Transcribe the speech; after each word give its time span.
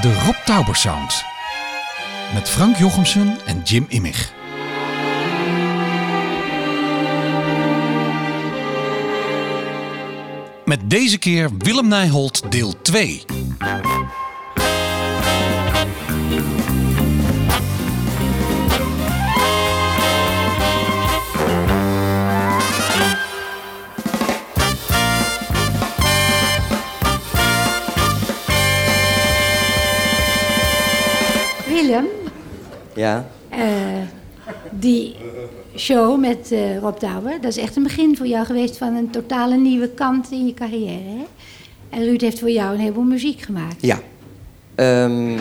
De 0.00 0.14
Rob 0.24 0.34
Tauber 0.44 0.76
Sound. 0.76 1.24
Met 2.34 2.48
Frank 2.48 2.76
Jochemsen 2.76 3.36
en 3.44 3.62
Jim 3.64 3.84
Immig. 3.88 4.32
Met 10.64 10.90
deze 10.90 11.18
keer 11.18 11.50
Willem 11.58 11.88
Nijholt 11.88 12.52
deel 12.52 12.74
2. 12.82 13.24
Show 35.86 36.20
met 36.20 36.52
eh, 36.52 36.78
Rob 36.78 37.00
Douwer, 37.00 37.40
dat 37.40 37.50
is 37.50 37.56
echt 37.56 37.76
een 37.76 37.82
begin 37.82 38.16
voor 38.16 38.26
jou 38.26 38.46
geweest 38.46 38.78
van 38.78 38.94
een 38.94 39.10
totale 39.10 39.56
nieuwe 39.56 39.88
kant 39.88 40.30
in 40.30 40.46
je 40.46 40.54
carrière. 40.54 41.02
Hè? 41.02 41.24
En 41.88 42.04
Ruud 42.04 42.20
heeft 42.20 42.38
voor 42.38 42.50
jou 42.50 42.74
een 42.74 42.80
heleboel 42.80 43.04
muziek 43.04 43.40
gemaakt. 43.40 43.76
ja. 43.80 44.00
Ehm, 44.74 45.38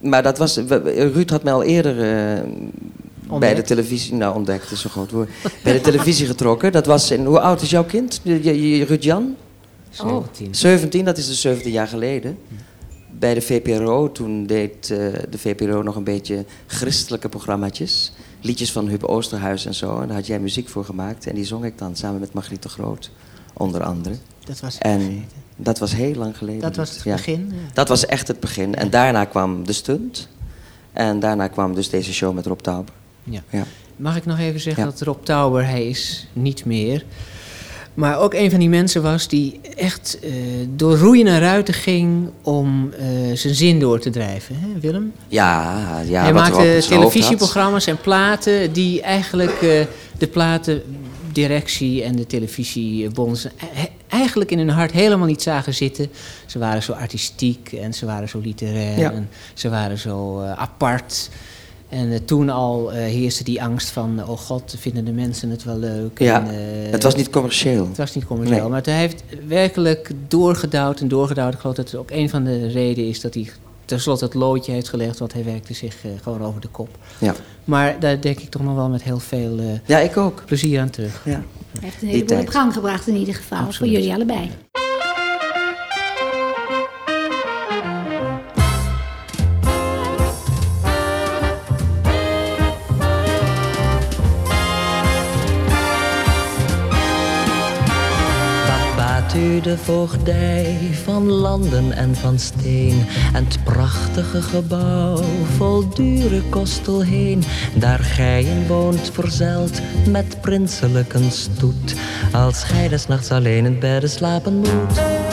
maar 0.00 0.22
dat 0.22 0.38
was... 0.38 0.56
Ruud 0.94 1.30
had 1.30 1.42
mij 1.42 1.52
al 1.52 1.62
eerder 1.62 1.96
eh, 1.96 3.38
bij 3.38 3.54
de 3.54 3.62
televisie... 3.62 4.14
Nou, 4.14 4.34
ontdekt 4.34 4.70
is 4.70 4.84
een 4.84 4.90
groot 4.90 5.10
woord. 5.10 5.30
bij 5.62 5.72
de 5.72 5.80
televisie 5.80 6.26
getrokken. 6.26 6.72
Dat 6.72 6.86
was 6.86 7.10
in... 7.10 7.24
Hoe 7.24 7.40
oud 7.40 7.62
is 7.62 7.70
jouw 7.70 7.84
kind? 7.84 8.20
Ruud 8.24 9.02
Jan? 9.02 9.36
17. 9.90 10.54
17, 10.54 11.04
dat 11.04 11.18
is 11.18 11.26
dus 11.26 11.40
17 11.40 11.72
jaar 11.72 11.88
geleden. 11.88 12.38
Bij 13.18 13.34
de 13.34 13.40
VPRO, 13.40 14.12
toen 14.12 14.46
deed 14.46 14.90
eh, 14.90 14.98
de 15.30 15.38
VPRO 15.38 15.82
nog 15.82 15.96
een 15.96 16.04
beetje 16.04 16.44
christelijke 16.66 17.28
programmaatjes. 17.28 18.12
Liedjes 18.44 18.72
van 18.72 18.88
Huub 18.88 19.04
Oosterhuis 19.04 19.66
en 19.66 19.74
zo. 19.74 20.00
En 20.00 20.06
daar 20.06 20.16
had 20.16 20.26
jij 20.26 20.38
muziek 20.40 20.68
voor 20.68 20.84
gemaakt. 20.84 21.26
En 21.26 21.34
die 21.34 21.44
zong 21.44 21.64
ik 21.64 21.78
dan 21.78 21.96
samen 21.96 22.20
met 22.20 22.32
Margriet 22.32 22.62
de 22.62 22.68
Groot, 22.68 23.10
onder 23.52 23.82
andere. 23.82 24.14
Dat 24.44 24.60
was 24.60 24.74
het 24.74 24.82
En 24.82 25.00
vergeten. 25.00 25.26
dat 25.56 25.78
was 25.78 25.94
heel 25.94 26.14
lang 26.14 26.36
geleden. 26.38 26.60
Dat 26.60 26.76
was 26.76 26.90
het 26.90 27.02
Ja. 27.02 27.14
begin. 27.14 27.46
ja. 27.50 27.72
Dat 27.72 27.88
was 27.88 28.06
echt 28.06 28.28
het 28.28 28.40
begin. 28.40 28.74
En 28.74 28.90
daarna 28.90 29.24
kwam 29.24 29.66
de 29.66 29.72
stunt. 29.72 30.28
En 30.92 31.20
daarna 31.20 31.48
kwam 31.48 31.74
dus 31.74 31.90
deze 31.90 32.12
show 32.12 32.34
met 32.34 32.46
Rob 32.46 32.58
Tauber. 32.58 32.94
Ja. 33.22 33.42
Ja. 33.50 33.64
Mag 33.96 34.16
ik 34.16 34.26
nog 34.26 34.38
even 34.38 34.60
zeggen 34.60 34.84
Ja. 34.84 34.90
dat 34.90 35.00
Rob 35.00 35.22
Tauber, 35.24 35.66
hij 35.66 35.88
is 35.88 36.26
niet 36.32 36.64
meer. 36.64 37.04
Maar 37.94 38.18
ook 38.18 38.34
een 38.34 38.50
van 38.50 38.58
die 38.58 38.68
mensen 38.68 39.02
was 39.02 39.28
die 39.28 39.60
echt 39.76 40.18
eh, 40.22 40.32
door 40.68 40.96
roeien 40.96 41.24
naar 41.24 41.40
ruiten 41.40 41.74
ging 41.74 42.30
om 42.42 42.90
eh, 42.92 43.06
zijn 43.34 43.54
zin 43.54 43.78
door 43.80 44.00
te 44.00 44.10
drijven. 44.10 44.56
Hè, 44.58 44.80
Willem? 44.80 45.12
Ja, 45.28 46.00
ja 46.06 46.22
hij 46.22 46.32
wat 46.32 46.42
maakte 46.42 46.84
televisieprogramma's 46.88 47.86
en 47.86 48.00
platen 48.00 48.72
die 48.72 49.02
eigenlijk 49.02 49.62
eh, 49.62 49.80
de 50.18 50.26
platendirectie 50.26 52.02
en 52.02 52.16
de 52.16 52.26
televisiebonds 52.26 53.46
eigenlijk 54.14 54.50
in 54.50 54.58
hun 54.58 54.68
hart 54.68 54.92
helemaal 54.92 55.26
niet 55.26 55.42
zagen 55.42 55.74
zitten. 55.74 56.10
Ze 56.46 56.58
waren 56.58 56.82
zo 56.82 56.92
artistiek 56.92 57.72
en 57.72 57.94
ze 57.94 58.06
waren 58.06 58.28
zo 58.28 58.38
literair 58.38 58.98
Ja. 58.98 59.12
en 59.12 59.28
ze 59.54 59.68
waren 59.68 59.98
zo 59.98 60.40
eh, 60.40 60.52
apart. 60.52 61.30
En 61.94 62.12
eh, 62.12 62.18
toen 62.24 62.50
al 62.50 62.92
eh, 62.92 62.98
heerste 62.98 63.44
die 63.44 63.62
angst 63.62 63.90
van, 63.90 64.20
oh 64.28 64.38
god, 64.38 64.74
vinden 64.78 65.04
de 65.04 65.12
mensen 65.12 65.50
het 65.50 65.64
wel 65.64 65.78
leuk? 65.78 66.18
Ja, 66.18 66.40
En, 66.40 66.48
eh, 66.86 66.90
Het 66.92 67.02
was 67.02 67.14
niet 67.14 67.30
commerciëel. 67.30 67.86
het 67.88 67.96
was 67.96 68.14
niet 68.14 68.24
commercieel, 68.24 68.60
Nee. 68.60 68.68
maar 68.68 68.82
hij 68.84 68.98
heeft 68.98 69.24
werkelijk 69.46 70.10
doorgedouwd 70.28 71.00
en 71.00 71.08
doorgedouwd. 71.08 71.54
Ik 71.54 71.60
geloof 71.60 71.76
dat 71.76 71.90
het 71.90 72.00
ook 72.00 72.10
een 72.10 72.28
van 72.30 72.44
de 72.44 72.66
redenen 72.68 73.08
is 73.10 73.20
dat 73.20 73.34
hij 73.34 73.48
tenslotte 73.84 74.24
het 74.24 74.34
loodje 74.34 74.72
heeft 74.72 74.88
gelegd, 74.88 75.18
want 75.18 75.32
hij 75.32 75.44
werkte 75.44 75.74
zich 75.74 75.96
eh, 76.04 76.10
gewoon 76.22 76.42
over 76.42 76.60
de 76.60 76.68
kop. 76.68 76.88
Ja. 77.18 77.34
Maar 77.64 77.96
daar 78.00 78.20
denk 78.20 78.38
ik 78.40 78.50
toch 78.50 78.62
nog 78.62 78.74
wel 78.74 78.88
met 78.88 79.02
heel 79.02 79.18
veel 79.18 79.58
eh, 79.58 79.64
ja, 79.86 79.98
ik 79.98 80.16
ook. 80.16 80.42
plezier 80.46 80.80
aan 80.80 80.90
terug. 80.90 81.22
Ja. 81.24 81.30
Hij 81.30 81.42
heeft 81.80 82.02
een 82.02 82.08
heleboel 82.08 82.38
op 82.38 82.48
gang 82.48 82.72
gebracht 82.72 83.06
in 83.08 83.16
ieder 83.16 83.34
geval, 83.34 83.58
Absoluut. 83.58 83.76
voor 83.76 83.86
jullie 84.00 84.14
allebei. 84.14 84.50
De 99.64 99.78
voogdij 99.78 100.76
van 101.04 101.30
landen 101.30 101.92
en 101.92 102.14
van 102.14 102.38
steen. 102.38 103.06
En 103.32 103.44
het 103.44 103.64
prachtige 103.64 104.42
gebouw 104.42 105.22
vol 105.56 105.88
dure 105.88 106.42
kostel 106.48 107.02
heen, 107.02 107.42
daar 107.74 107.98
gij 107.98 108.44
in 108.44 108.66
woont 108.66 109.10
verzeld 109.12 109.80
met 110.08 110.40
prinselijke 110.40 111.30
stoet, 111.30 111.94
als 112.32 112.64
gij 112.64 112.88
des 112.88 113.06
nachts 113.06 113.30
alleen 113.30 113.64
in 113.64 113.78
bedden 113.78 114.10
slapen 114.10 114.54
moet. 114.56 115.23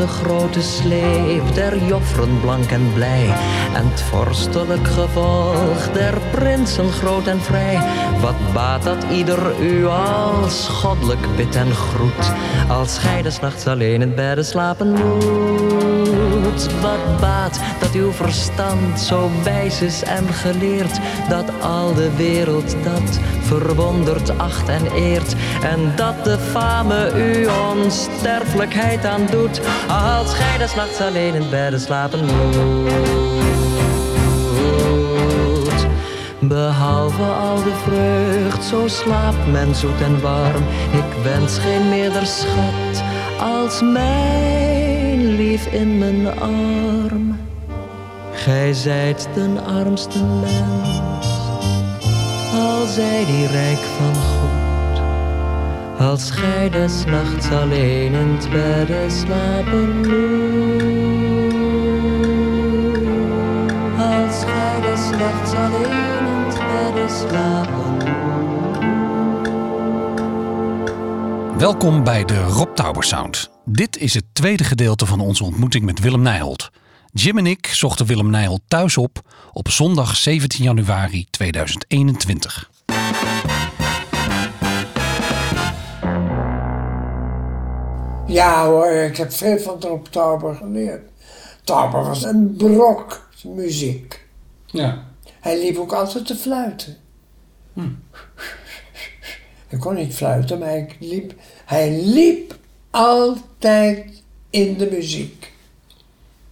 De 0.00 0.08
grote 0.08 0.62
sleep 0.62 1.54
der 1.54 1.86
jofferen 1.86 2.40
blank 2.40 2.70
en 2.70 2.92
blij. 2.94 3.26
En 3.74 3.88
het 3.88 4.02
vorstelijk 4.02 4.88
gevolg 4.88 5.92
der 5.92 6.18
prinsen 6.30 6.90
groot 6.90 7.26
en 7.26 7.40
vrij. 7.40 7.78
Wat 8.20 8.52
baat 8.52 8.82
dat 8.82 9.04
ieder 9.12 9.60
u 9.60 9.86
als 9.86 10.68
goddelijk 10.68 11.36
bid 11.36 11.56
en 11.56 11.74
groet? 11.74 12.32
Als 12.68 12.98
gij 12.98 13.22
des 13.22 13.40
nachts 13.40 13.66
alleen 13.66 14.02
in 14.02 14.14
bedden 14.14 14.44
slapen 14.44 14.90
moet. 14.90 16.68
Wat 16.80 17.20
baat 17.20 17.60
dat 17.80 17.92
uw 17.92 18.12
verstand 18.12 19.00
zo 19.00 19.30
wijs 19.42 19.80
is 19.80 20.02
en 20.02 20.28
geleerd? 20.32 21.00
Dat 21.28 21.50
al 21.60 21.94
de 21.94 22.16
wereld 22.16 22.76
dat 22.82 23.18
verwondert, 23.58 24.38
acht 24.38 24.68
en 24.68 24.86
eert. 24.94 25.34
En 25.62 25.92
dat 25.96 26.24
de 26.24 26.38
fame 26.38 27.12
u 27.16 27.46
onsterfelijkheid 27.70 29.04
aandoet 29.04 29.60
Als 29.90 30.34
gij 30.34 30.58
des 30.58 30.74
nachts 30.74 31.00
alleen 31.00 31.34
in 31.34 31.50
bedden 31.50 31.80
slapen 31.80 32.24
moet. 32.24 32.96
Behalve 36.38 37.22
al 37.22 37.56
de 37.56 37.74
vreugd, 37.84 38.64
zo 38.64 38.88
slaapt 38.88 39.46
men 39.46 39.74
zoet 39.74 40.00
en 40.00 40.20
warm. 40.20 40.64
Ik 40.92 41.22
wens 41.22 41.58
geen 41.58 41.88
meerder 41.88 42.26
schat 42.26 43.02
als 43.40 43.80
mijn 43.80 45.34
lief 45.34 45.66
in 45.66 45.98
mijn 45.98 46.40
arm. 46.40 47.38
Gij 48.32 48.72
zijt 48.72 49.28
den 49.34 49.64
armste 49.64 50.24
mens 50.24 51.40
al 52.54 52.86
zij 52.86 53.24
die 53.26 53.46
rijk 53.46 53.78
van 53.78 54.14
God. 54.14 54.49
Als 56.00 56.30
gij 56.30 56.70
des 56.70 57.04
nachts 57.04 57.50
alleen 57.50 58.12
in 58.12 58.28
het 58.28 58.50
bedden 58.50 59.10
slapen. 59.10 59.98
Als 63.98 64.44
gij 64.44 64.80
des 64.80 65.18
nachts 65.18 65.52
alleen 65.52 66.26
in 66.26 66.44
het 66.48 66.58
bedden 66.58 67.10
slapen 67.10 67.98
Welkom 71.58 72.04
bij 72.04 72.24
de 72.24 72.42
Rob 72.42 72.74
Tauber 72.74 73.04
Sound. 73.04 73.50
Dit 73.64 73.96
is 73.96 74.14
het 74.14 74.24
tweede 74.32 74.64
gedeelte 74.64 75.06
van 75.06 75.20
onze 75.20 75.44
ontmoeting 75.44 75.84
met 75.84 76.00
Willem 76.00 76.22
Nijholt. 76.22 76.70
Jim 77.12 77.38
en 77.38 77.46
ik 77.46 77.66
zochten 77.66 78.06
Willem 78.06 78.30
Nijholt 78.30 78.62
thuis 78.68 78.96
op 78.96 79.20
op 79.52 79.68
zondag 79.70 80.16
17 80.16 80.64
januari 80.64 81.26
2021. 81.30 82.70
Ja 88.30 88.66
hoor, 88.66 88.90
ik 88.90 89.16
heb 89.16 89.32
veel 89.32 89.58
van 89.58 89.80
Rob 89.80 90.06
Tauber 90.06 90.54
geleerd. 90.54 91.02
Tauber 91.64 92.04
was 92.04 92.22
een 92.22 92.54
brok 92.56 93.28
muziek. 93.44 94.26
Ja. 94.66 95.04
Hij 95.40 95.58
liep 95.58 95.78
ook 95.78 95.92
altijd 95.92 96.26
te 96.26 96.36
fluiten. 96.36 96.96
Ik 99.68 99.80
kon 99.80 99.94
niet 99.94 100.14
fluiten, 100.14 100.58
maar 100.58 100.68
hij 100.68 100.96
liep, 100.98 101.34
hij 101.64 102.02
liep 102.02 102.58
altijd 102.90 104.22
in 104.50 104.76
de 104.76 104.88
muziek. 104.90 105.52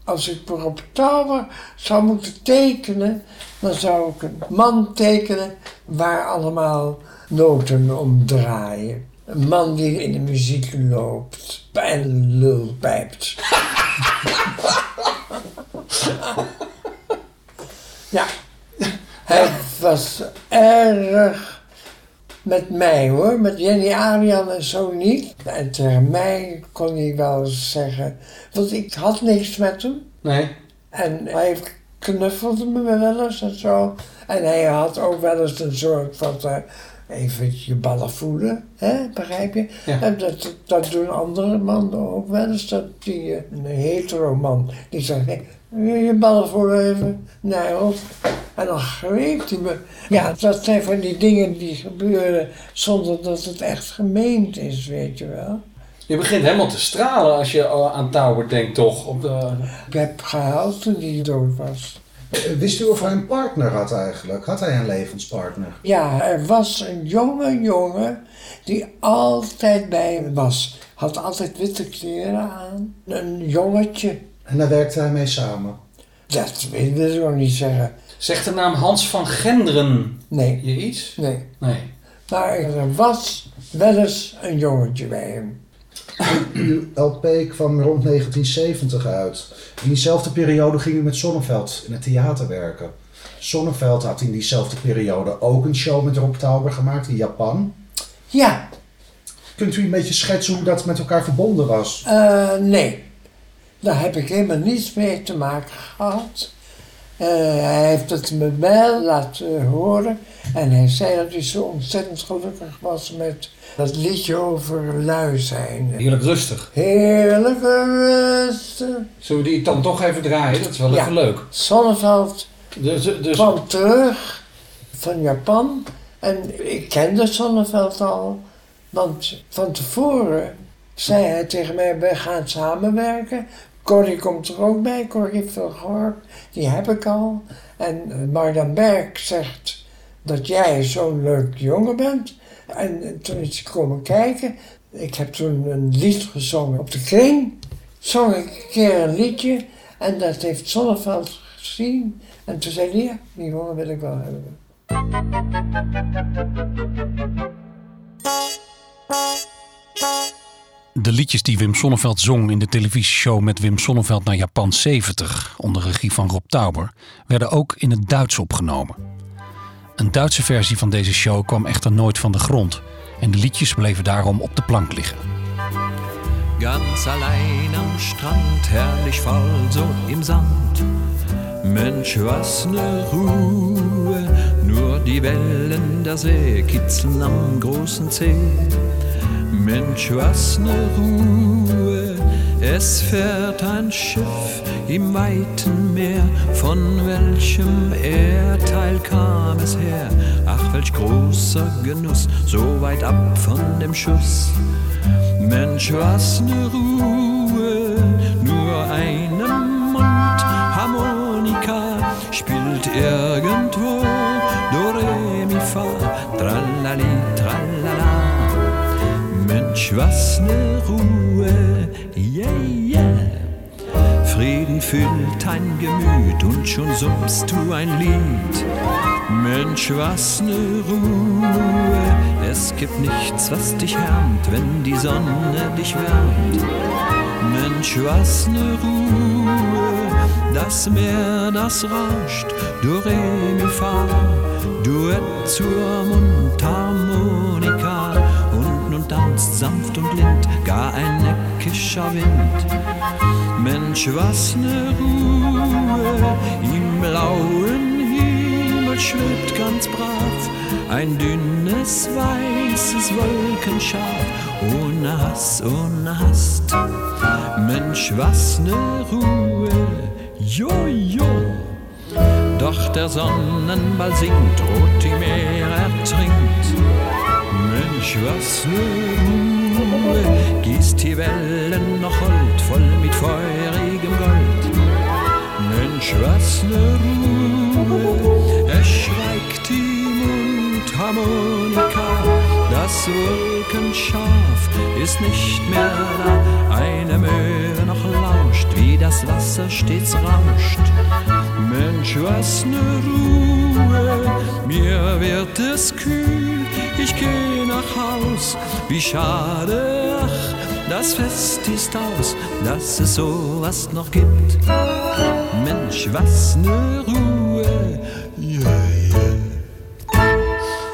Als 0.05 0.29
ik 0.29 0.41
voor 0.47 0.73
Tauber 0.93 1.47
zou 1.77 2.03
moeten 2.03 2.43
tekenen, 2.43 3.23
dan 3.59 3.75
zou 3.75 4.11
ik 4.11 4.23
een 4.23 4.43
man 4.49 4.95
tekenen 4.95 5.55
waar 5.85 6.27
allemaal 6.27 6.99
noten 7.29 7.99
om 7.99 8.27
draaien. 8.27 9.08
Een 9.29 9.49
man 9.49 9.77
die 9.77 10.03
in 10.03 10.13
de 10.13 10.19
muziek 10.19 10.73
loopt 10.79 11.69
en 11.73 12.39
lul 12.39 12.77
pijpt. 12.81 13.35
ja, 18.19 18.27
hij 19.25 19.51
was 19.81 20.23
erg 20.49 21.63
met 22.43 22.71
mij 22.71 23.09
hoor, 23.09 23.41
met 23.41 23.59
Jenny 23.59 23.93
Arian 23.93 24.51
en 24.51 24.63
zo 24.63 24.93
niet. 24.93 25.35
En 25.45 25.71
tegen 25.71 26.11
mij 26.11 26.65
kon 26.73 26.97
hij 26.97 27.17
wel 27.17 27.45
eens 27.45 27.71
zeggen, 27.71 28.19
want 28.53 28.73
ik 28.73 28.95
had 28.95 29.21
niks 29.21 29.57
met 29.57 29.83
hem. 29.83 30.11
Nee. 30.21 30.57
En 30.91 31.27
hij 31.27 31.59
knuffelde 31.99 32.65
me 32.65 32.83
wel 32.83 33.25
eens 33.25 33.43
en 33.43 33.59
zo. 33.59 33.95
En 34.27 34.45
hij 34.45 34.65
had 34.65 34.99
ook 34.99 35.21
wel 35.21 35.41
eens 35.41 35.61
een 35.61 35.77
soort 35.77 36.17
van 36.17 36.37
uh, 36.45 36.57
even 37.09 37.53
je 37.67 37.75
ballen 37.75 38.11
voelen, 38.11 38.65
hè? 38.77 39.09
begrijp 39.15 39.55
je? 39.55 39.67
Ja. 39.87 40.01
En 40.01 40.19
dat, 40.19 40.55
dat 40.67 40.91
doen 40.91 41.11
andere 41.11 41.59
mannen 41.59 41.99
ook 41.99 42.29
wel 42.29 42.47
eens. 42.47 42.69
Dat 42.69 42.85
die, 42.99 43.35
eh, 43.35 43.43
een 43.53 43.65
hetero 43.65 44.35
man, 44.35 44.71
die 44.91 45.01
zegt, 45.01 45.27
hey, 45.27 45.45
je 46.05 46.15
ballen 46.15 46.49
voelen 46.49 46.91
even, 46.91 47.29
nee 47.41 47.73
hoor. 47.73 47.95
En 48.55 48.67
dan 48.67 48.79
greep 48.79 49.49
hij 49.49 49.59
me. 49.59 49.77
Ja, 50.09 50.35
dat 50.41 50.65
zijn 50.65 50.83
van 50.83 51.01
die 51.01 51.17
dingen 51.17 51.59
die 51.59 51.75
gebeuren 51.75 52.49
zonder 52.73 53.23
dat 53.23 53.45
het 53.45 53.61
echt 53.61 53.91
gemeend 53.91 54.59
is, 54.59 54.87
weet 54.87 55.19
je 55.19 55.27
wel. 55.27 55.61
Je 56.07 56.17
begint 56.17 56.45
helemaal 56.45 56.69
te 56.69 56.81
stralen 56.81 57.37
als 57.37 57.53
je 57.53 57.65
eh, 57.65 57.93
aan 57.93 58.11
Tauber 58.11 58.49
denkt, 58.49 58.75
toch? 58.75 59.07
Op 59.07 59.23
de... 59.23 59.51
Ik 59.87 59.93
heb 59.93 60.23
gehuild 60.23 60.83
toen 60.83 60.97
hij 60.99 61.21
dood 61.23 61.57
was. 61.57 62.01
Eh, 62.31 62.41
Wist 62.59 62.81
u 62.81 62.85
of 62.85 63.01
hij 63.01 63.13
een 63.13 63.27
partner 63.27 63.71
had 63.71 63.93
eigenlijk? 63.93 64.45
Had 64.45 64.61
hij 64.61 64.77
een 64.77 64.87
levenspartner? 64.87 65.73
Ja, 65.83 66.23
er 66.23 66.47
was 66.47 66.81
een 66.89 67.07
jonge 67.07 67.61
jongen 67.61 68.27
die 68.65 68.87
altijd 69.01 69.89
bij 69.89 70.15
hem 70.15 70.35
was. 70.35 70.79
Had 70.95 71.17
altijd 71.17 71.59
witte 71.59 71.85
kleren 71.89 72.39
aan. 72.51 72.95
Een 73.07 73.49
jongetje. 73.49 74.19
En 74.43 74.59
daar 74.59 74.69
werkte 74.69 75.01
hij 75.01 75.11
mee 75.11 75.27
samen. 75.27 75.77
Dat 76.27 76.67
wil 76.71 77.15
ik 77.15 77.21
nog 77.23 77.35
niet 77.35 77.53
zeggen. 77.53 77.93
Zegt 78.19 78.45
de 78.45 78.51
naam 78.51 78.75
Hans 78.75 79.09
van 79.09 79.27
Genderen 79.27 80.21
Nee, 80.29 80.61
je 80.65 80.77
iets? 80.77 81.15
nee. 81.17 81.45
Nee. 81.59 81.77
Maar 82.31 82.59
er 82.59 82.95
was 82.95 83.53
wel 83.71 83.97
eens 83.97 84.37
een 84.43 84.59
jongetje 84.59 85.07
bij 85.07 85.31
hem. 85.31 85.61
Uw 86.53 86.83
LP 86.95 87.27
kwam 87.49 87.81
rond 87.83 88.03
1970 88.05 89.07
uit. 89.07 89.47
In 89.83 89.89
diezelfde 89.89 90.31
periode 90.31 90.79
ging 90.79 90.97
u 90.97 91.03
met 91.03 91.17
Sonneveld 91.17 91.83
in 91.87 91.93
het 91.93 92.03
theater 92.03 92.49
werken. 92.49 92.91
Sonneveld 93.39 94.03
had 94.03 94.21
in 94.21 94.33
diezelfde 94.33 94.77
periode 94.77 95.41
ook 95.41 95.65
een 95.65 95.77
show 95.77 96.05
met 96.05 96.17
Rob 96.17 96.35
Tauber 96.37 96.73
gemaakt 96.73 97.09
in 97.09 97.17
Japan. 97.17 97.75
Ja, 98.27 98.69
Kunt 99.57 99.77
u 99.77 99.85
een 99.85 99.91
beetje 99.91 100.15
schetsen 100.15 100.55
hoe 100.55 100.63
dat 100.65 100.85
met 100.85 100.99
elkaar 100.99 101.25
verbonden 101.25 101.67
was? 101.67 102.05
eh, 102.07 102.55
nee. 102.61 103.05
Daar 103.81 104.01
heb 104.01 104.17
ik 104.17 104.29
helemaal 104.29 104.57
niets 104.59 104.95
mee 104.95 105.23
te 105.23 105.37
maken 105.37 105.71
gehad. 105.97 106.51
Eh, 107.19 107.27
hij 107.65 107.89
heeft 107.89 108.11
het 108.11 108.31
me 108.33 108.53
wel 108.59 109.03
laten 109.05 109.65
horen. 109.67 110.19
En 110.55 110.71
hij 110.71 110.89
zei 110.89 111.17
dat 111.17 111.33
hij 111.33 111.43
zo 111.43 111.63
ontzettend 111.63 112.23
gelukkig 112.23 112.79
was 112.81 113.13
met 113.19 113.51
dat 113.77 113.97
liedje 113.97 114.37
over 114.37 115.03
lui 115.03 115.39
zijn. 115.39 115.93
Heerlijk 115.97 116.23
rustig. 116.23 116.71
Heerlijke 116.75 117.85
rusten. 118.47 119.11
Zullen 119.19 119.43
we 119.43 119.49
die 119.49 119.63
dan 119.63 119.83
toch 119.83 120.03
even 120.03 120.23
draaien? 120.23 120.63
Dat 120.63 120.71
is 120.71 120.79
wel 120.79 120.95
Ja. 120.95 121.01
even 121.01 121.13
leuk. 121.13 121.39
Sonneveld 121.51 122.47
Dus, 122.77 123.03
dus 123.05 123.37
kwam 123.37 123.67
terug 123.69 124.43
van 124.97 125.23
Japan. 125.23 125.85
En 126.19 126.71
ik 126.73 126.89
kende 126.89 127.27
Sonneveld 127.27 128.01
al. 128.01 128.41
Want 128.91 129.43
van 129.49 129.73
tevoren 129.73 130.57
zei 130.95 131.25
hij 131.25 131.45
tegen 131.45 131.75
mij, 131.75 131.99
wij 131.99 132.17
gaan 132.17 132.49
samenwerken. 132.49 133.47
Corrie 133.89 134.19
komt 134.19 134.49
er 134.49 134.63
ook 134.63 134.83
bij, 134.83 135.07
Corrie 135.07 135.51
Vilgorp, 135.51 136.17
die 136.53 136.69
heb 136.69 136.91
ik 136.91 137.07
al. 137.07 137.43
En 137.77 138.11
eh, 138.11 138.19
Mardan 138.33 138.75
Berg 138.75 139.19
zegt 139.19 139.85
dat 140.23 140.47
jij 140.47 140.83
zo'n 140.83 141.23
leuk 141.23 141.57
jongen 141.57 141.97
bent. 141.97 142.35
En 142.67 143.03
eh, 143.03 143.11
toen 143.23 143.37
is 143.37 143.61
hij 143.61 143.73
komen 143.73 144.03
kijken. 144.03 144.55
Ik 144.91 145.15
heb 145.15 145.33
toen 145.33 145.71
een 145.71 145.89
lied 145.89 146.23
gezongen 146.23 146.79
op 146.79 146.91
de 146.91 147.03
kring. 147.03 147.53
Zong 147.99 148.35
ik 148.35 148.47
een 148.47 148.71
keer 148.71 149.01
een 149.01 149.15
liedje. 149.15 149.65
En 149.99 150.19
dat 150.19 150.43
heeft 150.43 150.69
Sonneveld 150.69 151.41
gezien. 151.57 152.21
En 152.45 152.59
toen 152.59 152.73
zei 152.73 152.91
hij, 152.91 153.03
ja, 153.03 153.19
die 153.33 153.51
jongen 153.51 153.77
wil 153.77 153.89
ik 153.89 154.01
wel 154.01 154.19
hebben. 154.19 154.57
De 161.01 161.13
liedjes 161.13 161.43
die 161.43 161.59
Wim 161.59 161.75
Sonneveld 161.75 162.21
zong 162.21 162.51
in 162.51 162.59
de 162.59 162.67
televisieshow 162.67 163.41
met 163.41 163.59
Wim 163.59 163.79
Sonneveld 163.79 164.25
naar 164.25 164.37
Japan 164.37 164.73
70 164.73 165.55
onder 165.57 165.83
regie 165.83 166.13
van 166.13 166.29
Rob 166.29 166.45
Tauber 166.47 166.93
werden 167.27 167.51
ook 167.51 167.75
in 167.77 167.91
het 167.91 168.09
Duits 168.09 168.39
opgenomen. 168.39 168.97
Een 169.97 170.13
Duitse 170.13 170.43
versie 170.43 170.79
van 170.79 170.91
deze 170.91 171.15
show 171.15 171.47
kwam 171.47 171.67
echter 171.67 171.93
nooit 171.93 172.19
van 172.19 172.33
de 172.33 172.39
grond 172.39 172.83
en 173.21 173.31
de 173.31 173.39
liedjes 173.39 173.75
bleven 173.75 174.05
daarom 174.05 174.41
op 174.41 174.57
de 174.57 174.63
plank 174.63 174.93
liggen. 174.93 175.17
Ganz 176.59 177.07
allein 177.07 177.75
am 177.75 177.99
Strand, 177.99 178.69
herrlich 178.69 179.21
voll 179.21 179.71
so 179.71 179.87
im 180.07 180.23
Sand. 180.23 180.83
Mensch, 181.65 182.17
was 182.17 182.65
ne 182.65 183.09
Ruhe, 183.11 184.29
nur 184.63 184.99
die 185.05 185.23
Wellen 185.23 186.03
der 186.03 186.19
See 186.19 186.65
kitzeln 186.67 187.23
am 187.23 187.61
großen 187.61 188.11
See. 188.11 188.35
Mensch, 189.51 190.11
was 190.13 190.59
ne 190.59 190.91
Ruhe, 190.97 192.15
es 192.61 193.01
fährt 193.03 193.63
ein 193.63 193.91
Schiff 193.91 194.63
im 194.89 195.15
weiten 195.15 195.95
Meer. 195.95 196.23
Von 196.55 196.79
welchem 197.07 197.93
Erdteil 197.93 198.99
kam 199.01 199.59
es 199.59 199.77
her? 199.77 200.09
Ach, 200.47 200.73
welch 200.73 200.93
großer 200.93 201.71
Genuss, 201.83 202.29
so 202.47 202.81
weit 202.81 203.03
ab 203.05 203.37
von 203.39 203.61
dem 203.81 203.95
Schuss. 203.95 204.51
Mensch, 205.41 205.93
was 205.93 206.41
ne 206.41 206.71
Ruhe, 206.73 207.97
nur 208.43 208.85
eine 208.91 209.49
Mundharmonika 209.93 211.99
spielt 212.31 212.87
irgendwo 212.95 213.28
was 219.99 220.41
ne 220.41 220.81
Ruhe, 220.87 221.89
yeah, 222.15 222.47
yeah. 222.95 223.19
Frieden 224.33 224.81
füllt 224.81 225.45
dein 225.45 225.77
Gemüt 225.81 226.45
und 226.45 226.69
schon 226.69 226.95
summst 226.95 227.51
du 227.51 227.73
ein 227.73 227.99
Lied. 227.99 228.65
Mensch, 229.43 229.93
was 229.95 230.41
ne 230.41 230.85
Ruhe, 230.89 231.49
es 232.49 232.73
gibt 232.77 232.97
nichts, 233.01 233.51
was 233.51 233.77
dich 233.77 233.97
härmt, 233.97 234.53
wenn 234.53 234.85
die 234.85 234.97
Sonne 234.97 235.73
dich 235.77 235.93
wärmt. 235.95 236.65
Mensch, 237.53 237.99
was 238.05 238.47
ne 238.47 238.79
Ruhe, 238.83 239.57
das 240.55 240.89
Meer, 240.89 241.51
das 241.53 241.85
rauscht, 241.85 242.47
do, 242.83 243.01
re, 243.01 243.19
fa, 243.69 244.07
Duett 244.85 245.23
zur 245.45 246.05
Mundharmonika 246.05 248.13
und 248.53 248.91
nun 248.91 249.09
tanzt 249.09 249.61
lind 249.61 249.78
gar 250.69 250.93
ein 250.93 251.23
neckischer 251.23 252.13
Wind. 252.13 252.61
Mensch, 253.65 254.07
was 254.13 254.55
ne 254.55 254.95
Ruhe 255.01 256.37
im 256.63 257.01
blauen 257.01 257.85
Himmel 258.13 259.01
schwebt 259.01 259.57
ganz 259.57 259.89
brav 259.89 260.39
ein 260.91 261.17
dünnes 261.17 262.11
weißes 262.15 263.13
Wolkenschaf 263.17 264.27
ohne 264.79 265.11
Hass, 265.23 265.63
ohne 265.63 266.19
Hast. 266.19 266.65
Mensch, 267.67 268.13
was 268.17 268.59
ne 268.59 268.77
Ruhe, 269.11 269.71
jo, 270.39 270.87
jo. 270.87 271.31
Doch 272.59 272.89
der 272.93 273.09
Sonnenball 273.09 274.15
singt, 274.17 274.61
rot 274.61 275.03
die 275.03 275.17
Meer 275.19 275.69
ertrinkt. 275.87 276.67
Mensch, 277.73 278.19
was 278.25 278.67
ne 278.67 278.77
Ruhe, 278.77 279.48
gießt 280.63 281.03
die 281.03 281.17
Wellen 281.17 282.01
noch 282.01 282.21
hold, 282.21 282.61
voll 282.69 282.91
mit 283.03 283.15
feurigem 283.15 284.17
Gold. 284.19 284.65
Mensch, 285.77 286.15
was 286.21 286.63
ne 286.65 286.99
Ruhe, 287.91 288.71
es 288.81 288.87
schweigt 288.87 289.69
die 289.69 290.07
Mundharmonika. 290.21 292.09
Das 292.71 293.09
Wolkenschaf 293.09 294.61
ist 295.03 295.21
nicht 295.21 295.71
mehr 295.71 295.91
da, 296.19 296.77
eine 296.77 297.19
Möwe 297.19 297.83
noch 297.87 298.05
lauscht, 298.05 298.69
wie 298.77 298.97
das 298.97 299.27
Wasser 299.27 299.69
stets 299.69 300.15
rauscht. 300.15 300.81
Mensch, 301.59 302.17
was 302.21 302.65
ne 302.65 302.79
Ruhe, 303.05 304.67
mir 304.67 305.21
wird 305.21 305.59
es 305.59 305.95
kühl, 305.95 306.67
ich 307.03 307.15
geh 307.17 307.67
nach 307.67 307.97
Haus. 307.97 308.57
Wie 308.89 309.01
schade, 309.01 310.17
ach, 310.23 310.55
das 310.89 311.15
Fest 311.15 311.67
ist 311.69 311.95
aus, 311.97 312.37
dass 312.65 313.01
es 313.01 313.15
sowas 313.17 313.89
noch 313.93 314.11
gibt. 314.11 314.59
Mensch, 315.65 316.09
was 316.13 316.57
ne 316.57 317.05
Ruhe, 317.07 318.01
yeah. 318.39 318.88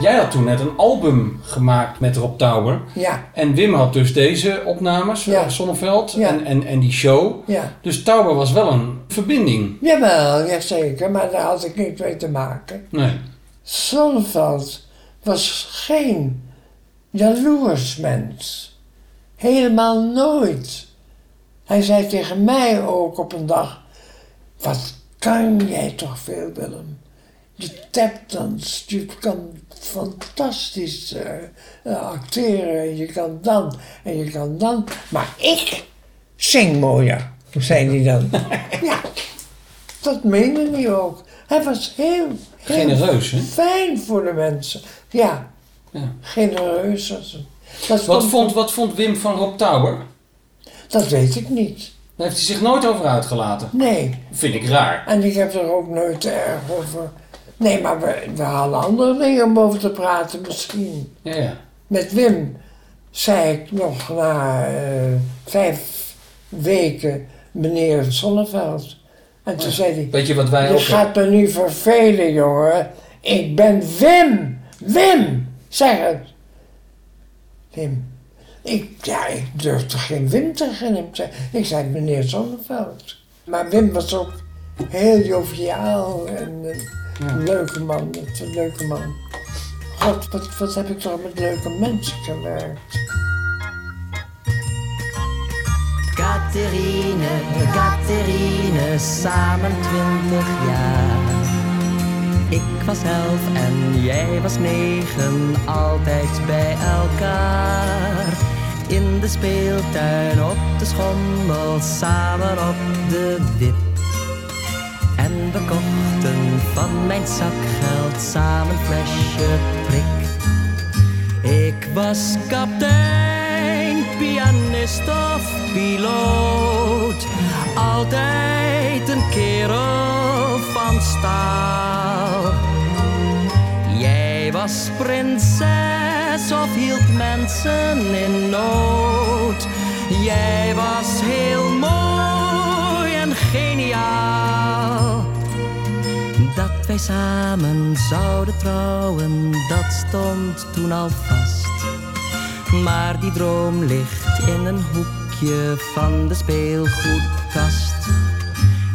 Jij 0.04 0.16
had 0.16 0.30
toen 0.30 0.44
net 0.44 0.60
een 0.60 0.76
album 0.76 1.40
gemaakt 1.42 2.00
met 2.00 2.16
Rob 2.16 2.38
Tauber. 2.38 2.80
Ja, 2.94 3.24
En 3.34 3.54
Wim 3.54 3.74
had 3.74 3.92
dus 3.92 4.12
deze 4.12 4.62
opnames, 4.66 5.24
Ja. 5.24 5.32
ja. 5.40 5.48
Sonneveld, 5.48 6.12
Ja. 6.12 6.28
en, 6.28 6.44
en, 6.44 6.66
en 6.66 6.80
die 6.80 6.92
show. 6.92 7.48
ja. 7.48 7.72
Dus 7.82 8.02
Tauber 8.02 8.34
was 8.34 8.52
wel 8.52 8.72
een 8.72 8.98
verbinding. 9.08 9.76
Jawel, 9.80 10.46
jazeker, 10.46 11.10
maar 11.10 11.30
daar 11.30 11.42
had 11.42 11.64
ik 11.64 11.76
niet 11.76 11.98
mee 11.98 12.16
te 12.16 12.28
maken. 12.28 12.86
Nee. 12.90 13.12
Sonneveld 13.62 14.80
was 15.22 15.66
geen 15.70 16.48
jaloers 17.10 17.96
mens. 17.96 18.72
Helemaal 19.36 20.02
nooit. 20.02 20.86
Hij 21.64 21.82
zei 21.82 22.06
tegen 22.06 22.44
mij 22.44 22.82
ook 22.86 23.18
op 23.18 23.32
een 23.32 23.46
dag: 23.46 23.82
Wat 24.60 24.94
kan 25.18 25.60
jij 25.68 25.90
toch 25.96 26.18
veel, 26.18 26.50
Willem? 26.54 26.98
Je 27.54 27.80
tapdanst, 27.90 28.90
je 28.90 29.06
kan 29.20 29.38
fantastisch 29.84 31.12
eh, 31.12 31.32
eh, 31.82 32.02
acteren, 32.10 32.96
je 32.96 33.06
kan 33.06 33.38
dan 33.42 33.76
en 34.02 34.16
je 34.16 34.30
kan 34.30 34.58
dan. 34.58 34.84
Maar 35.08 35.28
ik 35.36 35.84
zing 36.36 36.80
mooier, 36.80 37.30
zei 37.58 38.02
hij 38.02 38.12
dan. 38.12 38.30
ja, 38.88 39.00
dat 40.02 40.24
meende 40.24 40.70
hij 40.72 40.92
ook. 40.94 41.22
Hij 41.46 41.62
was 41.64 41.92
heel, 41.96 42.26
heel 42.58 42.76
Genereus, 42.76 43.30
hè? 43.30 43.38
fijn 43.40 43.98
voor 44.00 44.24
de 44.24 44.32
mensen. 44.32 44.80
Ja, 45.10 45.50
Ja. 45.90 46.12
genereus. 46.20 47.14
Dat, 47.88 48.04
Wat 48.04 48.24
vond, 48.24 48.52
wat 48.52 48.72
vond 48.72 48.94
Wim 48.94 49.16
van 49.16 49.34
Rob 49.34 49.56
Tauber? 49.58 49.98
dat 50.88 51.08
weet 51.08 51.36
ik 51.36 51.48
niet. 51.48 51.92
Daar 52.16 52.26
heeft 52.26 52.38
hij 52.38 52.46
zich 52.54 52.60
nooit 52.62 52.86
over 52.86 53.04
uitgelaten. 53.06 53.68
Nee, 53.72 54.14
Vind 54.32 54.54
ik 54.54 54.66
raar. 54.68 55.04
en 55.06 55.22
ik 55.22 55.34
heb 55.34 55.54
er 55.54 55.72
ook 55.72 55.88
nooit 55.88 56.24
erg 56.24 56.60
over. 56.78 57.10
Nee, 57.56 57.80
maar 57.80 58.00
we, 58.00 58.22
we 58.34 58.42
hadden 58.42 58.80
andere 58.80 59.18
dingen 59.18 59.44
om 59.44 59.58
over 59.58 59.78
te 59.78 59.90
praten 59.90 60.40
misschien. 60.40 61.14
Ja, 61.22 61.34
ja. 61.34 61.56
Met 61.86 62.12
Wim 62.12 62.56
zei 63.10 63.52
ik 63.52 63.72
nog 63.72 64.08
na 64.08 64.66
eh, 64.66 65.12
vijf 65.44 66.14
weken 66.48 67.26
meneer 67.50 68.04
Zonneveld. 68.04 68.96
En 69.42 69.56
toen 69.56 69.70
zei 69.70 69.92
hij, 69.92 70.08
Weet 70.10 70.26
je 70.26 70.34
wat 70.34 70.48
wij 70.48 70.68
je 70.68 70.74
ook... 70.74 70.80
gaat 70.80 71.14
me 71.14 71.26
nu 71.26 71.48
vervelen 71.48 72.32
jongen. 72.32 72.90
Ik 73.20 73.56
ben 73.56 73.82
Wim. 73.98 74.58
Wim, 74.78 75.48
zeg 75.68 75.98
het. 75.98 76.18
Wim. 77.74 78.12
Ik, 78.62 79.04
ja, 79.04 79.26
ik 79.26 79.46
durfde 79.52 79.98
geen 79.98 80.28
Wim 80.28 80.54
tegen 80.54 80.94
hem 80.94 81.12
te 81.12 81.16
zeggen. 81.22 81.58
Ik 81.58 81.66
zei 81.66 81.84
meneer 81.84 82.22
Zonneveld. 82.22 83.16
Maar 83.44 83.70
Wim 83.70 83.92
was 83.92 84.14
ook 84.14 84.32
heel 84.88 85.18
joviaal 85.18 86.26
en 86.26 86.60
eh, 86.62 86.76
een 87.20 87.42
leuke 87.42 87.80
man. 87.80 88.14
het 88.14 88.40
Een 88.40 88.54
leuke 88.54 88.86
man. 88.86 89.14
God, 89.98 90.28
wat, 90.30 90.58
wat 90.58 90.74
heb 90.74 90.88
ik 90.88 91.00
toch 91.00 91.22
met 91.22 91.38
leuke 91.38 91.68
mensen 91.80 92.16
gewerkt. 92.22 93.02
Catherine, 96.14 97.40
Catherine, 97.72 98.98
samen 98.98 99.72
twintig 99.80 100.46
jaar. 100.66 101.34
Ik 102.48 102.82
was 102.86 103.02
elf 103.02 103.54
en 103.54 104.02
jij 104.02 104.40
was 104.40 104.58
negen, 104.58 105.54
altijd 105.66 106.46
bij 106.46 106.76
elkaar. 107.00 108.26
In 108.88 109.20
de 109.20 109.28
speeltuin, 109.28 110.42
op 110.42 110.78
de 110.78 110.84
schommel, 110.84 111.80
samen 111.80 112.52
op 112.68 112.76
de 113.08 113.38
wip. 113.58 113.74
En 115.16 115.52
we 115.52 115.58
kochten 115.58 116.03
van 116.74 117.06
mijn 117.06 117.26
zakgeld 117.26 118.20
samen 118.20 118.76
flesje 118.78 119.58
prik. 119.86 120.24
Ik 121.52 121.88
was 121.94 122.34
kaptein, 122.48 124.04
pianist 124.18 125.08
of 125.08 125.72
piloot. 125.72 127.26
Altijd 127.74 129.08
een 129.08 129.28
kerel 129.30 130.58
van 130.58 131.00
staal. 131.00 132.52
Jij 133.98 134.52
was 134.52 134.88
prinses 134.98 136.52
of 136.52 136.74
hield 136.74 137.16
mensen 137.16 138.14
in 138.14 138.50
nood. 138.50 139.66
Jij 140.22 140.74
was 140.74 141.20
heel 141.22 141.70
mooi 141.70 143.14
en 143.14 143.34
geniaal. 143.34 144.73
Wij 146.94 147.02
samen 147.02 147.96
zouden 147.96 148.56
trouwen, 148.58 149.50
dat 149.50 149.92
stond 150.06 150.66
toen 150.72 150.92
al 150.92 151.08
vast. 151.08 151.84
Maar 152.82 153.20
die 153.20 153.32
droom 153.32 153.84
ligt 153.84 154.38
in 154.46 154.66
een 154.66 154.82
hoekje 154.92 155.74
van 155.94 156.28
de 156.28 156.34
speelgoedkast. 156.34 158.08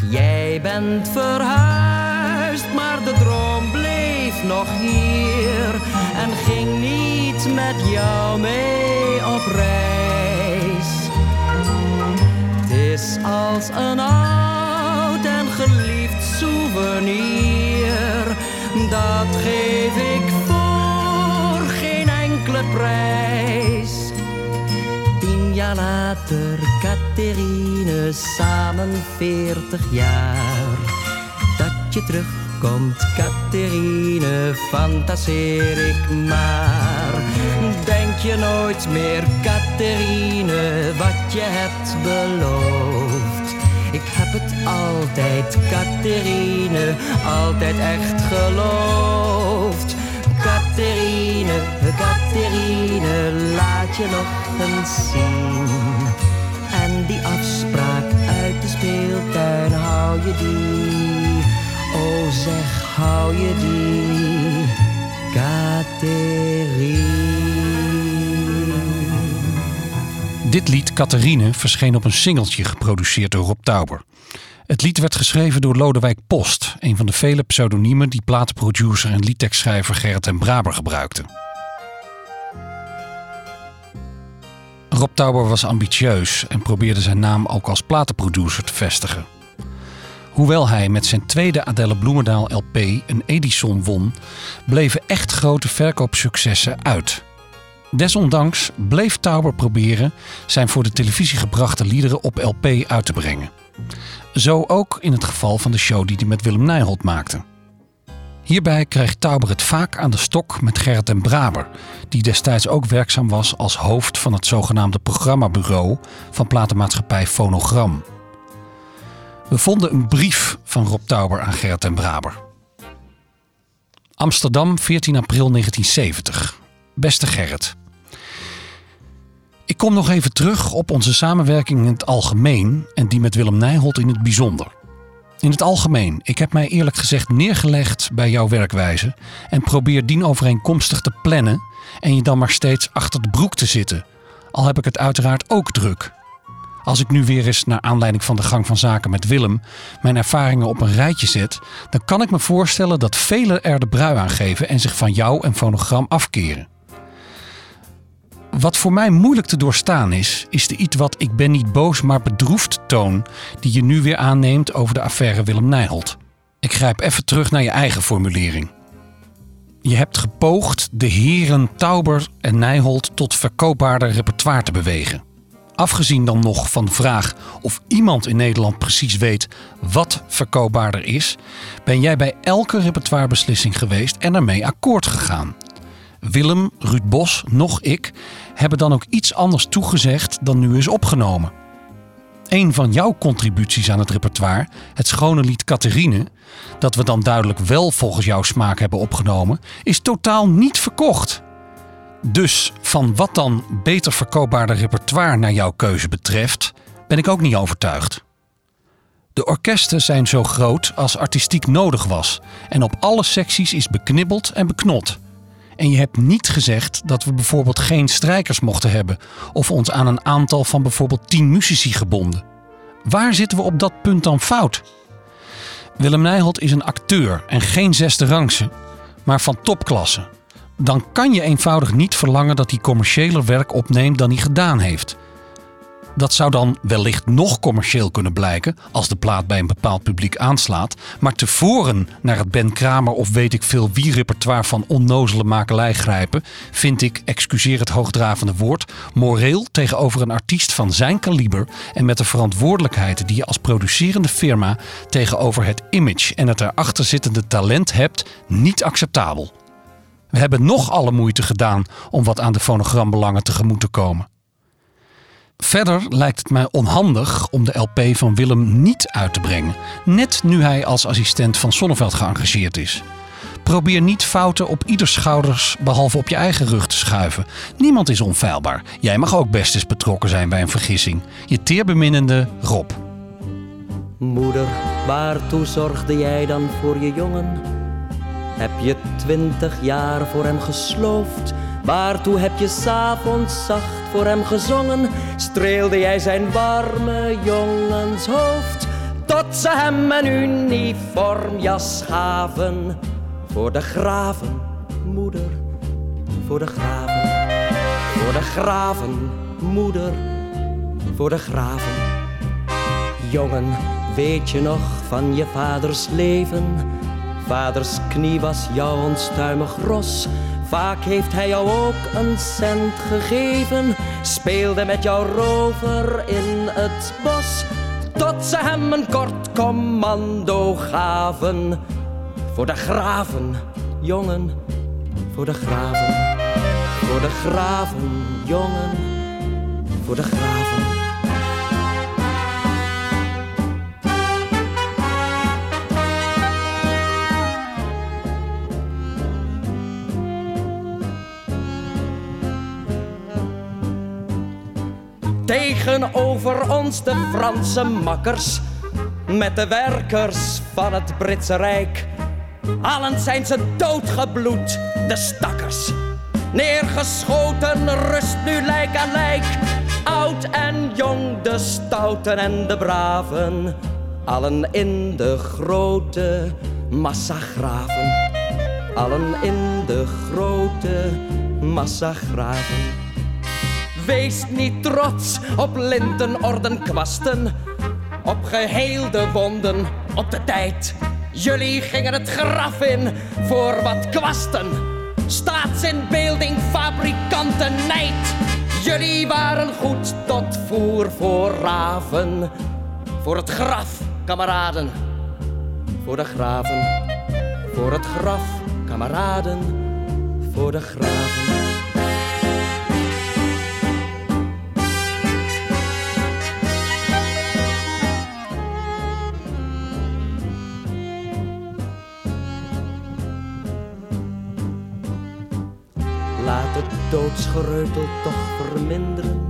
Jij 0.10 0.60
bent 0.62 1.10
verhuisd, 1.10 2.74
maar 2.76 3.04
de 3.04 3.14
droom 3.20 3.72
bleef 3.72 4.44
nog 4.44 4.68
hier. 4.80 5.74
En 6.16 6.32
ging 6.46 6.80
niet 6.80 7.54
met 7.54 7.90
jou 7.92 8.40
mee 8.40 9.26
op 9.26 9.46
reis. 9.56 10.88
Het 12.62 12.72
is 12.72 13.18
als 13.24 13.70
een 13.70 14.00
oud 14.00 15.26
en 15.26 15.48
geliefd 15.48 15.99
Dat 18.90 19.36
geef 19.42 19.96
ik 19.96 20.30
voor 20.46 21.68
geen 21.68 22.10
enkele 22.10 22.64
prijs. 22.74 23.92
Tien 25.20 25.54
jaar 25.54 25.76
later, 25.76 26.60
Catherine, 26.82 28.12
samen 28.12 28.90
veertig 29.18 29.82
jaar. 29.92 30.78
Dat 31.58 31.94
je 31.94 32.04
terugkomt, 32.04 32.98
Catherine, 33.18 34.54
fantaseer 34.70 35.88
ik 35.88 36.10
maar. 36.28 37.22
Denk 37.86 38.18
je 38.18 38.36
nooit 38.38 38.88
meer, 38.92 39.24
Catherine, 39.44 40.94
wat 40.98 41.34
je 41.34 41.44
hebt 41.44 42.04
beloofd. 42.04 43.59
Ik 43.92 44.02
heb 44.06 44.42
het 44.42 44.54
altijd, 44.68 45.58
Catherine, 45.70 46.96
altijd 47.26 47.76
echt 47.80 48.22
geloofd. 48.22 49.96
Catherine, 50.42 51.62
Catherine, 51.98 53.32
laat 53.56 53.96
je 53.96 54.06
nog 54.12 54.28
eens 54.68 55.12
zien. 55.12 55.68
En 56.84 57.06
die 57.06 57.22
afspraak 57.26 58.12
uit 58.44 58.62
de 58.62 58.68
speeltuin, 58.68 59.72
hou 59.72 60.20
je 60.26 60.34
die? 60.38 61.44
Oh 61.94 62.30
zeg, 62.32 62.84
hou 62.96 63.38
je 63.38 63.54
die? 63.60 64.68
Catherine. 65.34 67.49
Dit 70.50 70.68
lied, 70.68 70.94
Catharine, 70.94 71.54
verscheen 71.54 71.96
op 71.96 72.06
een 72.06 72.12
singeltje 72.12 72.64
geproduceerd 72.64 73.32
door 73.32 73.46
Rob 73.46 73.60
Tauber. 73.64 74.02
Het 74.66 74.82
lied 74.82 74.98
werd 74.98 75.16
geschreven 75.16 75.62
door 75.62 75.76
Lodewijk 75.76 76.20
Post, 76.28 76.76
een 76.80 76.98
van 76.98 77.06
de 77.06 77.12
vele 77.12 77.44
pseudoniemen 77.44 78.10
die 78.10 78.22
platenproducer 78.26 79.12
en 79.12 79.20
liedtekstschrijver 79.20 79.96
Gerrit 79.96 80.28
en 80.28 80.40
Braber 80.40 80.74
gebruikte. 80.74 81.24
Rob 84.90 85.10
Tauber 85.14 85.48
was 85.48 85.66
ambitieus 85.66 86.48
en 86.48 86.62
probeerde 86.62 87.02
zijn 87.02 87.20
naam 87.20 87.46
ook 87.46 87.68
als 87.68 87.82
platenproducer 87.82 88.64
te 88.64 88.74
vestigen. 88.74 89.26
Hoewel 90.32 90.68
hij 90.68 90.90
met 90.90 91.06
zijn 91.06 91.26
tweede 91.26 91.66
Adele 91.66 91.98
Bloemendaal 91.98 92.50
LP 92.54 92.76
een 92.76 93.24
Edison 93.26 93.84
won, 93.84 94.14
bleven 94.66 95.02
echt 95.08 95.32
grote 95.32 95.68
verkoopsuccessen 95.68 96.86
uit. 96.86 97.24
Desondanks 97.92 98.72
bleef 98.76 99.18
Tauber 99.18 99.54
proberen 99.54 100.12
zijn 100.46 100.70
voor 100.70 100.84
de 100.84 100.92
televisie 100.92 101.38
gebrachte 101.38 101.86
liederen 101.86 102.24
op 102.24 102.38
LP 102.38 102.66
uit 102.88 103.06
te 103.06 103.14
brengen. 103.14 103.50
Zo 104.34 104.64
ook 104.68 104.98
in 105.02 105.12
het 105.12 105.24
geval 105.24 105.58
van 105.58 105.72
de 105.72 105.78
show 105.78 106.08
die 106.08 106.16
hij 106.16 106.26
met 106.26 106.42
Willem 106.42 106.64
Nijholt 106.64 107.04
maakte. 107.04 107.42
Hierbij 108.44 108.86
kreeg 108.86 109.16
Tauber 109.16 109.50
het 109.50 109.62
vaak 109.62 109.98
aan 109.98 110.10
de 110.10 110.18
stok 110.18 110.62
met 110.62 110.80
Gerrit 110.80 111.10
en 111.10 111.22
Braber, 111.22 111.68
die 112.10 112.22
destijds 112.22 112.68
ook 112.68 112.86
werkzaam 112.86 113.30
was 113.30 113.58
als 113.58 113.78
hoofd 113.78 114.18
van 114.18 114.34
het 114.34 114.46
zogenaamde 114.46 115.00
programmabureau 115.00 115.98
van 116.32 116.48
platenmaatschappij 116.48 117.28
Phonogram. 117.28 118.04
We 119.50 119.58
vonden 119.58 119.94
een 119.94 120.08
brief 120.08 120.58
van 120.64 120.86
Rob 120.86 121.02
Tauber 121.06 121.42
aan 121.42 121.54
Gerrit 121.54 121.86
en 121.86 121.94
Braber. 121.94 122.34
Amsterdam, 124.16 124.80
14 124.80 125.16
april 125.16 125.52
1970. 125.52 126.59
Beste 127.00 127.28
Gerrit. 127.28 127.76
Ik 129.66 129.78
kom 129.78 129.94
nog 129.94 130.10
even 130.10 130.34
terug 130.34 130.72
op 130.72 130.92
onze 130.92 131.14
samenwerking 131.14 131.80
in 131.80 131.92
het 131.92 132.06
algemeen 132.06 132.86
en 132.94 133.08
die 133.08 133.20
met 133.20 133.36
Willem 133.36 133.58
Nijholt 133.58 134.00
in 134.00 134.08
het 134.08 134.24
bijzonder. 134.24 134.68
In 135.40 135.52
het 135.52 135.62
algemeen, 135.62 136.20
ik 136.24 136.38
heb 136.38 136.54
mij 136.54 136.68
eerlijk 136.68 136.96
gezegd 136.96 137.30
neergelegd 137.30 138.10
bij 138.14 138.30
jouw 138.30 138.48
werkwijze 138.48 139.16
en 139.50 139.62
probeer 139.62 140.06
dienovereenkomstig 140.06 141.02
te 141.02 141.14
plannen 141.22 141.62
en 142.00 142.16
je 142.16 142.22
dan 142.22 142.38
maar 142.38 142.50
steeds 142.50 142.90
achter 142.94 143.22
de 143.22 143.30
broek 143.30 143.56
te 143.56 143.66
zitten. 143.66 144.06
Al 144.52 144.66
heb 144.66 144.78
ik 144.78 144.86
het 144.86 144.98
uiteraard 144.98 145.50
ook 145.50 145.72
druk. 145.72 146.12
Als 146.84 147.00
ik 147.00 147.10
nu 147.10 147.26
weer 147.26 147.46
eens 147.46 147.64
naar 147.64 147.82
aanleiding 147.82 148.24
van 148.24 148.36
de 148.36 148.44
gang 148.44 148.68
van 148.68 148.78
zaken 148.78 149.10
met 149.10 149.28
Willem 149.28 149.62
mijn 150.02 150.18
ervaringen 150.18 150.68
op 150.68 150.82
een 150.82 150.94
rijtje 150.94 151.28
zet, 151.28 151.60
dan 151.90 152.06
kan 152.06 152.22
ik 152.22 152.32
me 152.32 152.40
voorstellen 152.40 153.00
dat 153.00 153.16
velen 153.16 153.64
er 153.64 153.80
de 153.80 153.88
brui 153.88 154.18
aan 154.18 154.30
geven 154.30 154.70
en 154.70 154.80
zich 154.80 154.96
van 154.96 155.12
jou 155.12 155.44
en 155.44 155.56
fonogram 155.56 156.06
afkeren. 156.10 156.69
Wat 158.60 158.78
voor 158.78 158.94
mij 158.94 159.10
moeilijk 159.10 159.48
te 159.48 159.58
doorstaan 159.58 160.14
is, 160.14 160.46
is 160.50 160.68
de 160.68 160.76
iets 160.76 160.96
wat 160.96 161.16
ik 161.18 161.36
ben 161.36 161.52
niet 161.52 161.72
boos 161.72 162.02
maar 162.02 162.22
bedroefd 162.22 162.80
toon 162.88 163.26
die 163.60 163.74
je 163.74 163.84
nu 163.84 164.02
weer 164.02 164.16
aanneemt 164.16 164.74
over 164.74 164.94
de 164.94 165.02
affaire 165.02 165.44
Willem 165.44 165.70
Nijholt. 165.70 166.18
Ik 166.60 166.74
grijp 166.74 167.02
even 167.02 167.26
terug 167.26 167.52
naar 167.52 167.64
je 167.64 167.70
eigen 167.70 168.02
formulering. 168.02 168.72
Je 169.82 169.96
hebt 169.96 170.18
gepoogd 170.18 170.90
de 170.92 171.06
heren 171.06 171.70
Tauber 171.76 172.28
en 172.42 172.60
Nijholt 172.60 173.12
tot 173.14 173.36
verkoopbaarder 173.36 174.12
repertoire 174.12 174.64
te 174.64 174.72
bewegen. 174.72 175.24
Afgezien 175.76 176.26
dan 176.26 176.40
nog 176.40 176.72
van 176.72 176.86
de 176.86 176.92
vraag 176.92 177.36
of 177.62 177.82
iemand 177.88 178.28
in 178.28 178.36
Nederland 178.36 178.78
precies 178.78 179.18
weet 179.18 179.48
wat 179.80 180.24
verkoopbaarder 180.28 181.06
is, 181.06 181.38
ben 181.84 182.02
jij 182.02 182.16
bij 182.16 182.34
elke 182.42 182.80
repertoirebeslissing 182.80 183.78
geweest 183.78 184.16
en 184.16 184.36
ermee 184.36 184.66
akkoord 184.66 185.06
gegaan. 185.06 185.56
Willem, 186.20 186.72
Ruud 186.80 187.10
Bos, 187.10 187.44
nog 187.50 187.82
ik 187.82 188.12
hebben 188.60 188.78
dan 188.78 188.94
ook 188.94 189.06
iets 189.10 189.34
anders 189.34 189.66
toegezegd 189.66 190.38
dan 190.42 190.60
nu 190.60 190.78
is 190.78 190.88
opgenomen. 190.88 191.52
Een 192.48 192.74
van 192.74 192.92
jouw 192.92 193.16
contributies 193.20 193.92
aan 193.92 194.00
het 194.00 194.10
repertoire, 194.10 194.68
het 194.94 195.08
schone 195.08 195.42
lied 195.42 195.64
Catherine, 195.64 196.26
dat 196.80 196.96
we 196.96 197.04
dan 197.04 197.20
duidelijk 197.20 197.60
wel 197.60 197.92
volgens 197.92 198.26
jouw 198.26 198.44
smaak 198.44 198.80
hebben 198.80 199.00
opgenomen, 199.00 199.60
is 199.84 200.00
totaal 200.00 200.48
niet 200.50 200.80
verkocht. 200.80 201.42
Dus 202.22 202.74
van 202.82 203.16
wat 203.16 203.36
dan 203.36 203.64
beter 203.84 204.12
verkoopbaarder 204.12 204.76
repertoire 204.76 205.38
naar 205.38 205.54
jouw 205.54 205.72
keuze 205.72 206.08
betreft, 206.08 206.74
ben 207.08 207.18
ik 207.18 207.28
ook 207.28 207.42
niet 207.42 207.56
overtuigd. 207.56 208.24
De 209.34 209.46
orkesten 209.46 210.02
zijn 210.02 210.28
zo 210.28 210.44
groot 210.44 210.92
als 210.96 211.18
artistiek 211.18 211.68
nodig 211.68 212.06
was 212.06 212.42
en 212.70 212.84
op 212.84 212.96
alle 213.00 213.24
secties 213.24 213.74
is 213.74 213.88
beknibbeld 213.88 214.50
en 214.50 214.68
beknot. 214.68 215.20
En 215.80 215.90
je 215.90 215.98
hebt 215.98 216.18
niet 216.18 216.50
gezegd 216.50 217.02
dat 217.06 217.24
we 217.24 217.34
bijvoorbeeld 217.34 217.80
geen 217.80 218.08
strijkers 218.08 218.60
mochten 218.60 218.92
hebben 218.92 219.18
of 219.54 219.72
ons 219.72 219.92
aan 219.92 220.08
een 220.08 220.26
aantal 220.26 220.64
van 220.64 220.82
bijvoorbeeld 220.82 221.30
tien 221.30 221.52
muzici 221.52 221.94
gebonden. 221.94 222.44
Waar 223.04 223.34
zitten 223.34 223.58
we 223.58 223.64
op 223.64 223.80
dat 223.80 224.02
punt 224.02 224.24
dan 224.24 224.40
fout? 224.40 224.84
Willem 225.98 226.22
Nijholt 226.22 226.62
is 226.62 226.72
een 226.72 226.84
acteur 226.84 227.44
en 227.48 227.62
geen 227.62 227.94
zesde 227.94 228.26
rangse, 228.26 228.70
maar 229.24 229.42
van 229.42 229.62
topklasse. 229.64 230.28
Dan 230.78 231.06
kan 231.14 231.34
je 231.34 231.42
eenvoudig 231.42 231.94
niet 231.94 232.16
verlangen 232.16 232.56
dat 232.56 232.72
hij 232.72 232.80
commerciëler 232.80 233.46
werk 233.46 233.74
opneemt 233.74 234.18
dan 234.18 234.30
hij 234.30 234.42
gedaan 234.42 234.80
heeft. 234.80 235.18
Dat 236.16 236.34
zou 236.34 236.52
dan 236.52 236.78
wellicht 236.82 237.26
nog 237.26 237.60
commercieel 237.60 238.12
kunnen 238.12 238.34
blijken 238.34 238.78
als 238.92 239.08
de 239.08 239.16
plaat 239.16 239.48
bij 239.48 239.60
een 239.60 239.68
bepaald 239.68 240.04
publiek 240.04 240.38
aanslaat. 240.38 240.96
Maar 241.20 241.34
tevoren 241.34 242.10
naar 242.22 242.38
het 242.38 242.52
Ben 242.52 242.74
Kramer 242.74 243.14
of 243.14 243.30
weet 243.30 243.54
ik 243.54 243.64
veel 243.64 243.90
wie 243.92 244.12
repertoire 244.12 244.64
van 244.64 244.86
onnozele 244.88 245.44
makelij 245.44 245.94
grijpen, 245.94 246.44
vind 246.72 247.02
ik, 247.02 247.22
excuseer 247.26 247.80
het 247.80 247.90
hoogdravende 247.90 248.56
woord, 248.56 248.94
moreel 249.14 249.66
tegenover 249.72 250.22
een 250.22 250.32
artiest 250.32 250.74
van 250.74 250.94
zijn 250.94 251.20
kaliber 251.20 251.68
en 251.94 252.06
met 252.06 252.18
de 252.18 252.26
verantwoordelijkheid 252.26 253.28
die 253.28 253.36
je 253.36 253.46
als 253.46 253.58
producerende 253.58 254.28
firma 254.28 254.78
tegenover 255.10 255.66
het 255.66 255.82
image 255.90 256.36
en 256.36 256.48
het 256.48 256.62
erachter 256.62 257.06
zittende 257.06 257.48
talent 257.48 257.94
hebt, 257.94 258.26
niet 258.48 258.84
acceptabel. 258.84 259.52
We 260.30 260.38
hebben 260.38 260.66
nog 260.66 260.92
alle 260.92 261.12
moeite 261.12 261.42
gedaan 261.42 261.84
om 262.10 262.24
wat 262.24 262.40
aan 262.40 262.54
de 262.54 262.60
fonogrambelangen 262.60 263.44
tegemoet 263.44 263.80
te 263.80 263.88
komen. 263.88 264.28
Verder 265.64 266.06
lijkt 266.10 266.38
het 266.38 266.50
mij 266.50 266.68
onhandig 266.72 267.48
om 267.50 267.66
de 267.66 267.80
LP 267.80 268.02
van 268.18 268.36
Willem 268.36 268.82
niet 268.82 269.08
uit 269.08 269.34
te 269.34 269.40
brengen, 269.40 269.76
net 270.06 270.42
nu 270.44 270.62
hij 270.62 270.86
als 270.86 271.06
assistent 271.06 271.58
van 271.58 271.72
Sonneveld 271.72 272.14
geëngageerd 272.14 272.78
is. 272.78 273.04
Probeer 273.64 274.02
niet 274.02 274.24
fouten 274.24 274.68
op 274.68 274.84
ieders 274.86 275.14
schouders 275.14 275.76
behalve 275.80 276.18
op 276.18 276.30
je 276.30 276.36
eigen 276.36 276.68
rug 276.68 276.88
te 276.88 276.96
schuiven. 276.96 277.46
Niemand 277.78 278.10
is 278.10 278.22
onfeilbaar. 278.22 278.84
Jij 279.00 279.18
mag 279.18 279.36
ook 279.36 279.50
best 279.50 279.76
eens 279.76 279.86
betrokken 279.86 280.30
zijn 280.30 280.50
bij 280.50 280.62
een 280.62 280.70
vergissing. 280.70 281.22
Je 281.46 281.64
teerbeminnende 281.64 282.48
Rob. 282.62 282.90
Moeder, 284.18 284.68
waartoe 285.08 285.66
zorgde 285.66 286.18
jij 286.18 286.46
dan 286.46 286.70
voor 286.82 286.98
je 286.98 287.14
jongen? 287.14 287.62
Heb 288.58 288.72
je 288.82 288.96
twintig 289.18 289.78
jaar 289.82 290.28
voor 290.28 290.44
hem 290.44 290.60
gesloofd? 290.60 291.54
Waartoe 291.90 292.40
heb 292.40 292.58
je 292.58 292.68
s'avonds 292.68 293.66
zacht 293.66 294.10
voor 294.12 294.26
hem 294.26 294.44
gezongen? 294.44 295.10
Streelde 295.36 296.00
jij 296.00 296.20
zijn 296.20 296.52
warme 296.52 297.38
jongenshoofd? 297.44 298.88
Tot 299.26 299.56
ze 299.56 299.70
hem 299.70 300.12
een 300.12 300.26
uniformjas 300.26 302.04
gaven. 302.08 302.98
Voor 303.52 303.72
de 303.72 303.82
graven, 303.82 304.62
moeder, 305.06 305.50
voor 306.48 306.60
de 306.60 306.68
graven. 306.68 307.30
Voor 308.20 308.34
de 308.34 308.42
graven, 308.42 309.32
moeder, 309.60 310.12
voor 311.16 311.30
de 311.30 311.38
graven. 311.38 311.94
Jongen, 313.30 313.66
weet 314.16 314.50
je 314.50 314.62
nog 314.62 314.82
van 315.08 315.36
je 315.36 315.46
vaders 315.46 316.08
leven? 316.10 316.76
Vaders 317.48 317.98
knie 318.10 318.40
was 318.40 318.68
jouw 318.74 318.96
onstuimig 318.96 319.76
ros. 319.86 320.28
Vaak 320.70 321.04
heeft 321.04 321.34
hij 321.34 321.48
jou 321.48 321.70
ook 321.70 322.14
een 322.16 322.38
cent 322.38 322.94
gegeven. 323.08 323.96
Speelde 324.22 324.86
met 324.86 325.04
jouw 325.04 325.26
rover 325.26 326.28
in 326.28 326.68
het 326.68 327.14
bos. 327.24 327.66
Tot 328.14 328.46
ze 328.46 328.58
hem 328.58 328.94
een 328.94 329.06
kort 329.10 329.52
commando 329.54 330.76
gaven. 330.76 331.80
Voor 332.54 332.66
de 332.66 332.76
graven, 332.76 333.56
jongen, 334.02 334.52
voor 335.34 335.46
de 335.46 335.54
graven. 335.54 336.38
Voor 337.06 337.20
de 337.20 337.30
graven, 337.30 338.26
jongen, 338.46 338.90
voor 340.06 340.16
de 340.16 340.24
graven. 340.24 340.89
Tegenover 355.50 356.70
ons 356.70 357.04
de 357.04 357.16
Franse 357.34 357.84
makkers, 357.84 358.62
met 359.28 359.56
de 359.56 359.68
werkers 359.68 360.62
van 360.74 360.94
het 360.94 361.18
Britse 361.18 361.56
Rijk. 361.56 362.08
Allen 362.82 363.20
zijn 363.20 363.46
ze 363.46 363.76
doodgebloed, 363.78 364.80
de 365.08 365.16
stakkers. 365.16 365.92
Neergeschoten, 366.54 368.10
rust 368.10 368.38
nu 368.46 368.62
lijk 368.62 368.96
aan 368.96 369.12
lijk. 369.12 369.44
Oud 370.04 370.44
en 370.44 370.92
jong, 370.96 371.42
de 371.42 371.58
stouten 371.58 372.38
en 372.38 372.68
de 372.68 372.78
braven. 372.78 373.76
Allen 374.26 374.68
in 374.72 375.16
de 375.16 375.38
grote 375.38 376.52
massagraven. 376.90 378.30
Allen 378.96 379.34
in 379.42 379.86
de 379.86 380.06
grote 380.06 381.10
massagraven. 381.62 382.99
Wees 384.10 384.44
niet 384.50 384.84
trots 384.84 385.40
op 385.58 385.78
lintenorden 385.78 386.82
kwasten, 386.82 387.56
op 388.24 388.44
geheelde 388.44 389.32
wonden, 389.32 389.88
op 390.16 390.32
de 390.32 390.44
tijd. 390.44 390.96
Jullie 391.32 391.82
gingen 391.82 392.14
het 392.14 392.30
graf 392.30 392.82
in 392.82 393.14
voor 393.42 393.82
wat 393.84 394.10
kwasten. 394.10 394.68
Staatsinbeelding, 395.26 396.58
fabrikanten, 396.72 397.76
nijd. 397.88 398.36
Jullie 398.84 399.28
waren 399.28 399.74
goed 399.74 400.14
tot 400.28 400.60
voer 400.68 401.12
voor 401.12 401.52
raven. 401.52 402.52
Voor 403.22 403.38
het 403.38 403.50
graf, 403.50 404.02
kameraden. 404.26 404.90
Voor 406.06 406.16
de 406.16 406.26
graven. 406.26 407.04
Voor 407.74 407.92
het 407.92 408.06
graf, 408.06 408.62
kameraden. 408.86 409.60
Voor 410.54 410.72
de 410.72 410.82
graven. 410.82 411.59
Doodsgereutel 427.12 428.06
toch 428.24 428.68
verminderen. 428.68 429.48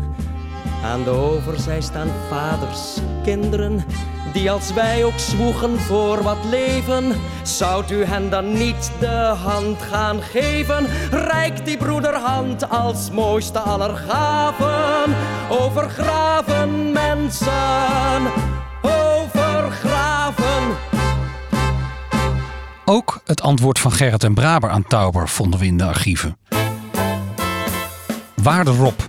Aan 0.84 1.04
de 1.04 1.10
overzij 1.10 1.82
staan 1.82 2.10
vaders, 2.30 2.98
kinderen, 3.24 3.86
die 4.34 4.52
als 4.52 4.74
wij 4.74 5.04
ook 5.04 5.19
zwoegen 5.19 5.80
voor 5.80 6.24
wat 6.24 6.38
leven. 6.50 7.12
Zou 7.43 7.84
u 7.91 8.04
hen 8.04 8.30
dan 8.30 8.54
niet 8.54 8.91
de 9.00 9.36
hand 9.43 9.82
gaan 9.82 10.22
geven? 10.22 10.88
Rijk 11.12 11.65
die 11.65 11.78
broederhand 11.78 12.69
als 12.69 13.12
mooiste 13.12 13.60
aller 13.60 13.95
gaven. 13.95 15.15
Overgraven 15.50 16.91
mensen, 16.91 18.32
overgraven. 18.82 20.78
Ook 22.86 23.22
het 23.26 23.41
antwoord 23.41 23.80
van 23.80 23.91
Gerrit 23.91 24.24
en 24.24 24.34
Braber 24.34 24.69
aan 24.69 24.88
Tauber 24.88 25.30
vonden 25.30 25.60
we 25.60 25.65
in 25.65 25.78
de 25.78 25.86
archieven. 25.86 26.38
Waarde 28.43 28.71
Rob, 28.71 28.99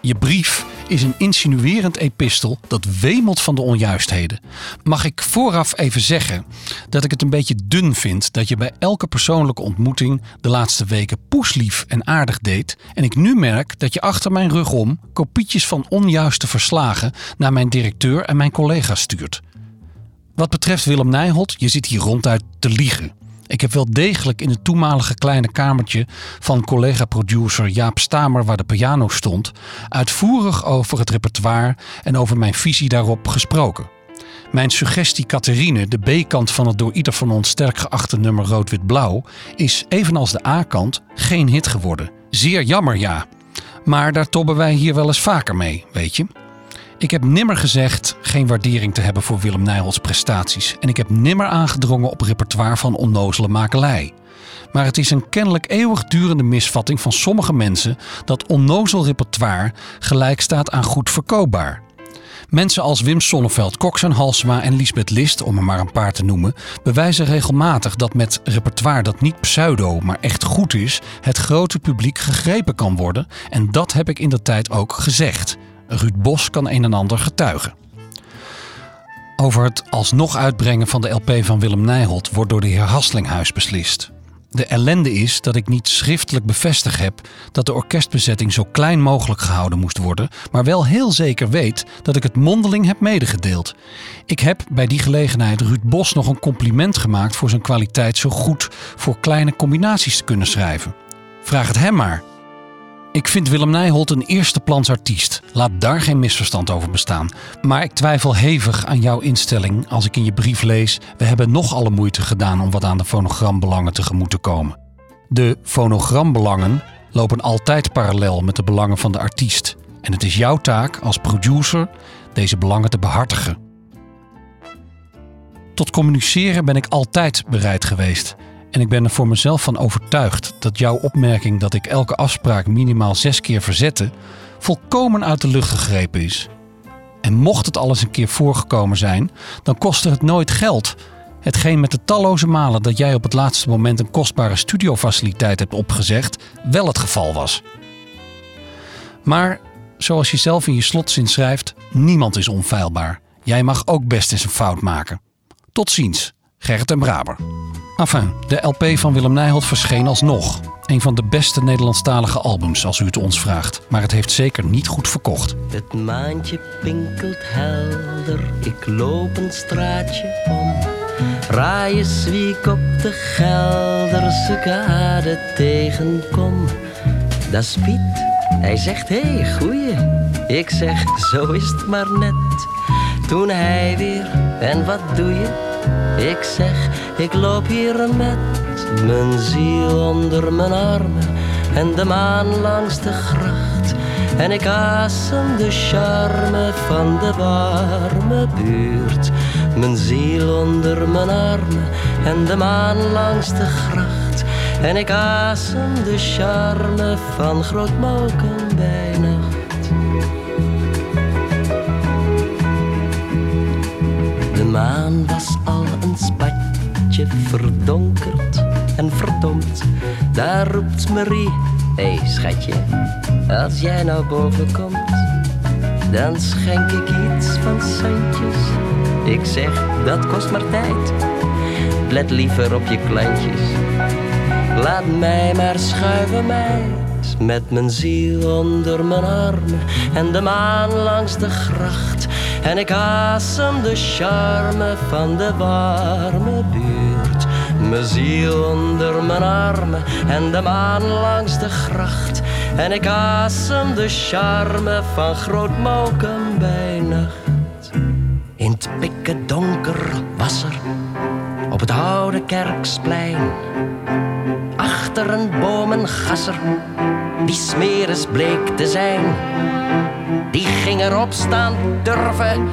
je 0.00 0.14
brief 0.14 0.66
is 0.88 1.02
een 1.02 1.14
insinuerend 1.18 1.96
epistel 1.96 2.58
dat 2.68 2.84
wemelt 3.00 3.40
van 3.40 3.54
de 3.54 3.62
onjuistheden. 3.62 4.40
Mag 4.82 5.04
ik 5.04 5.22
vooraf 5.22 5.78
even 5.78 6.00
zeggen 6.00 6.44
dat 6.88 7.04
ik 7.04 7.10
het 7.10 7.22
een 7.22 7.30
beetje 7.30 7.54
dun 7.64 7.94
vind 7.94 8.32
dat 8.32 8.48
je 8.48 8.56
bij 8.56 8.72
elke 8.78 9.06
persoonlijke 9.06 9.62
ontmoeting 9.62 10.22
de 10.40 10.48
laatste 10.48 10.84
weken 10.84 11.18
poeslief 11.28 11.84
en 11.88 12.06
aardig 12.06 12.38
deed 12.38 12.76
en 12.94 13.04
ik 13.04 13.16
nu 13.16 13.34
merk 13.34 13.78
dat 13.78 13.94
je 13.94 14.00
achter 14.00 14.32
mijn 14.32 14.50
rug 14.50 14.72
om 14.72 15.00
kopietjes 15.12 15.66
van 15.66 15.86
onjuiste 15.88 16.46
verslagen 16.46 17.12
naar 17.38 17.52
mijn 17.52 17.68
directeur 17.68 18.24
en 18.24 18.36
mijn 18.36 18.50
collega's 18.50 19.00
stuurt. 19.00 19.40
Wat 20.34 20.50
betreft 20.50 20.84
Willem 20.84 21.08
Nijholt, 21.08 21.54
je 21.58 21.68
zit 21.68 21.86
hier 21.86 22.00
ronduit 22.00 22.42
te 22.58 22.68
liegen. 22.68 23.19
Ik 23.50 23.60
heb 23.60 23.72
wel 23.72 23.86
degelijk 23.90 24.42
in 24.42 24.48
het 24.48 24.64
toenmalige 24.64 25.14
kleine 25.14 25.52
kamertje 25.52 26.06
van 26.38 26.64
collega-producer 26.64 27.66
Jaap 27.66 27.98
Stamer, 27.98 28.44
waar 28.44 28.56
de 28.56 28.64
piano 28.64 29.08
stond, 29.08 29.52
uitvoerig 29.88 30.64
over 30.64 30.98
het 30.98 31.10
repertoire 31.10 31.76
en 32.02 32.16
over 32.16 32.38
mijn 32.38 32.54
visie 32.54 32.88
daarop 32.88 33.28
gesproken. 33.28 33.88
Mijn 34.52 34.70
suggestie 34.70 35.26
Catherine, 35.26 35.86
de 35.86 35.98
B-kant 35.98 36.50
van 36.50 36.66
het 36.66 36.78
door 36.78 36.92
ieder 36.92 37.12
van 37.12 37.30
ons 37.30 37.48
sterk 37.48 37.78
geachte 37.78 38.18
nummer 38.18 38.44
Rood-Wit-Blauw, 38.44 39.22
is 39.56 39.84
evenals 39.88 40.32
de 40.32 40.46
A-kant 40.46 41.02
geen 41.14 41.48
hit 41.48 41.66
geworden. 41.66 42.10
Zeer 42.30 42.62
jammer, 42.62 42.96
ja. 42.96 43.26
Maar 43.84 44.12
daar 44.12 44.28
tobben 44.28 44.56
wij 44.56 44.72
hier 44.72 44.94
wel 44.94 45.06
eens 45.06 45.20
vaker 45.20 45.56
mee, 45.56 45.84
weet 45.92 46.16
je. 46.16 46.26
Ik 47.00 47.10
heb 47.10 47.24
nimmer 47.24 47.56
gezegd 47.56 48.16
geen 48.20 48.46
waardering 48.46 48.94
te 48.94 49.00
hebben 49.00 49.22
voor 49.22 49.38
Willem 49.38 49.62
Nijholts 49.62 49.98
prestaties. 49.98 50.76
En 50.80 50.88
ik 50.88 50.96
heb 50.96 51.10
nimmer 51.10 51.46
aangedrongen 51.46 52.10
op 52.10 52.20
repertoire 52.20 52.76
van 52.76 52.96
onnozele 52.96 53.48
makelij. 53.48 54.12
Maar 54.72 54.84
het 54.84 54.98
is 54.98 55.10
een 55.10 55.28
kennelijk 55.28 55.70
eeuwigdurende 55.70 56.42
misvatting 56.42 57.00
van 57.00 57.12
sommige 57.12 57.52
mensen 57.52 57.96
dat 58.24 58.46
onnozel 58.46 59.04
repertoire 59.04 59.72
gelijk 59.98 60.40
staat 60.40 60.70
aan 60.70 60.84
goed 60.84 61.10
verkoopbaar. 61.10 61.82
Mensen 62.48 62.82
als 62.82 63.00
Wim 63.00 63.20
Sonneveld, 63.20 63.76
Cox 63.76 64.02
en 64.02 64.12
Halsema 64.12 64.62
en 64.62 64.76
Lisbeth 64.76 65.10
List, 65.10 65.42
om 65.42 65.56
er 65.56 65.64
maar 65.64 65.80
een 65.80 65.92
paar 65.92 66.12
te 66.12 66.24
noemen, 66.24 66.54
bewijzen 66.82 67.24
regelmatig 67.24 67.96
dat 67.96 68.14
met 68.14 68.40
repertoire 68.44 69.02
dat 69.02 69.20
niet 69.20 69.40
pseudo, 69.40 70.00
maar 70.00 70.18
echt 70.20 70.44
goed 70.44 70.74
is, 70.74 71.00
het 71.20 71.36
grote 71.36 71.78
publiek 71.78 72.18
gegrepen 72.18 72.74
kan 72.74 72.96
worden. 72.96 73.26
En 73.50 73.70
dat 73.70 73.92
heb 73.92 74.08
ik 74.08 74.18
in 74.18 74.28
de 74.28 74.42
tijd 74.42 74.70
ook 74.70 74.92
gezegd. 74.92 75.58
Ruud 75.90 76.22
Bos 76.22 76.50
kan 76.50 76.68
een 76.68 76.84
en 76.84 76.94
ander 76.94 77.18
getuigen. 77.18 77.74
Over 79.36 79.64
het 79.64 79.82
alsnog 79.90 80.36
uitbrengen 80.36 80.86
van 80.86 81.00
de 81.00 81.08
LP 81.08 81.32
van 81.40 81.60
Willem 81.60 81.80
Nijholt 81.80 82.30
wordt 82.30 82.50
door 82.50 82.60
de 82.60 82.66
heer 82.66 82.80
Haslinghuis 82.80 83.52
beslist. 83.52 84.10
De 84.50 84.66
ellende 84.66 85.12
is 85.12 85.40
dat 85.40 85.56
ik 85.56 85.68
niet 85.68 85.88
schriftelijk 85.88 86.46
bevestigd 86.46 86.98
heb 86.98 87.20
dat 87.52 87.66
de 87.66 87.72
orkestbezetting 87.72 88.52
zo 88.52 88.64
klein 88.72 89.02
mogelijk 89.02 89.40
gehouden 89.40 89.78
moest 89.78 89.98
worden, 89.98 90.28
maar 90.50 90.64
wel 90.64 90.86
heel 90.86 91.12
zeker 91.12 91.50
weet 91.50 91.84
dat 92.02 92.16
ik 92.16 92.22
het 92.22 92.36
mondeling 92.36 92.86
heb 92.86 93.00
medegedeeld. 93.00 93.74
Ik 94.26 94.40
heb 94.40 94.62
bij 94.70 94.86
die 94.86 94.98
gelegenheid 94.98 95.60
Ruud 95.60 95.82
Bos 95.82 96.12
nog 96.12 96.26
een 96.26 96.38
compliment 96.38 96.98
gemaakt 96.98 97.36
voor 97.36 97.50
zijn 97.50 97.62
kwaliteit 97.62 98.16
zo 98.16 98.30
goed 98.30 98.68
voor 98.96 99.20
kleine 99.20 99.56
combinaties 99.56 100.16
te 100.16 100.24
kunnen 100.24 100.46
schrijven. 100.46 100.94
Vraag 101.42 101.66
het 101.66 101.78
hem 101.78 101.94
maar. 101.94 102.22
Ik 103.12 103.28
vind 103.28 103.48
Willem 103.48 103.70
Nijholt 103.70 104.10
een 104.10 104.22
eerste 104.22 104.60
plans 104.60 104.90
artiest. 104.90 105.42
Laat 105.52 105.70
daar 105.78 106.00
geen 106.00 106.18
misverstand 106.18 106.70
over 106.70 106.90
bestaan. 106.90 107.28
Maar 107.62 107.82
ik 107.82 107.92
twijfel 107.92 108.34
hevig 108.34 108.86
aan 108.86 109.00
jouw 109.00 109.18
instelling 109.18 109.88
als 109.88 110.04
ik 110.04 110.16
in 110.16 110.24
je 110.24 110.32
brief 110.32 110.62
lees: 110.62 110.98
we 111.16 111.24
hebben 111.24 111.50
nog 111.50 111.74
alle 111.74 111.90
moeite 111.90 112.22
gedaan 112.22 112.60
om 112.60 112.70
wat 112.70 112.84
aan 112.84 112.98
de 112.98 113.04
fonogrambelangen 113.04 113.92
tegemoet 113.92 114.30
te 114.30 114.38
komen. 114.38 114.78
De 115.28 115.58
fonogrambelangen 115.62 116.82
lopen 117.10 117.40
altijd 117.40 117.92
parallel 117.92 118.40
met 118.40 118.56
de 118.56 118.62
belangen 118.62 118.98
van 118.98 119.12
de 119.12 119.18
artiest. 119.18 119.76
En 120.00 120.12
het 120.12 120.22
is 120.22 120.36
jouw 120.36 120.56
taak 120.56 120.98
als 120.98 121.18
producer 121.18 121.88
deze 122.32 122.56
belangen 122.56 122.90
te 122.90 122.98
behartigen. 122.98 123.58
Tot 125.74 125.90
communiceren 125.90 126.64
ben 126.64 126.76
ik 126.76 126.86
altijd 126.86 127.44
bereid 127.48 127.84
geweest. 127.84 128.36
En 128.70 128.80
ik 128.80 128.88
ben 128.88 129.04
er 129.04 129.10
voor 129.10 129.28
mezelf 129.28 129.62
van 129.62 129.78
overtuigd 129.78 130.54
dat 130.58 130.78
jouw 130.78 130.96
opmerking 130.96 131.60
dat 131.60 131.74
ik 131.74 131.86
elke 131.86 132.14
afspraak 132.14 132.66
minimaal 132.66 133.14
zes 133.14 133.40
keer 133.40 133.62
verzette, 133.62 134.10
volkomen 134.58 135.24
uit 135.24 135.40
de 135.40 135.48
lucht 135.48 135.70
gegrepen 135.70 136.20
is. 136.20 136.48
En 137.20 137.34
mocht 137.34 137.66
het 137.66 137.76
alles 137.76 138.02
een 138.02 138.10
keer 138.10 138.28
voorgekomen 138.28 138.96
zijn, 138.96 139.30
dan 139.62 139.78
kostte 139.78 140.08
het 140.08 140.22
nooit 140.22 140.50
geld. 140.50 140.94
Hetgeen 141.40 141.80
met 141.80 141.90
de 141.90 142.04
talloze 142.04 142.46
malen 142.46 142.82
dat 142.82 142.98
jij 142.98 143.14
op 143.14 143.22
het 143.22 143.32
laatste 143.32 143.68
moment 143.68 144.00
een 144.00 144.10
kostbare 144.10 144.56
studiofaciliteit 144.56 145.58
hebt 145.58 145.74
opgezegd, 145.74 146.42
wel 146.70 146.86
het 146.86 146.98
geval 146.98 147.32
was. 147.32 147.62
Maar, 149.24 149.60
zoals 149.98 150.30
je 150.30 150.36
zelf 150.36 150.66
in 150.66 150.74
je 150.74 150.82
slotzin 150.82 151.26
schrijft, 151.26 151.74
niemand 151.92 152.36
is 152.36 152.48
onfeilbaar. 152.48 153.20
Jij 153.44 153.62
mag 153.62 153.86
ook 153.86 154.06
best 154.06 154.32
eens 154.32 154.44
een 154.44 154.50
fout 154.50 154.80
maken. 154.80 155.20
Tot 155.72 155.90
ziens, 155.90 156.32
Gerrit 156.58 156.90
en 156.90 156.98
Braber. 156.98 157.36
De 158.00 158.58
LP 158.60 158.98
van 158.98 159.12
Willem 159.12 159.32
Nijholt 159.32 159.64
verscheen 159.64 160.06
alsnog. 160.06 160.60
Een 160.86 161.00
van 161.00 161.14
de 161.14 161.22
beste 161.24 161.62
Nederlandstalige 161.62 162.38
albums, 162.38 162.86
als 162.86 162.98
u 162.98 163.04
het 163.04 163.16
ons 163.16 163.40
vraagt. 163.40 163.80
Maar 163.88 164.02
het 164.02 164.12
heeft 164.12 164.30
zeker 164.30 164.64
niet 164.64 164.86
goed 164.86 165.08
verkocht. 165.08 165.54
Het 165.70 165.92
maantje 165.92 166.60
pinkelt 166.82 167.38
helder, 167.40 168.40
ik 168.60 168.86
loop 168.86 169.36
een 169.36 169.52
straatje 169.52 170.42
om. 170.50 170.74
Raaies 171.48 172.24
wie 172.24 172.48
ik 172.48 172.66
op 172.66 172.78
de 173.02 173.12
Gelderse 173.12 174.60
kade 174.64 175.52
tegenkom. 175.56 176.64
Dat 177.50 177.62
is 177.62 177.76
Piet, 177.84 178.24
hij 178.60 178.76
zegt 178.76 179.08
hé, 179.08 179.20
hey, 179.20 179.52
goeie. 179.52 179.96
Ik 180.46 180.70
zeg, 180.70 181.18
zo 181.18 181.52
is 181.52 181.68
het 181.68 181.86
maar 181.86 182.10
net. 182.18 182.66
Toen 183.28 183.48
hij 183.48 183.94
weer, 183.98 184.30
en 184.60 184.86
wat 184.86 185.16
doe 185.16 185.30
je? 185.30 185.68
Ik 186.30 186.42
zeg, 186.42 186.88
ik 187.20 187.34
loop 187.34 187.66
hier 187.66 188.14
met 188.16 188.38
mijn 189.06 189.38
ziel 189.38 190.08
onder 190.08 190.52
mijn 190.52 190.72
armen 190.72 191.28
en 191.74 191.94
de 191.94 192.04
maan 192.04 192.60
langs 192.60 193.00
de 193.00 193.12
gracht. 193.12 193.94
En 194.36 194.50
ik 194.50 194.66
asem 194.66 195.56
de 195.56 195.70
charme 195.70 196.72
van 196.72 197.18
de 197.18 197.32
warme 197.36 198.46
buurt. 198.62 199.30
Mijn 199.76 199.96
ziel 199.96 200.58
onder 200.58 201.08
mijn 201.08 201.28
armen 201.28 201.88
en 202.24 202.44
de 202.44 202.56
maan 202.56 203.12
langs 203.12 203.48
de 203.48 203.66
gracht. 203.66 204.44
En 204.82 204.96
ik 204.96 205.10
asem 205.10 205.94
de 206.04 206.18
charme 206.18 207.16
van 207.36 207.64
Grootmoken 207.64 208.76
bij 208.76 209.18
nacht. 209.18 209.88
De 214.54 214.64
maan 214.64 215.26
was 215.26 215.56
al 215.64 215.79
spatje 217.10 217.26
verdonkerd 217.48 218.64
en 218.96 219.10
verdomd. 219.10 219.82
Daar 220.32 220.70
roept 220.70 221.08
Marie, 221.12 221.50
hé 221.96 222.14
hey, 222.14 222.28
schatje, 222.28 222.72
als 223.48 223.80
jij 223.80 224.02
nou 224.02 224.24
boven 224.24 224.72
komt, 224.72 225.10
dan 226.12 226.40
schenk 226.40 226.90
ik 226.90 227.08
iets 227.08 227.48
van 227.48 227.82
centjes. 227.82 228.56
Ik 229.24 229.44
zeg, 229.44 230.04
dat 230.04 230.26
kost 230.26 230.50
maar 230.50 230.70
tijd, 230.70 231.12
let 232.10 232.30
liever 232.30 232.74
op 232.74 232.86
je 232.86 232.98
klantjes. 233.08 233.60
Laat 234.82 235.18
mij 235.18 235.54
maar 235.54 235.78
schuiven, 235.78 236.46
meid, 236.46 237.36
met 237.38 237.70
mijn 237.70 237.90
ziel 237.90 238.58
onder 238.58 239.04
mijn 239.04 239.24
armen 239.24 239.80
en 240.14 240.32
de 240.32 240.40
maan 240.40 240.92
langs 240.92 241.38
de 241.38 241.50
gracht. 241.50 242.26
En 242.62 242.78
ik 242.78 242.90
asem 242.90 243.82
de 243.82 243.96
charme 243.96 244.96
van 245.08 245.36
de 245.36 245.56
warme 245.56 246.64
buurt. 246.72 247.46
Mijn 247.88 248.04
ziel 248.04 248.64
onder 248.64 249.22
mijn 249.22 249.42
armen 249.42 250.02
en 250.28 250.50
de 250.50 250.60
maan 250.60 251.02
langs 251.02 251.58
de 251.58 251.68
gracht. 251.68 252.42
En 252.76 252.92
ik 252.92 253.06
asem 253.06 253.94
de 253.94 254.08
charme 254.08 255.02
van 255.14 255.34
Grootmoken 255.34 256.58
bij 256.58 257.00
nacht. 257.00 257.90
In 258.56 258.70
het 258.70 258.88
pikken 259.00 259.46
donker 259.46 260.10
was 260.36 260.62
er 260.62 260.78
op 261.70 261.80
het 261.80 261.90
oude 261.90 262.44
kerksplein. 262.44 263.50
Achter 265.20 265.38
een 265.38 265.60
boom 265.60 265.92
een 265.92 266.08
gasser 266.08 266.54
die 267.46 267.54
smeris 267.54 268.26
bleek 268.26 268.76
te 268.76 268.86
zijn. 268.86 269.20
Die 270.50 270.66
ging 270.66 271.00
erop 271.00 271.32
staan 271.32 271.74
durven 272.02 272.68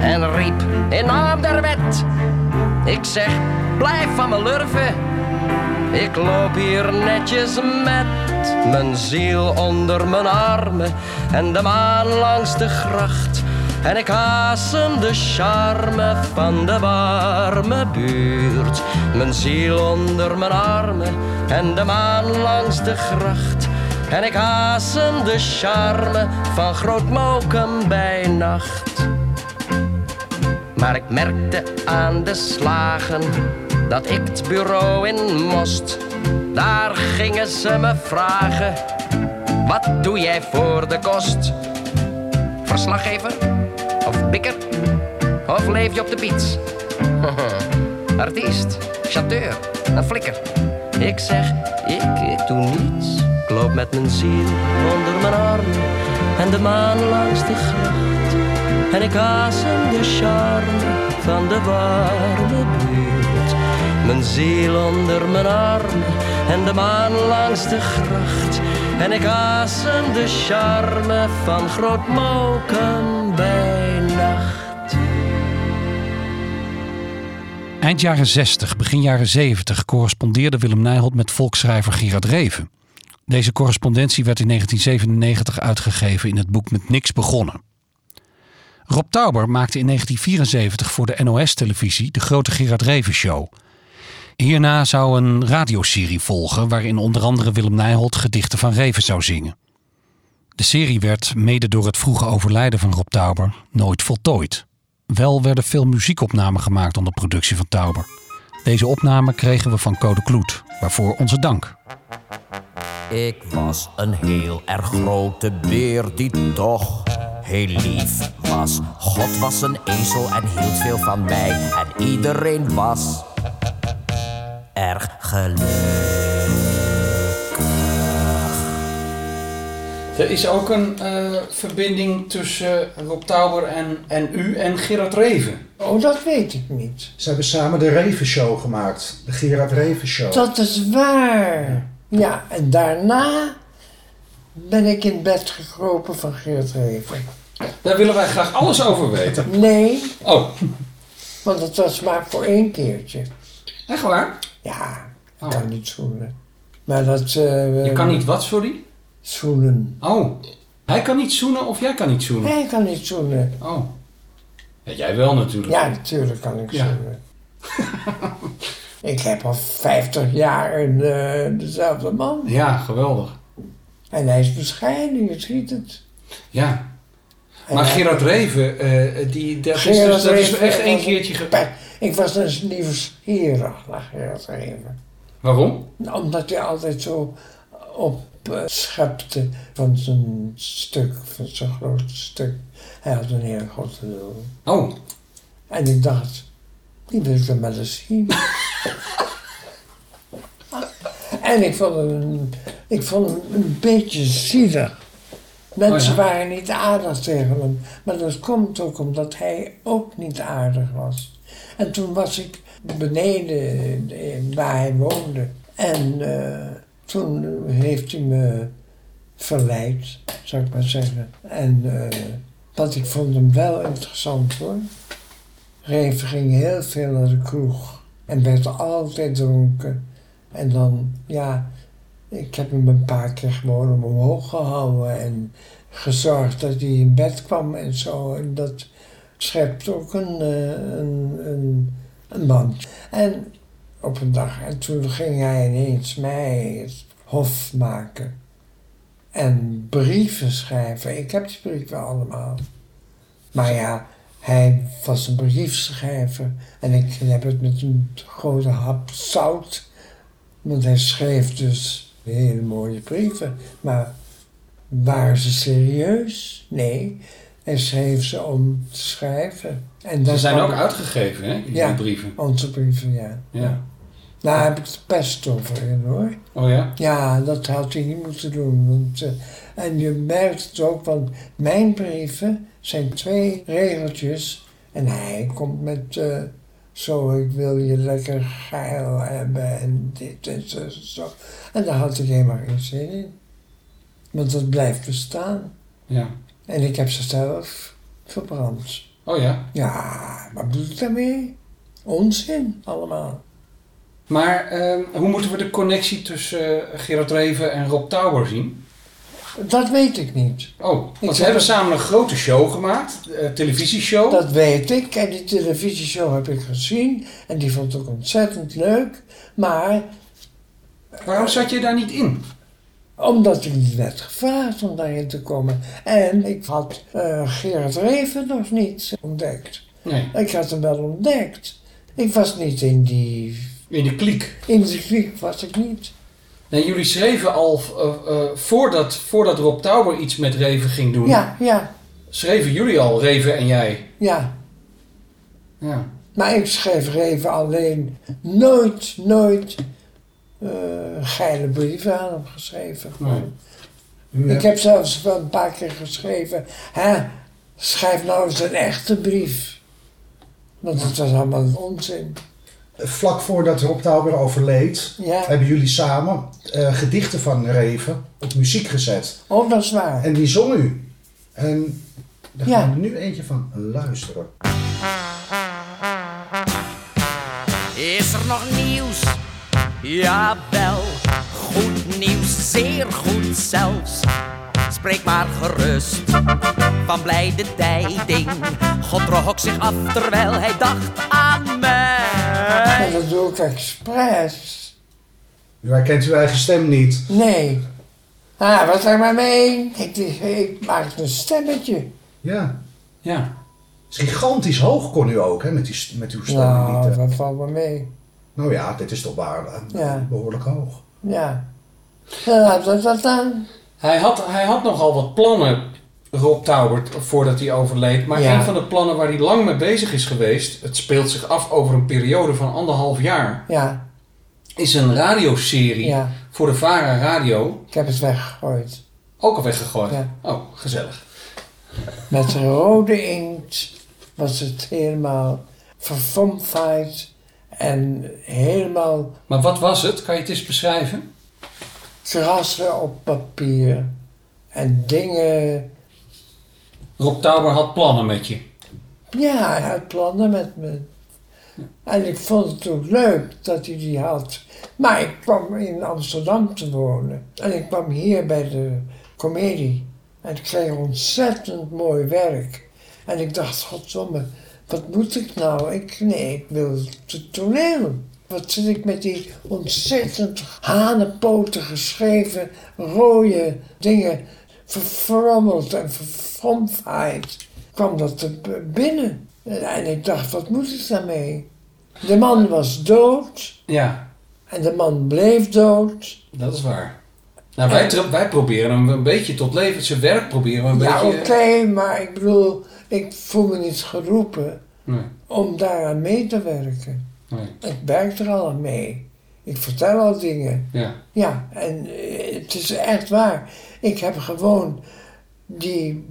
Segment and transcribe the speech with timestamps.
[0.00, 2.04] en riep in naam der wet.
[2.84, 3.28] Ik zeg,
[3.78, 4.94] blijf van me lurven.
[5.92, 7.54] Ik loop hier netjes
[7.84, 10.92] met mijn ziel onder mijn armen
[11.32, 13.42] en de maan langs de gracht.
[13.84, 18.82] En ik haasem de charme van de warme buurt.
[19.14, 21.14] Mijn ziel onder mijn armen
[21.48, 23.68] en de maan langs de gracht.
[24.10, 29.06] En ik haasem de charme van Groot Mokum bij nacht.
[30.74, 33.22] Maar ik merkte aan de slagen
[33.88, 35.98] dat ik het bureau in moest.
[36.54, 38.74] Daar gingen ze me vragen:
[39.66, 41.52] wat doe jij voor de kost?
[42.64, 43.53] Verslaggever?
[44.34, 44.54] Of bikker?
[45.46, 46.58] Of leef je op de fiets?
[48.24, 49.56] Artiest, chanteur,
[49.94, 50.40] een flikker.
[50.98, 51.50] Ik zeg,
[51.86, 53.22] ik, ik doe niets.
[53.42, 54.46] Ik loop met mijn ziel
[54.94, 55.64] onder mijn arm
[56.38, 58.34] en de maan langs de gracht.
[58.92, 63.54] En ik asem de charme van de warme buurt.
[64.06, 66.02] Mijn ziel onder mijn arm
[66.50, 68.60] en de maan langs de gracht.
[68.98, 73.23] En ik asem de charme van Groot Mokum
[77.84, 82.70] Eind jaren 60, begin jaren 70 correspondeerde Willem Nijholt met volksschrijver Gerard Reven.
[83.26, 87.62] Deze correspondentie werd in 1997 uitgegeven in het boek Met Niks Begonnen.
[88.84, 93.52] Rob Tauber maakte in 1974 voor de NOS-televisie de Grote Gerard Reven Show.
[94.36, 99.56] Hierna zou een radioserie volgen waarin onder andere Willem Nijholt gedichten van Reven zou zingen.
[100.54, 104.66] De serie werd, mede door het vroege overlijden van Rob Tauber, nooit voltooid.
[105.06, 108.06] Wel werden veel muziekopnamen gemaakt onder productie van Tauber.
[108.64, 111.74] Deze opname kregen we van Code Kloet, waarvoor onze dank.
[113.10, 117.02] Ik was een heel erg grote beer die toch
[117.42, 118.80] heel lief was.
[118.98, 121.50] God was een ezel en hield veel van mij.
[121.50, 123.24] En iedereen was
[124.72, 126.63] erg gelukkig.
[130.18, 135.66] Er is ook een eh, verbinding tussen Rob Tauber en, en u en Gerard Reven.
[135.78, 137.10] Oh, dat weet ik niet.
[137.16, 139.22] Ze hebben samen de Reven Show gemaakt.
[139.26, 140.32] De Gerard Reven Show.
[140.32, 141.86] Dat is waar.
[142.08, 143.56] Ja, en daarna
[144.52, 147.24] ben ik in bed gekropen van Geert Reven.
[147.82, 149.46] Daar willen wij graag alles over weten.
[149.60, 150.48] Nee, Oh,
[151.42, 153.22] want het was maar voor één keertje.
[153.86, 154.38] echt waar?
[154.62, 155.06] Ja,
[155.38, 155.50] ik Oh.
[155.50, 156.34] kan niet zoenen.
[156.84, 157.20] Maar dat...
[157.20, 158.83] eh, Je kan niet wat, sorry?
[159.24, 159.96] Zoenen.
[160.00, 160.30] Oh,
[160.84, 162.50] hij kan niet zoenen of jij kan niet zoenen?
[162.50, 163.52] Hij kan niet zoenen.
[163.62, 163.78] Oh.
[164.82, 165.72] Ja, jij wel natuurlijk.
[165.72, 166.86] Ja, natuurlijk kan ik Ja.
[166.86, 167.22] zoenen.
[169.12, 172.40] ik heb al 50 jaar een, eh, dezelfde man.
[172.46, 173.38] Ja, geweldig.
[174.10, 176.02] En hij is bescheiden, je ziet het.
[176.50, 176.92] Ja.
[177.66, 181.48] En Maar Gerard Reven, eh, die, dat, is, Gerard dus, dat is echt één keertje...
[182.00, 184.98] Ik was dus nieuwsgierig naar Gerard Reven.
[185.40, 185.88] Waarom?
[186.12, 187.34] Omdat hij altijd zo
[188.50, 192.54] opschepte van zijn stuk, van zijn grote stuk.
[193.00, 194.44] Hij had een heel grote lul.
[194.64, 194.94] Oh,
[195.68, 196.44] En ik dacht,
[197.06, 198.30] die wil ik dan wel eens zien.
[201.42, 202.48] en ik vond hem,
[202.86, 205.02] ik vond hem een beetje zielig.
[205.74, 206.22] Mensen Oh ja?
[206.24, 207.80] waren niet aardig tegen hem.
[208.02, 211.40] Maar dat komt ook omdat hij ook niet aardig was.
[211.76, 215.48] En toen was ik beneden eh, waar hij woonde.
[215.74, 216.73] En eh,
[217.04, 218.66] toen heeft hij me
[219.36, 221.30] verleid, zou ik maar zeggen.
[221.40, 222.18] En eh,
[222.74, 224.76] want ik vond hem wel interessant hoor.
[225.82, 230.06] Reven ging heel veel naar de kroeg en werd altijd dronken.
[230.52, 231.70] En dan, ja,
[232.28, 235.52] ik heb hem een paar keer gewoon omhoog gehouden en
[235.90, 238.34] gezorgd dat hij in bed kwam en zo.
[238.34, 238.86] En dat
[239.36, 241.94] schept ook een, eh, een, een,
[242.28, 242.86] een band.
[243.10, 243.46] En
[244.04, 248.34] op een dag, en toen ging hij ineens mij het hof maken.
[249.30, 251.18] En brieven schrijven.
[251.18, 252.58] Ik heb die brieven allemaal.
[253.52, 254.06] Maar ja,
[254.40, 256.52] hij was een briefschrijver.
[256.80, 259.88] En ik heb het met een grote hap zout.
[260.62, 263.56] Want hij schreef dus hele mooie brieven.
[263.80, 264.14] Maar
[264.88, 266.66] waren ze serieus?
[266.70, 267.20] Nee.
[267.62, 269.84] Hij schreef ze om te schrijven.
[270.02, 271.62] En ze zijn ook uitgegeven, hè?
[271.64, 271.92] Die Ja.
[271.92, 272.32] brieven.
[272.36, 273.40] Onze brieven, ja.
[273.50, 273.84] Ja.
[274.44, 276.34] Daar heb ik de pest over in hoor.
[276.52, 276.92] Oh ja?
[276.94, 278.88] Ja, dat had hij niet moeten doen.
[278.88, 279.30] Want, eh,
[279.84, 284.66] en je merkt het ook, want mijn brieven zijn twee regeltjes.
[284.92, 286.42] En hij komt met eh,
[286.92, 290.88] zo, ik wil je lekker geil hebben en dit en zo.
[290.88, 291.32] zo.
[291.72, 293.38] En daar had ik helemaal geen zin in.
[294.30, 295.72] Want dat blijft bestaan.
[296.06, 296.28] Ja.
[296.66, 299.02] En ik heb ze zelf verbrand.
[299.22, 299.64] Oh ja.
[299.72, 301.56] Ja, wat bedoel ik daarmee?
[302.02, 303.42] Onzin, allemaal.
[304.26, 308.84] Maar ehm, hoe moeten we de connectie tussen eh, Gerard Reven en Rob Tauber zien?
[309.58, 310.68] Dat weet ik niet.
[310.80, 314.30] Oh, want ze heb hebben het- samen een grote show gemaakt, een televisieshow.
[314.30, 315.14] Dat weet ik.
[315.14, 317.26] En die televisieshow heb ik gezien.
[317.46, 319.22] En die vond ik ontzettend leuk.
[319.54, 320.02] Maar
[321.24, 322.42] Waarom zat je daar niet in?
[323.16, 325.80] omdat ik niet werd gevraagd om daarin te komen.
[326.04, 329.82] En ik had eh, Gerard Reven nog niet ontdekt.
[330.02, 331.80] Nee, Ik had hem wel ontdekt.
[332.14, 333.58] Ik was niet in die...
[333.94, 334.54] in de kliek.
[334.66, 336.12] In die kliek was ik niet.
[336.68, 338.04] Nee, jullie schreven al, eh,
[338.34, 341.94] eh, voordat, voordat Rob Tauber iets met Reven ging doen, Ja, ja,
[342.28, 344.06] schreven jullie al, Reven en jij.
[344.18, 344.56] ja.
[345.78, 346.08] Ja.
[346.34, 349.74] Maar ik schreef Reven alleen nooit, nooit
[350.58, 350.68] eh,
[351.20, 353.12] geile brieven aan hem geschreven.
[354.28, 354.56] Nee.
[354.56, 357.22] Ik heb zelfs wel een paar keer geschreven, hè,
[357.76, 359.80] schrijf nou eens een echte brief.
[360.80, 362.36] Want het was allemaal onzin.
[362.98, 368.86] Vlak voordat Rob Tauber overleed, Ja, hebben jullie samen eh, gedichten van Reven op muziek
[368.88, 369.42] gezet.
[369.46, 370.24] oh, dat is waar.
[370.24, 371.08] En die zong u.
[371.52, 372.02] En
[372.52, 372.78] daar Ja.
[372.80, 374.46] gaan we nu eentje van luisteren.
[377.94, 379.22] Is er nog nieuws?
[380.02, 381.02] Jawel,
[381.68, 384.20] goed nieuws, zeer goed zelfs.
[384.92, 386.22] Spreek maar gerust
[387.06, 388.48] van blijde tijding.
[389.02, 392.43] God trok zich af terwijl hij dacht aan mij.
[392.66, 394.82] En dat doe ik expres.
[395.80, 397.24] U herkent uw eigen stem niet.
[397.28, 397.82] Nee.
[398.56, 399.92] Ah, wat er maar mee.
[399.96, 402.06] Ik, ik maak een stemmetje.
[402.40, 402.80] Ja.
[403.20, 403.52] Ja.
[404.08, 406.56] Het is gigantisch hoog kon u ook, hè, met, die, met uw stem.
[406.56, 407.26] Nou, niet, hè?
[407.26, 408.08] dat valt me mee.
[408.54, 410.26] Nou ja, dit is toch waar, Ja.
[410.30, 411.00] behoorlijk hoog.
[411.20, 411.64] Ja.
[412.44, 413.66] Ja, dat, dat dan.
[413.96, 415.82] Hij had, hij had nogal wat plannen,
[416.36, 418.26] Rob Tauber, voordat hij overleed.
[418.26, 418.54] Maar Ja.
[418.54, 421.70] een van de plannen waar hij lang mee bezig is geweest, het speelt zich af
[421.70, 424.06] over een periode van anderhalf jaar, Ja,
[424.76, 426.30] is een radioserie ja.
[426.50, 427.84] voor de VARA Radio.
[427.88, 429.02] Ik heb het weggegooid.
[429.38, 430.10] Ook al weggegooid.
[430.12, 430.28] Ja.
[430.40, 431.22] Oh, gezellig.
[432.28, 433.92] Met rode inkt
[434.34, 435.64] was het helemaal
[435.98, 437.28] verfomfaaid
[437.68, 440.22] en helemaal Maar wat was het?
[440.22, 441.32] Kan je het eens beschrijven?
[442.22, 444.04] krassen op papier.
[444.68, 445.90] En dingen.
[447.16, 448.60] Rob Tauber had plannen met je.
[449.30, 451.00] Ja, hij had plannen met me.
[452.04, 454.60] En ik vond het ook leuk dat hij die had.
[454.96, 457.46] Maar ik kwam in Amsterdam te wonen.
[457.54, 458.98] En ik kwam hier bij de
[459.36, 460.06] comedie.
[460.40, 462.88] En ik kreeg ontzettend mooi werk.
[463.24, 464.44] En ik dacht, goddomme,
[464.86, 465.94] wat moet ik nou?
[465.94, 468.14] Ik, nee, ik wil het toneel.
[468.46, 474.46] Wat zit ik met die ontzettend hanenpoten geschreven rode dingen
[474.84, 476.10] verfrommeld en
[476.68, 477.66] verfromfaaid.
[477.94, 479.48] Kwam dat er binnen.
[479.64, 481.68] En ik dacht, wat moet ik daarmee?
[482.26, 484.28] De man was dood Ja,
[484.68, 486.42] en de man bleef dood.
[486.50, 487.22] dat is waar.
[487.76, 490.02] Nou, wij, wij proberen hem een beetje tot leven.
[490.02, 491.86] Zijn werk proberen we een Ja, oké, beetje...
[491.86, 497.26] maar ik bedoel, ik voel me niet geroepen Nee, om daaraan mee te werken.
[497.48, 499.30] nee, Ik werk er al aan mee.
[499.64, 500.88] Ik vertel al dingen.
[500.92, 501.14] ja.
[501.32, 503.70] Ja, en eh, het is echt waar.
[504.00, 505.02] Ik heb gewoon
[505.66, 506.24] die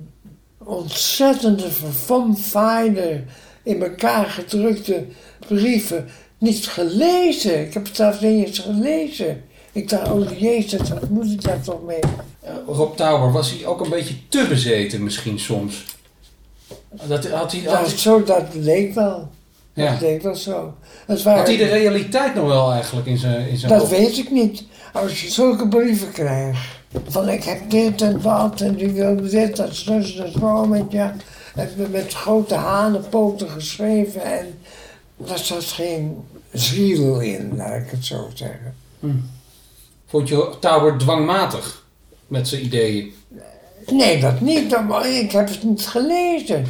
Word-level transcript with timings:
ontzettende 0.65 1.69
verfomfaaide, 1.71 3.23
in 3.63 3.83
elkaar 3.83 4.25
gedrukte 4.25 5.05
brieven 5.47 6.07
niet 6.37 6.67
gelezen. 6.67 7.65
Ik 7.65 7.73
heb 7.73 7.85
het 7.85 7.95
zelfs 7.95 8.19
niet 8.19 8.45
eens 8.47 8.59
gelezen. 8.59 9.43
Ik 9.71 9.89
dacht, 9.89 10.11
oh 10.11 10.39
jezus, 10.39 10.89
wat 10.89 11.09
moet 11.09 11.31
ik 11.31 11.43
daar 11.43 11.61
toch 11.61 11.83
mee? 11.85 11.99
Eh, 12.39 12.53
Rob 12.67 12.95
Tauber, 12.95 13.31
was 13.31 13.51
hij 13.51 13.65
ook 13.65 13.81
een 13.81 13.89
beetje 13.89 14.15
te 14.29 14.45
bezeten 14.49 15.03
misschien 15.03 15.39
soms? 15.39 15.85
Dat, 17.07 17.09
had, 17.09 17.23
hij, 17.23 17.31
had, 17.31 17.51
Dat, 17.63 17.73
hij, 17.87 17.97
zo, 17.97 18.23
dat 18.23 18.43
leek 18.53 18.93
wel. 18.93 19.29
ja. 19.73 19.91
Dat 19.91 20.01
leek 20.01 20.21
wel 20.21 20.35
zo. 20.35 20.73
Het 21.05 21.23
waren, 21.23 21.39
had 21.39 21.47
hij 21.47 21.57
de 21.57 21.65
realiteit 21.65 22.35
nog 22.35 22.45
wel 22.47 22.71
eigenlijk 22.71 23.07
in 23.07 23.17
zijn, 23.17 23.47
in 23.49 23.57
zijn 23.57 23.71
Dat 23.71 23.81
hoofd? 23.81 23.91
weet 23.91 24.17
ik 24.17 24.31
niet. 24.31 24.63
Als 24.93 25.21
je 25.21 25.29
zulke 25.29 25.67
brieven 25.67 26.11
krijgt. 26.11 26.59
Van 27.07 27.29
ik 27.29 27.43
heb 27.43 27.69
dit 27.69 28.01
en 28.01 28.21
dat 28.21 28.61
en 28.61 28.75
die 28.75 28.91
wil 28.91 29.15
dit 29.15 29.59
en 29.59 29.75
zus 29.75 30.15
en 30.17 30.31
zo 30.31 30.65
met 30.65 30.91
je. 30.91 31.09
En 31.55 31.69
met 31.91 32.13
grote 32.13 32.55
hanenpoten 32.55 33.49
geschreven 33.49 34.23
en 34.23 34.59
daar 35.17 35.37
zat 35.37 35.63
geen 35.63 36.23
ziel 36.51 37.19
in, 37.19 37.55
laat 37.55 37.81
ik 37.81 37.89
het 37.89 38.05
zo 38.05 38.29
zeggen. 38.33 38.75
Vond 40.07 40.27
je 40.29 40.53
Tauber 40.59 40.97
dwangmatig 40.97 41.85
met 42.27 42.47
zijn 42.47 42.65
ideeën? 42.65 43.13
Nee, 43.87 44.19
dat 44.19 44.41
niet. 44.41 44.77
Ik 45.03 45.31
heb 45.31 45.47
het 45.49 45.63
niet 45.63 45.87
gelezen. 45.87 46.65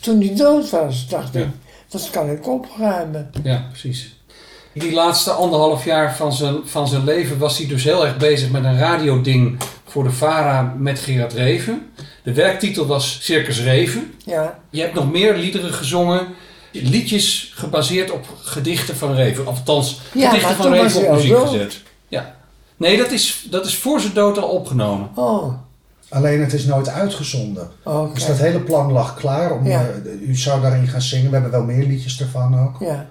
Toen 0.00 0.20
hij 0.20 0.34
dood 0.34 0.70
was, 0.70 1.08
dacht 1.08 1.34
Ja. 1.34 1.40
ik, 1.40 1.48
dat 1.88 2.10
kan 2.10 2.30
ik 2.30 2.48
opruimen. 2.48 3.30
Ja, 3.42 3.66
precies. 3.70 4.16
Die 4.74 4.92
laatste 4.92 5.30
anderhalf 5.30 5.84
jaar 5.84 6.16
van 6.16 6.32
zijn, 6.32 6.56
van 6.64 6.88
zijn 6.88 7.04
leven 7.04 7.38
was 7.38 7.58
hij 7.58 7.66
dus 7.66 7.84
heel 7.84 8.06
erg 8.06 8.16
bezig 8.16 8.50
met 8.50 8.64
een 8.64 8.78
radioding 8.78 9.56
voor 9.86 10.04
de 10.04 10.10
VARA 10.10 10.74
met 10.78 10.98
Gerard 10.98 11.32
Reven. 11.32 11.90
De 12.22 12.32
werktitel 12.32 12.86
was 12.86 13.18
Circus 13.22 13.60
Reven. 13.62 14.14
Ja, 14.24 14.58
Je 14.70 14.80
hebt 14.80 14.94
nog 14.94 15.10
meer 15.10 15.34
liederen 15.36 15.72
gezongen. 15.72 16.26
Liedjes 16.72 17.52
gebaseerd 17.54 18.10
op 18.10 18.26
gedichten 18.42 18.96
van 18.96 19.14
Reven. 19.14 19.46
Of 19.46 19.56
althans, 19.58 20.00
Ja, 20.14 20.28
gedichten 20.28 20.56
van 20.56 20.72
Reven 20.72 21.06
op 21.06 21.10
muziek 21.14 21.30
dood. 21.30 21.48
gezet. 21.48 21.80
Ja. 22.08 22.34
Nee, 22.76 22.96
dat 22.96 23.10
is, 23.10 23.46
dat 23.50 23.66
is 23.66 23.76
voor 23.76 24.00
zijn 24.00 24.12
dood 24.14 24.38
al 24.38 24.48
opgenomen. 24.48 25.08
oh, 25.14 25.54
Alleen 26.08 26.40
het 26.40 26.52
is 26.52 26.64
nooit 26.64 26.88
uitgezonden. 26.88 27.70
oké. 27.84 28.14
Dus 28.14 28.26
dat 28.26 28.36
hele 28.38 28.60
plan 28.60 28.92
lag 28.92 29.14
klaar. 29.14 29.52
Om, 29.52 29.66
Ja. 29.66 29.80
eh, 30.04 30.28
u 30.28 30.36
zou 30.36 30.60
daarin 30.60 30.86
gaan 30.86 31.02
zingen. 31.02 31.26
We 31.26 31.32
hebben 31.32 31.50
wel 31.50 31.62
meer 31.62 31.84
liedjes 31.86 32.20
ervan 32.20 32.60
ook. 32.60 32.76
Ja. 32.80 33.06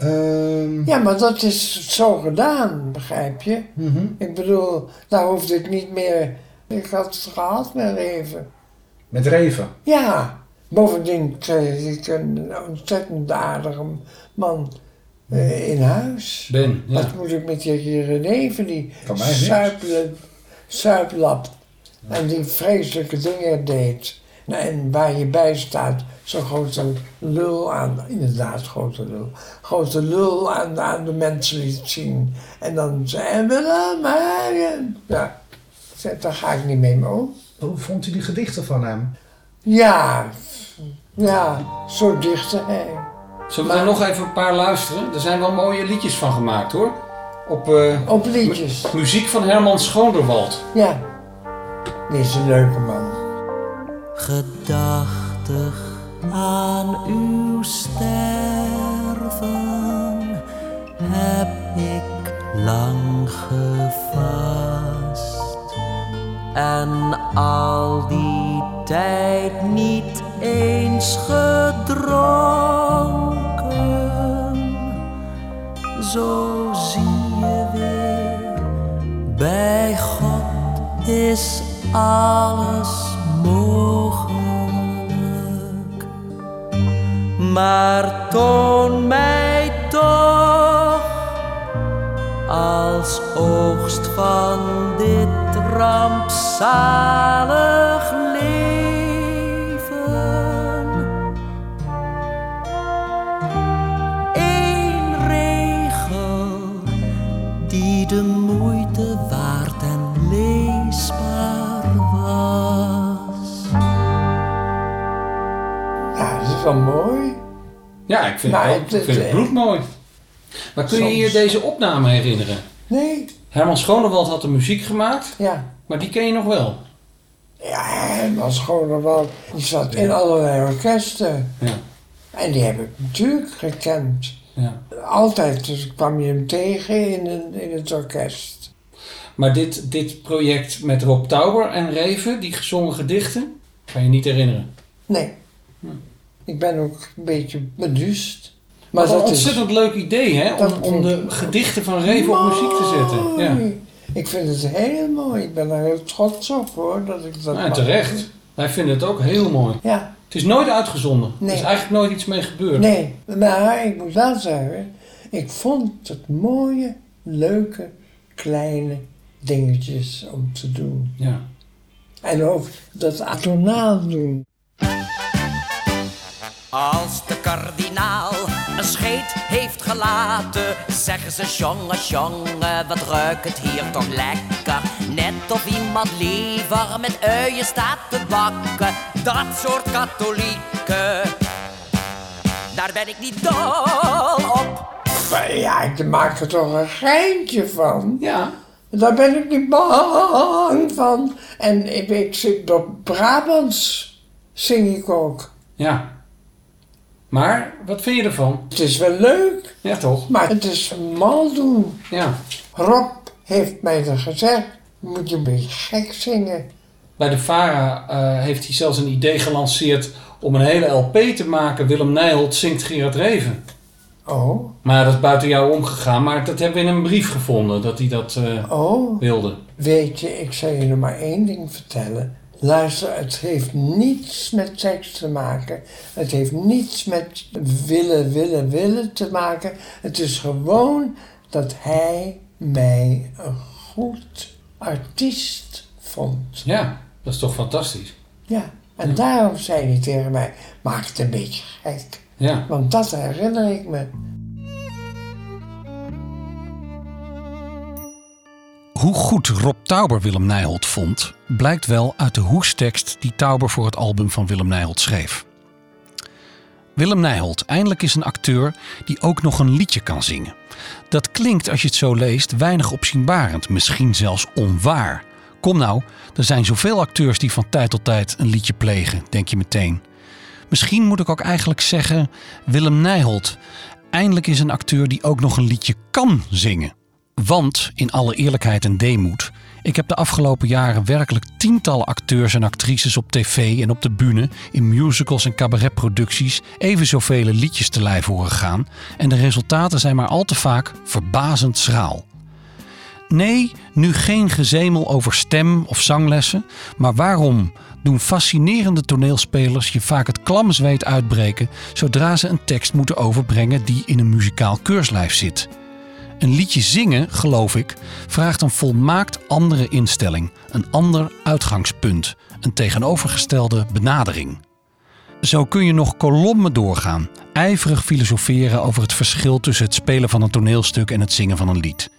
Ehm, 0.00 0.84
ja, 0.88 0.98
maar 0.98 1.18
dat 1.18 1.42
is 1.42 1.88
zo 1.88 2.16
gedaan, 2.18 2.88
begrijp 2.92 3.42
je? 3.42 3.62
mhm. 3.74 4.06
Ik 4.18 4.34
bedoel, 4.34 4.88
daar 5.08 5.26
hoefde 5.26 5.54
ik 5.54 5.70
niet 5.70 5.92
meer 5.92 6.34
Ik 6.66 6.86
had 6.86 7.04
het 7.04 7.28
gehad 7.32 7.74
met 7.74 7.96
Reven. 7.96 8.46
Met 9.08 9.26
Reven. 9.26 9.68
Ja, 9.82 10.38
bovendien 10.68 11.38
kreeg 11.38 11.96
ik 11.98 12.06
een 12.06 12.52
ontzettend 12.68 13.30
aardige 13.30 13.82
man 14.34 14.72
eh, 15.28 15.68
in 15.70 15.82
huis. 15.82 16.48
Ben, 16.52 16.82
ja. 16.86 16.94
Wat 16.94 17.14
moet 17.14 17.32
ik 17.32 17.44
met 17.46 17.60
die 17.62 18.18
Reven, 18.18 18.66
die 18.66 18.92
suipelen- 19.16 20.16
suiplap 20.66 21.48
en 22.08 22.26
die 22.26 22.44
vreselijke 22.44 23.18
dingen 23.18 23.64
deed. 23.64 24.20
Nou, 24.44 24.62
en 24.62 24.90
waar 24.90 25.18
je 25.18 25.26
bij 25.26 25.56
staat, 25.56 26.04
zo'n 26.30 26.44
grote 26.44 26.92
lul 27.18 27.72
aan, 27.72 28.04
inderdaad, 28.08 28.62
grote 28.62 29.06
lul, 29.06 29.30
grote 29.62 30.02
lul 30.02 30.52
aan, 30.54 30.80
aan 30.80 31.04
de 31.04 31.12
mensen 31.12 31.58
liet 31.58 31.80
zien. 31.84 32.34
En 32.58 32.74
dan 32.74 33.02
zei 33.04 33.46
maar. 34.02 34.52
Ja, 35.06 35.40
daar 36.20 36.32
ga 36.32 36.52
ik 36.52 36.64
niet 36.64 36.78
mee 36.78 37.08
om. 37.08 37.34
Hoe 37.58 37.76
vond 37.76 38.06
u 38.06 38.10
die 38.12 38.22
gedichten 38.22 38.64
van 38.64 38.84
hem? 38.84 39.16
Ja, 39.62 40.26
ja, 41.14 41.60
zo 41.88 42.18
dichter 42.18 42.66
hij. 42.66 42.86
Zullen 43.48 43.70
we 43.72 43.76
er 43.78 43.84
nog 43.84 44.02
even 44.02 44.24
een 44.24 44.32
paar 44.32 44.54
luisteren? 44.54 45.14
Er 45.14 45.20
zijn 45.20 45.40
wel 45.40 45.52
mooie 45.52 45.84
liedjes 45.84 46.14
van 46.14 46.32
gemaakt 46.32 46.72
hoor. 46.72 46.90
Op, 47.48 47.68
eh, 47.74 47.98
Op 48.06 48.24
liedjes. 48.26 48.86
mu- 48.92 48.98
muziek 49.00 49.26
van 49.28 49.42
Herman 49.42 49.78
Schoonderwald. 49.78 50.64
Ja, 50.74 50.98
die 52.10 52.20
is 52.20 52.34
een 52.34 52.46
leuke 52.46 52.78
man. 52.78 53.10
Gedachtig 54.14 55.89
aan 56.32 56.96
uw 57.06 57.62
sterven 57.62 58.08
heb 61.02 61.76
ik 61.76 62.34
lang 62.64 63.30
gevast 63.30 64.40
en 66.54 67.18
al 67.34 68.08
die 68.08 68.62
tijd 68.84 69.62
niet 69.62 70.22
eens 70.40 71.18
gedronken. 71.26 72.08
Zo 76.02 76.70
zie 76.72 77.38
je 77.40 77.66
weer, 77.72 78.62
bij 79.36 79.96
God 79.98 81.08
is 81.08 81.62
alles 81.92 83.16
mogelijk. 83.42 84.49
Maar 87.52 88.28
toon 88.28 89.06
mij 89.06 89.72
toch 89.88 91.02
als 92.48 93.20
oogst 93.36 94.06
van 94.06 94.58
dit 94.98 95.28
rampzalig 95.76 96.92
leven 98.32 99.28
één 104.32 105.28
regel 105.28 106.58
die 107.66 108.06
de 108.06 108.22
moeite 108.22 109.16
waard 109.30 109.82
en 109.82 110.28
leesbaar 110.30 111.96
was. 112.12 113.66
Ja, 116.14 116.38
dat 116.38 116.48
is 116.56 116.62
wel 116.62 116.74
mooi. 116.74 117.29
Ja, 118.10 118.32
ik 118.32 118.38
vind, 118.38 118.52
Maar 118.52 118.68
het, 118.74 118.92
ik 118.92 119.04
vind 119.04 119.16
het 119.16 119.30
bloedmooi. 119.30 119.80
Maar 120.74 120.84
kun 120.84 120.98
je 120.98 121.04
Soms. 121.04 121.32
je 121.32 121.38
deze 121.38 121.60
opname 121.60 122.08
herinneren? 122.08 122.56
Nee, 122.86 123.24
Herman 123.48 123.76
Schoonderwald 123.76 124.28
had 124.28 124.40
de 124.40 124.48
muziek 124.48 124.82
gemaakt, 124.82 125.34
ja. 125.38 125.74
maar 125.86 125.98
die 125.98 126.08
ken 126.08 126.26
je 126.26 126.32
nog 126.32 126.44
wel. 126.44 126.76
Ja, 127.62 128.28
gewoon 128.42 129.02
wel. 129.02 129.30
Die 129.54 129.64
zat 129.64 129.94
in 129.94 130.10
allerlei 130.10 130.72
orkesten. 130.72 131.54
Ja. 131.58 131.78
En 132.30 132.52
die 132.52 132.62
heb 132.62 132.80
ik 132.80 132.88
natuurlijk 132.96 133.50
gekend. 133.50 134.34
Ja. 134.52 134.82
Altijd 135.04 135.66
dus 135.66 135.94
kwam 135.96 136.20
je 136.20 136.26
hem 136.26 136.46
tegen 136.46 137.08
in, 137.08 137.26
een, 137.26 137.54
in 137.54 137.76
het 137.76 137.92
orkest. 137.92 138.72
Maar 139.34 139.54
dit, 139.54 139.90
dit 139.90 140.22
project 140.22 140.82
met 140.82 141.02
Rob 141.02 141.26
Tauber 141.26 141.68
en 141.68 141.90
Reven, 141.90 142.40
die 142.40 142.52
gezongen 142.52 142.94
gedichten, 142.94 143.60
kan 143.92 144.02
je 144.02 144.08
niet 144.08 144.24
herinneren. 144.24 144.74
Nee. 145.06 145.32
Ik 146.50 146.58
ben 146.58 146.78
ook 146.78 147.08
een 147.16 147.24
beetje 147.24 147.60
beduust. 147.76 148.52
Maar 148.90 149.06
Wat 149.06 149.12
een 149.14 149.20
dat 149.20 149.30
is 149.30 149.36
ontzettend 149.36 149.70
leuk 149.70 149.94
idee, 149.94 150.34
hè? 150.34 150.54
Om, 150.66 150.72
om 150.82 151.02
de 151.02 151.24
gedichten 151.28 151.84
van 151.84 152.02
Reven 152.02 152.32
op 152.32 152.48
muziek 152.48 152.68
te 152.76 152.96
zetten. 152.98 153.44
Ja. 153.44 153.74
Ik 154.12 154.26
vind 154.28 154.48
het 154.48 154.68
heel 154.76 155.08
mooi. 155.08 155.42
Ik 155.42 155.54
ben 155.54 155.70
er 155.70 155.84
heel 155.84 156.02
trots 156.02 156.50
op 156.50 156.70
hoor. 156.74 157.04
Dat 157.04 157.24
ik 157.24 157.32
dat 157.34 157.44
Nou, 157.44 157.56
en 157.58 157.68
mag 157.68 157.78
terecht. 157.78 158.30
Wij 158.54 158.68
vinden 158.68 158.94
het 158.94 159.04
ook 159.04 159.20
heel 159.20 159.50
mooi. 159.50 159.74
Ja, 159.82 160.14
Het 160.24 160.34
is 160.34 160.44
nooit 160.44 160.68
uitgezonden. 160.68 161.32
Nee. 161.38 161.50
Er 161.50 161.56
is 161.56 161.62
eigenlijk 161.62 161.94
nooit 162.02 162.12
iets 162.12 162.24
mee 162.24 162.42
gebeurd. 162.42 162.80
nee. 162.80 163.14
Maar 163.38 163.86
ik 163.86 163.96
moet 163.96 164.12
wel 164.12 164.38
zeggen, 164.38 164.92
ik 165.30 165.50
vond 165.50 166.08
het 166.08 166.28
mooie, 166.28 166.96
leuke, 167.22 167.88
kleine 168.34 168.96
dingetjes 169.40 170.26
om 170.32 170.52
te 170.52 170.72
doen. 170.72 171.14
Ja. 171.16 171.40
En 172.22 172.42
ook 172.44 172.66
dat 172.92 173.20
atonaal 173.20 174.08
doen. 174.08 174.46
Als 176.70 177.26
de 177.26 177.40
kardinaal 177.40 178.32
een 178.78 178.84
scheet 178.84 179.32
heeft 179.34 179.82
gelaten, 179.82 180.76
zeggen 180.88 181.32
ze 181.32 181.56
jongen, 181.56 181.98
jongen, 181.98 182.88
wat 182.88 183.02
ruikt 183.08 183.44
het 183.44 183.58
hier 183.58 183.90
toch 183.90 184.08
lekker. 184.08 184.80
Net 185.14 185.50
of 185.50 185.66
iemand 185.66 186.10
liever 186.18 186.86
met 187.00 187.18
uien 187.20 187.64
staat 187.64 187.98
te 188.10 188.20
bakken. 188.28 188.94
Dat 189.24 189.46
soort 189.56 189.90
katholieken, 189.90 191.36
daar 192.76 192.90
ben 192.92 193.08
ik 193.08 193.18
niet 193.20 193.42
dol 193.42 193.82
op. 194.52 194.88
Ja, 195.48 195.82
ik 195.82 196.06
maak 196.06 196.40
er 196.40 196.48
toch 196.48 196.72
een 196.72 196.88
geintje 196.88 197.68
van. 197.68 198.16
Ja. 198.20 198.50
Daar 198.90 199.14
ben 199.14 199.36
ik 199.36 199.48
niet 199.50 199.68
bang 199.68 200.92
van. 200.92 201.36
En 201.58 201.96
ik, 201.96 202.08
ik 202.08 202.34
zit 202.34 202.70
op 202.70 203.04
Brabants, 203.04 204.14
zing 204.52 204.96
ik 204.96 205.08
ook. 205.08 205.50
Ja. 205.74 206.18
Maar, 207.30 207.74
wat 207.86 208.02
vind 208.02 208.16
je 208.16 208.22
ervan? 208.22 208.60
Het 208.68 208.78
is 208.80 208.96
wel 208.98 209.10
leuk, 209.18 209.74
Ja, 209.80 209.96
toch? 209.96 210.28
maar 210.28 210.48
het 210.48 210.64
is 210.64 210.94
mal 211.18 211.54
doen. 211.54 212.00
Ja. 212.10 212.34
Rob 212.74 213.10
heeft 213.44 213.82
mij 213.82 214.06
er 214.06 214.18
gezegd, 214.18 214.66
moet 214.98 215.30
je 215.30 215.36
een 215.36 215.42
beetje 215.44 215.68
gek 215.70 216.12
zingen. 216.12 216.64
Bij 217.16 217.28
de 217.28 217.38
VARA 217.38 218.04
eh, 218.08 218.42
heeft 218.42 218.64
hij 218.66 218.74
zelfs 218.74 218.98
een 218.98 219.08
idee 219.08 219.38
gelanceerd 219.38 220.10
om 220.40 220.54
een 220.54 220.60
hele 220.60 220.86
LP 220.86 221.16
te 221.36 221.48
maken. 221.48 221.86
Willem 221.86 222.12
Nijholt 222.12 222.54
zingt 222.54 222.82
Gerard 222.82 223.14
Reven. 223.14 223.64
Oh, 224.26 224.70
Maar 224.82 225.04
dat 225.04 225.14
is 225.14 225.20
buiten 225.20 225.48
jou 225.48 225.72
omgegaan. 225.72 226.22
Maar 226.22 226.44
dat 226.44 226.58
hebben 226.58 226.82
we 226.82 226.88
in 226.88 226.94
een 226.96 227.02
brief 227.02 227.30
gevonden, 227.30 227.82
dat 227.82 227.98
hij 227.98 228.08
dat 228.08 228.36
eh, 228.36 228.72
oh. 228.72 229.20
wilde. 229.20 229.54
Weet 229.74 230.20
je, 230.20 230.40
ik 230.40 230.52
zal 230.52 230.70
je 230.70 230.84
nog 230.84 230.98
maar 230.98 231.18
één 231.18 231.46
ding 231.46 231.72
vertellen. 231.72 232.36
Luister, 232.62 233.16
het 233.16 233.36
heeft 233.36 233.72
niets 233.72 234.50
met 234.50 234.70
seks 234.74 235.12
te 235.12 235.28
maken. 235.28 235.82
Het 236.14 236.30
heeft 236.30 236.52
niets 236.52 237.04
met 237.04 237.44
willen, 237.86 238.32
willen, 238.32 238.70
willen 238.70 239.12
te 239.12 239.28
maken. 239.30 239.72
Het 240.00 240.18
is 240.18 240.38
gewoon 240.38 241.16
dat 241.48 241.74
hij 241.78 242.40
mij 242.56 243.30
een 243.36 243.56
goed 243.92 244.56
artiest 244.78 245.88
vond. 245.98 246.62
Ja, 246.64 247.00
dat 247.22 247.34
is 247.34 247.38
toch 247.38 247.54
fantastisch. 247.54 248.14
Ja, 248.42 248.70
en 248.96 249.14
daarom 249.14 249.56
zei 249.56 249.86
hij 249.86 250.00
tegen 250.00 250.30
mij, 250.30 250.52
maak 250.82 251.06
het 251.06 251.18
een 251.18 251.30
beetje 251.30 251.62
gek. 251.82 252.20
Ja. 252.36 252.66
Want 252.68 252.90
dat 252.90 253.10
herinner 253.10 253.70
ik 253.70 253.88
me. 253.88 254.06
Hoe 259.00 259.14
goed 259.14 259.48
Rob 259.48 259.76
Tauber 259.82 260.20
Willem 260.20 260.46
Nijholt 260.46 260.86
vond, 260.86 261.32
blijkt 261.46 261.86
wel 261.86 262.14
uit 262.16 262.34
de 262.34 262.40
hoestekst 262.40 263.16
die 263.20 263.32
Tauber 263.36 263.70
voor 263.70 263.84
het 263.84 263.96
album 263.96 264.30
van 264.30 264.46
Willem 264.46 264.68
Nijholt 264.68 265.00
schreef. 265.00 265.44
Willem 266.94 267.20
Nijholt 267.20 267.64
eindelijk 267.64 268.02
is 268.02 268.14
een 268.14 268.22
acteur 268.22 268.74
die 269.04 269.20
ook 269.20 269.42
nog 269.42 269.58
een 269.58 269.70
liedje 269.70 270.00
kan 270.00 270.22
zingen. 270.22 270.54
Dat 271.08 271.30
klinkt, 271.30 271.68
als 271.68 271.82
je 271.82 271.86
het 271.86 271.96
zo 271.96 272.14
leest, 272.14 272.56
weinig 272.56 272.90
opzienbarend, 272.90 273.68
misschien 273.68 274.14
zelfs 274.14 274.46
onwaar. 274.54 275.24
Kom 275.60 275.78
nou, 275.78 276.02
er 276.36 276.44
zijn 276.44 276.64
zoveel 276.64 277.00
acteurs 277.00 277.38
die 277.38 277.52
van 277.52 277.68
tijd 277.68 277.90
tot 277.90 278.04
tijd 278.04 278.34
een 278.38 278.50
liedje 278.50 278.74
plegen, 278.74 279.22
denk 279.30 279.48
je 279.48 279.56
meteen. 279.56 280.02
Misschien 280.68 281.04
moet 281.04 281.20
ik 281.20 281.28
ook 281.28 281.40
eigenlijk 281.40 281.80
zeggen: 281.80 282.30
Willem 282.64 283.00
Nijholt. 283.00 283.58
Eindelijk 284.10 284.46
is 284.46 284.60
een 284.60 284.70
acteur 284.70 285.08
die 285.08 285.22
ook 285.22 285.40
nog 285.40 285.56
een 285.56 285.66
liedje 285.66 285.94
kan 286.10 286.42
zingen. 286.50 286.99
Want, 287.44 287.90
in 287.94 288.10
alle 288.10 288.34
eerlijkheid 288.34 288.84
en 288.84 288.96
deemoed, 288.96 289.52
ik 289.82 289.96
heb 289.96 290.08
de 290.08 290.14
afgelopen 290.14 290.68
jaren 290.68 291.04
werkelijk 291.04 291.44
tientallen 291.56 292.06
acteurs 292.06 292.54
en 292.54 292.62
actrices 292.62 293.16
op 293.16 293.32
tv 293.32 293.82
en 293.82 293.90
op 293.90 294.02
de 294.02 294.10
bühne, 294.10 294.48
in 294.70 294.88
musicals 294.88 295.44
en 295.44 295.54
cabaretproducties, 295.54 296.60
even 296.78 297.06
zoveel 297.06 297.44
liedjes 297.44 297.88
te 297.88 298.02
lijf 298.02 298.24
horen 298.24 298.50
gaan. 298.50 298.88
En 299.16 299.28
de 299.28 299.36
resultaten 299.36 300.00
zijn 300.00 300.16
maar 300.16 300.28
al 300.28 300.44
te 300.44 300.54
vaak 300.54 300.92
verbazend 301.04 301.78
schraal. 301.78 302.24
Nee, 303.28 303.72
nu 303.92 304.12
geen 304.12 304.50
gezemel 304.50 305.08
over 305.08 305.32
stem 305.32 305.84
of 305.84 306.00
zanglessen, 306.00 306.64
maar 306.96 307.14
waarom 307.14 307.72
doen 308.02 308.20
fascinerende 308.20 309.02
toneelspelers 309.02 309.88
je 309.88 310.00
vaak 310.00 310.26
het 310.26 310.42
klamme 310.42 310.72
zweet 310.72 311.04
uitbreken 311.04 311.68
zodra 311.92 312.36
ze 312.36 312.48
een 312.48 312.64
tekst 312.64 312.92
moeten 312.92 313.16
overbrengen 313.16 313.84
die 313.84 314.02
in 314.06 314.18
een 314.18 314.28
muzikaal 314.28 314.78
keurslijf 314.82 315.34
zit? 315.34 315.68
Een 316.40 316.54
liedje 316.54 316.80
zingen, 316.80 317.30
geloof 317.30 317.76
ik, 317.76 317.94
vraagt 318.26 318.62
een 318.62 318.70
volmaakt 318.70 319.48
andere 319.48 319.88
instelling, 319.88 320.52
een 320.70 320.90
ander 320.90 321.32
uitgangspunt, 321.44 322.36
een 322.60 322.72
tegenovergestelde 322.72 323.86
benadering. 323.92 324.58
Zo 325.40 325.64
kun 325.64 325.84
je 325.84 325.92
nog 325.92 326.16
kolommen 326.16 326.72
doorgaan, 326.72 327.28
ijverig 327.52 328.04
filosoferen 328.04 328.82
over 328.82 329.02
het 329.02 329.12
verschil 329.12 329.60
tussen 329.60 329.84
het 329.84 329.94
spelen 329.94 330.28
van 330.28 330.42
een 330.42 330.50
toneelstuk 330.50 331.10
en 331.10 331.20
het 331.20 331.32
zingen 331.32 331.56
van 331.56 331.68
een 331.68 331.80
lied. 331.80 332.10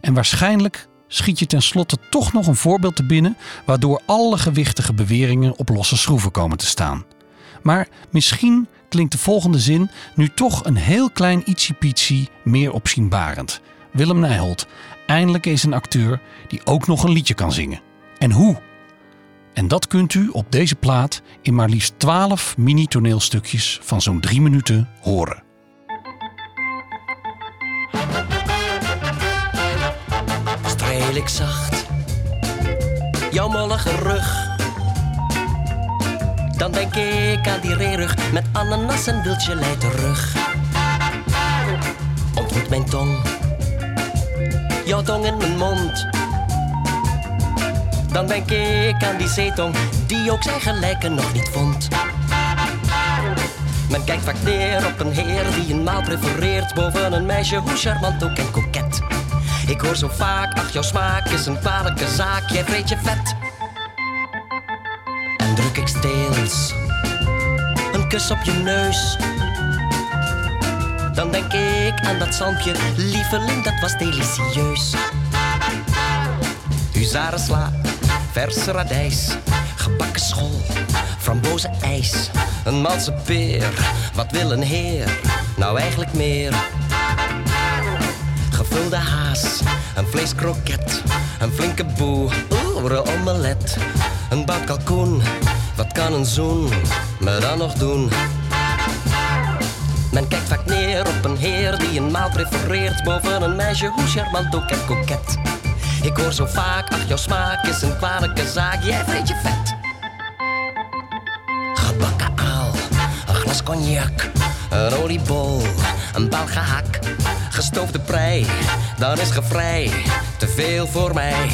En 0.00 0.14
waarschijnlijk 0.14 0.88
schiet 1.08 1.38
je 1.38 1.46
tenslotte 1.46 1.96
toch 2.10 2.32
nog 2.32 2.46
een 2.46 2.56
voorbeeld 2.56 2.96
te 2.96 3.06
binnen 3.06 3.36
waardoor 3.66 4.02
alle 4.06 4.38
gewichtige 4.38 4.94
beweringen 4.94 5.58
op 5.58 5.68
losse 5.68 5.96
schroeven 5.96 6.30
komen 6.30 6.58
te 6.58 6.66
staan. 6.66 7.04
Maar 7.62 7.88
misschien 8.10 8.68
klinkt 8.92 9.12
de 9.12 9.18
volgende 9.18 9.58
zin 9.58 9.90
nu 10.14 10.28
toch 10.28 10.64
een 10.64 10.76
heel 10.76 11.10
klein 11.10 11.42
ietsiepietsie 11.44 12.28
meer 12.44 12.72
opzienbarend. 12.72 13.60
Willem 13.92 14.20
Nijholt, 14.20 14.66
eindelijk 15.06 15.46
is 15.46 15.62
een 15.62 15.72
acteur 15.72 16.20
die 16.48 16.66
ook 16.66 16.86
nog 16.86 17.04
een 17.04 17.12
liedje 17.12 17.34
kan 17.34 17.52
zingen. 17.52 17.80
En 18.18 18.32
hoe? 18.32 18.60
En 19.54 19.68
dat 19.68 19.86
kunt 19.86 20.14
u 20.14 20.28
op 20.28 20.52
deze 20.52 20.74
plaat 20.74 21.22
in 21.42 21.54
maar 21.54 21.68
liefst 21.68 21.94
12 21.96 22.56
mini-toneelstukjes 22.56 23.78
van 23.82 24.02
zo'n 24.02 24.20
drie 24.20 24.40
minuten 24.40 24.88
horen. 25.00 25.42
streel 30.64 31.28
zacht 31.28 31.86
jouw 33.30 33.48
mollige 33.48 33.96
rug. 33.96 34.41
Dan 36.56 36.72
denk 36.72 36.94
ik 36.94 37.48
aan 37.48 37.60
die 37.60 37.74
reerug 37.74 38.14
met 38.32 38.44
ananas 38.52 39.06
en 39.06 39.22
wildje 39.22 39.76
terug. 39.78 40.34
Ontmoet 42.34 42.68
mijn 42.68 42.84
tong, 42.84 43.18
jouw 44.84 45.02
tong 45.02 45.26
in 45.26 45.36
mijn 45.36 45.56
mond. 45.56 46.06
Dan 48.12 48.26
denk 48.26 48.50
ik 48.50 49.04
aan 49.04 49.16
die 49.16 49.28
zeetong 49.28 49.74
die 50.06 50.32
ook 50.32 50.42
zijn 50.42 50.60
gelijke 50.60 51.08
nog 51.08 51.32
niet 51.32 51.48
vond. 51.52 51.88
Men 53.90 54.04
kijkt 54.04 54.24
vaak 54.24 54.42
neer 54.44 54.86
op 54.86 55.00
een 55.00 55.12
heer 55.12 55.44
die 55.54 55.74
een 55.74 55.82
maal 55.82 56.02
prefereert 56.02 56.74
boven 56.74 57.12
een 57.12 57.26
meisje, 57.26 57.56
hoe 57.56 57.76
charmant 57.76 58.24
ook 58.24 58.36
en 58.36 58.50
koket. 58.50 59.00
Ik 59.66 59.80
hoor 59.80 59.96
zo 59.96 60.08
vaak, 60.08 60.58
ach 60.58 60.72
jouw 60.72 60.82
smaak 60.82 61.28
is 61.28 61.46
een 61.46 61.58
kwalijke 61.58 62.08
zaak, 62.08 62.50
jij 62.50 62.64
vreet 62.64 62.88
je 62.88 62.96
vet. 63.02 63.51
En 65.42 65.54
druk 65.54 65.76
ik 65.76 65.88
steels 65.88 66.72
een 67.92 68.08
kus 68.08 68.30
op 68.30 68.42
je 68.42 68.52
neus. 68.52 69.16
Dan 71.14 71.30
denk 71.30 71.52
ik 71.52 72.06
aan 72.06 72.18
dat 72.18 72.34
zandje, 72.34 72.74
lieveling, 72.96 73.64
dat 73.64 73.80
was 73.80 73.98
delicieus. 73.98 74.94
Huzarensla, 76.92 77.72
verse 78.32 78.72
radijs, 78.72 79.36
gebakken 79.76 80.20
school, 80.20 80.60
frambozen 81.18 81.72
ijs, 81.80 82.30
een 82.64 82.80
malse 82.80 83.12
peer. 83.24 83.72
Wat 84.14 84.30
wil 84.30 84.52
een 84.52 84.62
heer? 84.62 85.18
Nou 85.56 85.78
eigenlijk 85.78 86.12
meer. 86.12 86.54
Gevulde 88.50 88.96
haas, 88.96 89.60
een 89.96 90.06
vleeskroket, 90.06 91.02
een 91.40 91.52
flinke 91.52 91.84
boe, 91.84 92.30
oeh, 92.50 93.14
omelet, 93.14 93.78
een 94.32 94.44
bak 94.44 94.66
kalkoen. 94.66 95.22
Wat 95.76 95.92
kan 95.92 96.12
een 96.12 96.24
zoen 96.24 96.68
me 97.20 97.38
dan 97.40 97.58
nog 97.58 97.74
doen? 97.74 98.10
Men 100.12 100.28
kijkt 100.28 100.48
vaak 100.48 100.64
neer 100.64 101.06
op 101.06 101.24
een 101.24 101.36
heer 101.36 101.78
die 101.78 102.00
een 102.00 102.10
maal 102.10 102.30
prefereert 102.30 103.04
boven 103.04 103.42
een 103.42 103.56
meisje, 103.56 103.86
hoe 103.86 104.06
charmant 104.06 104.54
ook 104.54 104.70
en 104.70 104.84
koket. 104.86 105.38
Ik 106.02 106.16
hoor 106.16 106.32
zo 106.32 106.46
vaak, 106.46 106.92
ach 106.92 107.08
jouw 107.08 107.16
smaak 107.16 107.66
is 107.66 107.82
een 107.82 107.96
kwalijke 107.96 108.48
zaak, 108.48 108.82
jij 108.82 109.04
vreet 109.04 109.28
je 109.28 109.34
vet. 109.42 109.74
Gebakken 111.74 112.32
aal, 112.36 112.70
een 113.28 113.34
glas 113.34 113.62
cognac, 113.62 114.30
een 114.70 114.94
oliebol, 114.94 115.62
een 116.14 116.28
bal 116.28 116.46
gehak, 116.46 116.98
gestoofde 117.50 118.00
prei, 118.00 118.46
dan 118.98 119.18
is 119.18 119.30
gevrij, 119.30 119.92
te 120.38 120.48
veel 120.48 120.86
voor 120.86 121.14
mij. 121.14 121.50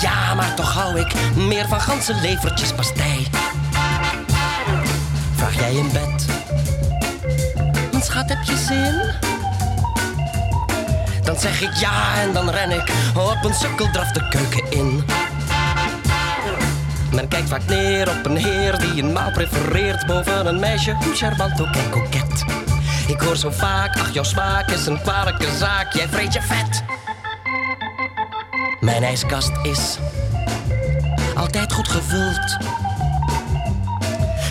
Ja, 0.00 0.34
maar 0.34 0.54
toch 0.54 0.72
hou 0.72 0.98
ik 0.98 1.14
meer 1.34 1.68
van 1.68 1.80
ganse 1.80 2.14
levertjes 2.14 2.72
pastei. 2.72 3.26
Vraag 5.34 5.54
jij 5.54 5.74
in 5.74 5.90
bed, 5.92 6.26
mijn 7.90 8.02
schat 8.02 8.28
heb 8.28 8.42
je 8.42 8.56
zin? 8.56 9.28
Dan 11.24 11.38
zeg 11.38 11.60
ik 11.60 11.74
ja 11.74 12.20
en 12.20 12.32
dan 12.32 12.50
ren 12.50 12.70
ik 12.70 12.92
op 13.14 13.44
een 13.44 13.54
sukkeldraf 13.54 14.12
de 14.12 14.28
keuken 14.28 14.70
in. 14.70 15.04
Men 17.12 17.28
kijkt 17.28 17.48
vaak 17.48 17.66
neer 17.66 18.08
op 18.08 18.26
een 18.26 18.36
heer 18.36 18.78
die 18.78 19.02
een 19.02 19.12
maal 19.12 19.30
prefereert 19.30 20.06
boven 20.06 20.46
een 20.46 20.60
meisje, 20.60 20.94
hoe 20.94 21.14
charmant 21.14 21.60
ook 21.60 21.74
en 21.74 21.90
koket. 21.90 22.44
Ik 23.06 23.20
hoor 23.20 23.36
zo 23.36 23.50
vaak, 23.50 23.98
ach 23.98 24.12
jouw 24.12 24.22
smaak 24.22 24.70
is 24.70 24.86
een 24.86 25.02
kwalijke 25.02 25.56
zaak, 25.58 25.92
jij 25.92 26.08
vreet 26.08 26.32
je 26.32 26.42
vet. 26.42 26.89
Mijn 28.90 29.02
ijskast 29.02 29.50
is 29.62 29.98
altijd 31.34 31.72
goed 31.72 31.88
gevuld. 31.88 32.56